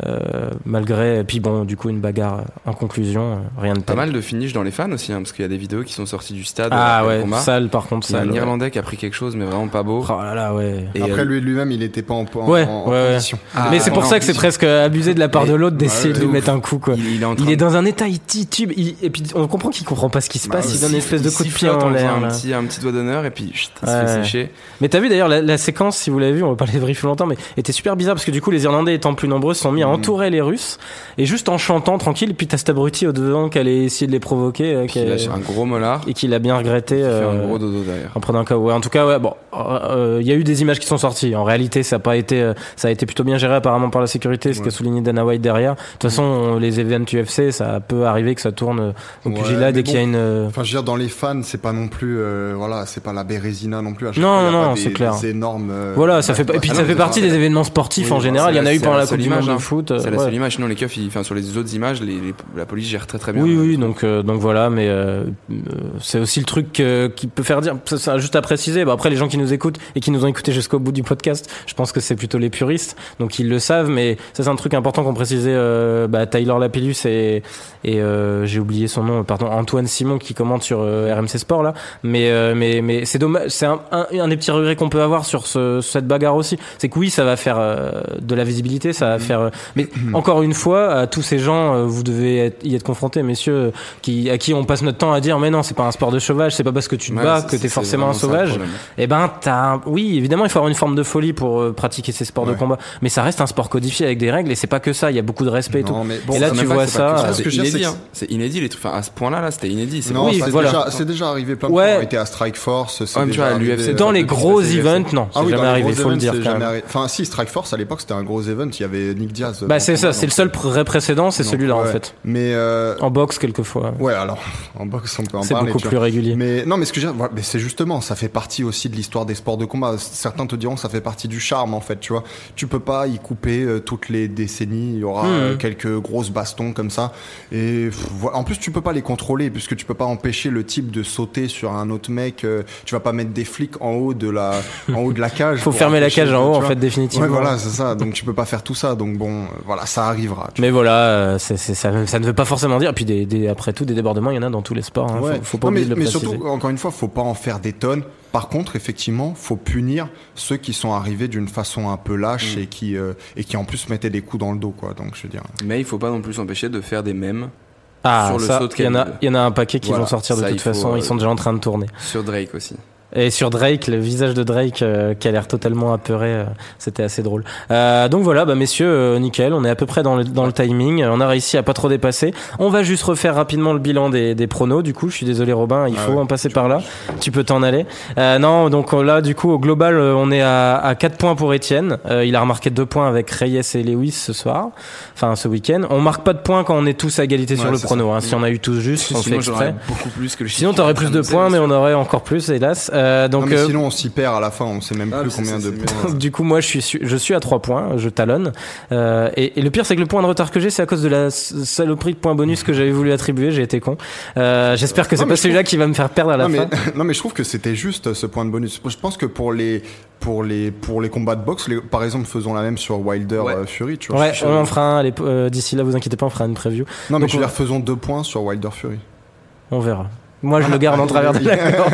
[0.06, 3.74] Euh, euh, malgré, et puis bon, du coup une bagarre euh, en conclusion, euh, rien
[3.74, 3.96] de Pas tel.
[3.98, 5.94] mal de finish dans les fans aussi, hein, parce qu'il y a des vidéos qui
[5.94, 6.70] sont sorties du stade.
[6.72, 7.38] Ah le ouais, combat.
[7.40, 8.28] sale par contre, Il y a sale.
[8.30, 8.38] un ouais.
[8.38, 10.06] Irlandais qui a pris quelque chose, mais vraiment pas beau.
[10.08, 10.86] Oh là là, ouais.
[10.96, 13.08] Et, Après, euh, lui lui-même, il était pas en, en, Ouais, en- en ouais, ouais.
[13.14, 13.38] condition.
[13.56, 16.10] Ah, mais c'est pour ça que c'est presque abusé de la part de l'autre d'essayer
[16.10, 16.34] Ouais, de de lui ouf.
[16.34, 16.96] mettre un coup quoi.
[16.98, 17.06] il,
[17.40, 20.10] il est de- dans un état, il titube, il- et puis on comprend qu'il comprend
[20.10, 21.90] pas ce qui se Bah passe, il donne une espèce de coup de pied en
[21.90, 22.16] l'air.
[22.16, 24.02] un petit, un petit doigt d'honneur, et puis chut, il se Ouais.
[24.08, 24.52] fait sécher.
[24.82, 27.06] Mais t'as vu d'ailleurs la, séquence, si vous l'avez vu, on va pas les briefer
[27.08, 29.62] longtemps, mais était super bizarre parce que du coup les Irlandais étant plus nombreux se
[29.62, 30.00] sont mis à Mhm.
[30.00, 30.78] entourer les Russes
[31.18, 34.12] et juste en chantant tranquille, puis t'as cet abruti au devant qui allait essayer de
[34.12, 36.02] les provoquer euh, qui Il a- un gros molar.
[36.08, 36.98] et qui l'a bien regretté.
[37.00, 38.12] Il fait un euh, gros dodo derrière.
[38.16, 38.56] en prenant un KO.
[38.56, 40.98] Ouais, en tout cas, ouais, bon, euh, il y a eu des images qui sont
[40.98, 41.36] sorties.
[41.36, 44.08] En réalité, ça a pas été, ça a été plutôt bien géré apparemment par la
[44.08, 44.66] sécurité, ce Ouais.
[44.66, 45.76] qu'a souligné Dana White derrière.
[45.76, 48.94] De toute façon, on- les events UFC, ça peut arriver que ça tourne
[49.26, 50.08] au mais dès qu'il y a bon.
[50.08, 50.46] une.
[50.48, 53.14] Enfin, je veux dire, dans les fans, c'est pas non plus, euh, voilà, c'est pas
[53.14, 54.08] la Bérésina non plus.
[54.08, 55.14] À chaque Non, fois, a non, non, c'est clair.
[55.24, 58.14] Euh, Voilà, ça fait et puis ah ça non, fait partie des événements sportifs Oui,
[58.18, 58.54] en général.
[58.54, 59.56] Il y en a eu pendant la Coupe du Monde de hein.
[59.90, 60.00] Foot.
[60.00, 62.34] C'est euh, la seule image, sinon les keufs, enfin, sur les autres images, les- les-
[62.56, 63.44] la police gère très très bien.
[63.44, 65.56] Oui, euh, oui, donc euh, donc voilà, mais euh, euh,
[66.00, 67.76] c'est aussi le truc euh, qui peut faire dire.
[67.86, 68.86] Ça, ça, juste à préciser.
[68.86, 71.04] Bah, après, les gens qui nous écoutent et qui nous ont écoutés jusqu'au bout du
[71.04, 73.90] podcast, je pense que c'est plutôt les puristes, donc ils le savent.
[73.90, 75.52] Mais ça, c'est un truc important qu'on précisait.
[75.54, 77.44] Euh, bah, Tyler Lapillus et
[77.84, 81.64] et euh, j'ai oublié son nom, pardon, Antoine Simon qui commente sur euh, RMC Sport
[81.64, 81.74] là.
[82.04, 83.50] Mais euh, mais mais c'est dommage.
[83.50, 86.58] C'est un, un, un des petits regrets qu'on peut avoir sur ce, cette bagarre aussi.
[86.78, 89.52] C'est que oui, ça va faire euh, de la visibilité, ça va faire.
[89.76, 93.24] Mais encore une fois, à tous ces gens, euh, vous devez être- y être confrontés,
[93.24, 95.92] messieurs, qui, à qui on passe notre temps à dire, mais non, c'est pas un
[95.92, 98.14] sport de sauvage, c'est pas parce que tu te Ouais, bats que t'es forcément un
[98.14, 98.60] sauvage.
[98.98, 101.74] Eh ben, t'as, un- oui, évidemment, il faut avoir une forme de folie pour euh,
[101.74, 104.56] pratiquer ces sports de combat, mais ça reste un sport codifié avec des règles et
[104.56, 105.12] c'est pas que ça.
[105.12, 105.94] Il y a beaucoup de respect et tout.
[105.94, 107.32] Non, mais bon, et là, tu vois ça.
[107.34, 107.86] C'est inédit.
[108.14, 108.84] c'est inédit les trucs.
[108.86, 110.02] Enfin, à ce point-là, là, c'était inédit.
[110.02, 110.72] C'est Non, Oui, voilà.
[111.06, 111.92] déjà, arrivé plein de Ouais.
[111.92, 112.00] fois.
[112.00, 113.02] On était à Strike Force.
[113.98, 116.34] Dans les gros events, non, Ah c'est oui, jamais arrivé, faut le dire.
[116.86, 118.68] Enfin, si, Strike Force, à l'époque, c'était un gros event.
[118.72, 119.51] Il y avait Nick Diaz.
[119.68, 122.16] Bah, c'est ça, c'est le seul euh, vrai précédent, c'est celui-là en fait.
[122.24, 123.94] Mais, euh, En boxe, quelquefois.
[124.00, 124.40] ouais, alors,
[124.80, 125.68] en boxe, on peut en C'est parler.
[125.72, 126.36] beaucoup tu plus régulier.
[126.36, 129.26] Mais non, mais ce que voilà, mais c'est justement, ça fait partie aussi de l'histoire
[129.26, 129.96] des sports de combat.
[129.98, 132.24] Certains te diront, ça fait partie du charme, en fait, tu vois.
[132.56, 134.94] Tu peux pas y couper euh, toutes les décennies.
[134.94, 137.12] Il y aura euh, quelques grosses bastons comme ça.
[137.52, 140.64] Et pff, en plus, tu peux pas les contrôler puisque tu peux pas empêcher le
[140.66, 142.46] type de sauter sur un autre mec.
[142.86, 144.54] tu vas pas mettre des flics en haut de la,
[144.94, 145.60] en haut de la cage.
[145.62, 147.26] Faut fermer la cage en haut, en fait, définitivement.
[147.26, 147.96] Ouais, voilà, c'est ça.
[147.96, 148.96] Donc tu peux pas faire tout ça.
[148.96, 150.50] Donc bon, euh, voilà, ça arrivera.
[150.60, 152.90] Mais voilà, euh, ça, ça ne veut pas forcément dire.
[152.90, 154.82] Et puis des, des- après tout, des débordements, il y en a dans tous les
[154.82, 155.12] sports.
[155.12, 155.20] hein.
[155.22, 155.36] Ouais.
[155.38, 157.60] Faut, faut pas Non, mais, de le surtout, encore une fois, faut pas en faire
[157.60, 158.04] des tonnes.
[158.32, 162.60] Par contre, effectivement, faut punir ceux qui sont arrivés d'une façon un peu lâche Mm.
[162.60, 164.94] et qui euh, et qui en plus mettaient des coups dans le dos, quoi.
[164.94, 165.44] Donc je veux dire.
[165.66, 167.50] Mais il faut pas non plus s'empêcher de faire des mèmes
[168.04, 169.16] Ah, sur le ça, saut de il y en a, Khabib.
[169.22, 170.70] il y en a un paquet qui Voilà, vont sortir de ça, toute il faut,
[170.74, 170.94] façon.
[170.94, 171.88] euh, Ils sont déjà en train de tourner.
[172.00, 172.76] sur Drake aussi.
[173.14, 176.44] Et sur Drake, le visage de Drake euh, qui a l'air totalement apeuré, euh,
[176.80, 177.44] c'était assez drôle.
[177.70, 180.46] Euh, donc voilà, bah messieurs, euh, nickel, on est à peu près dans le, dans
[180.46, 182.34] le timing, on a réussi à pas trop dépasser.
[182.60, 185.52] On va juste refaire rapidement le bilan des, des pronos, du coup, je suis désolé
[185.52, 186.20] Robin, il Ah faut ouais.
[186.20, 186.80] en passer par là,
[187.20, 187.86] tu peux t'en aller.
[188.18, 191.18] Euh, non, donc euh, là, du coup, au global, euh, on est à, à 4
[191.18, 194.70] points pour Étienne, Euh, il a remarqué 2 points avec Reyes et Lewis ce soir,
[195.16, 195.82] enfin ce week-end.
[195.90, 198.22] On marque pas de points quand on est tous à égalité sur le prono, hein.
[198.22, 199.76] si on a eu tous juste, on fait exprès.
[199.88, 200.50] beaucoup plus que le.
[200.50, 202.90] Sinon, t'aurais plus de points, mais on aurait encore plus, hélas.
[203.02, 204.66] Euh, donc, non, mais euh, sinon, on s'y perd à la fin.
[204.66, 206.14] On sait même Ah, plus combien de points.
[206.14, 208.52] du coup, moi, je suis, je suis à 3 points, je talonne.
[208.92, 210.86] Euh, et, et le pire, c'est que le point de retard que j'ai, c'est à
[210.86, 213.52] cause de la saloperie de points bonus que j'avais voulu attribuer.
[213.52, 213.98] J'ai été con.
[214.38, 216.68] Euh, J'espère que c'est pas celui-là qui va me faire perdre à la non, fin.
[216.72, 218.82] mais, non, mais je trouve que c'était juste ce point de bonus.
[218.86, 219.82] Je pense que pour les
[220.20, 223.40] pour les pour les combats de boxe, les- par exemple, faisons la même sur Wilder
[223.40, 223.54] Ouais.
[223.56, 223.98] euh, Fury.
[223.98, 224.22] Tu vois.
[224.22, 226.86] Ouais, on en fera euh, D'ici là, vous inquiétez pas, on fera une preview.
[227.10, 229.00] Non, mais Donc, je veux on- dire, faisons deux points sur Wilder Fury.
[229.72, 230.08] On verra.
[230.44, 231.92] Moi, je le garde en travers de la gorge.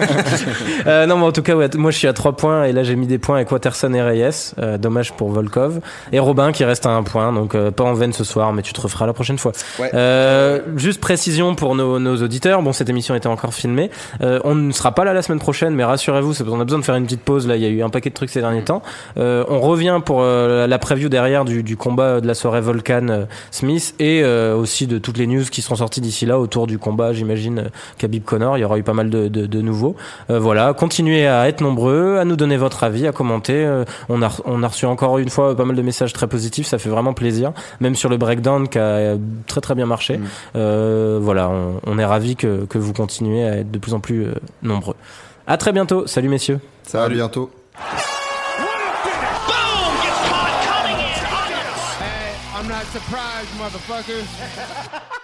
[0.87, 2.83] Euh, non, mais en tout cas, ouais, moi, je suis à 3 points et là,
[2.83, 4.53] j'ai mis des points avec Watterson et Reyes.
[4.59, 5.79] Euh, dommage pour Volkov.
[6.11, 8.61] Et Robin qui reste à un point, donc euh, pas en veine ce soir, mais
[8.61, 9.51] tu te referas la prochaine fois.
[9.79, 9.91] Ouais.
[9.93, 12.61] Euh, juste précision pour nos, nos auditeurs.
[12.61, 13.91] Bon, cette émission était encore filmée.
[14.21, 16.79] Euh, on ne sera pas là la semaine prochaine, mais rassurez-vous, c'est- on a besoin
[16.79, 17.47] de faire une petite pause.
[17.47, 18.81] Là, il y a eu un paquet de trucs ces derniers temps.
[19.17, 23.25] Euh, on revient pour euh, la preview derrière du, du combat de la soirée Volcan
[23.51, 26.77] Smith et euh, aussi de toutes les news qui seront sorties d'ici là autour du
[26.79, 28.57] combat, j'imagine, Khabib Connor.
[28.57, 29.95] Il y aura eu pas mal de, de, de nouveaux.
[30.29, 33.65] Euh, voilà, continuez à être nombreux, à nous donner votre avis, à commenter.
[33.65, 36.67] Euh, on, a, on a reçu encore une fois pas mal de messages très positifs,
[36.67, 37.53] ça fait vraiment plaisir.
[37.79, 39.17] Même sur le breakdown qui a euh,
[39.47, 40.17] très très bien marché.
[40.17, 40.25] Mm.
[40.55, 43.99] Euh, voilà, on, on est ravis que, que vous continuez à être de plus en
[43.99, 44.95] plus euh, nombreux.
[45.47, 46.05] À très bientôt.
[46.07, 46.59] Salut messieurs.
[46.83, 47.51] Ça va bientôt.
[53.57, 55.07] Motherfuckers.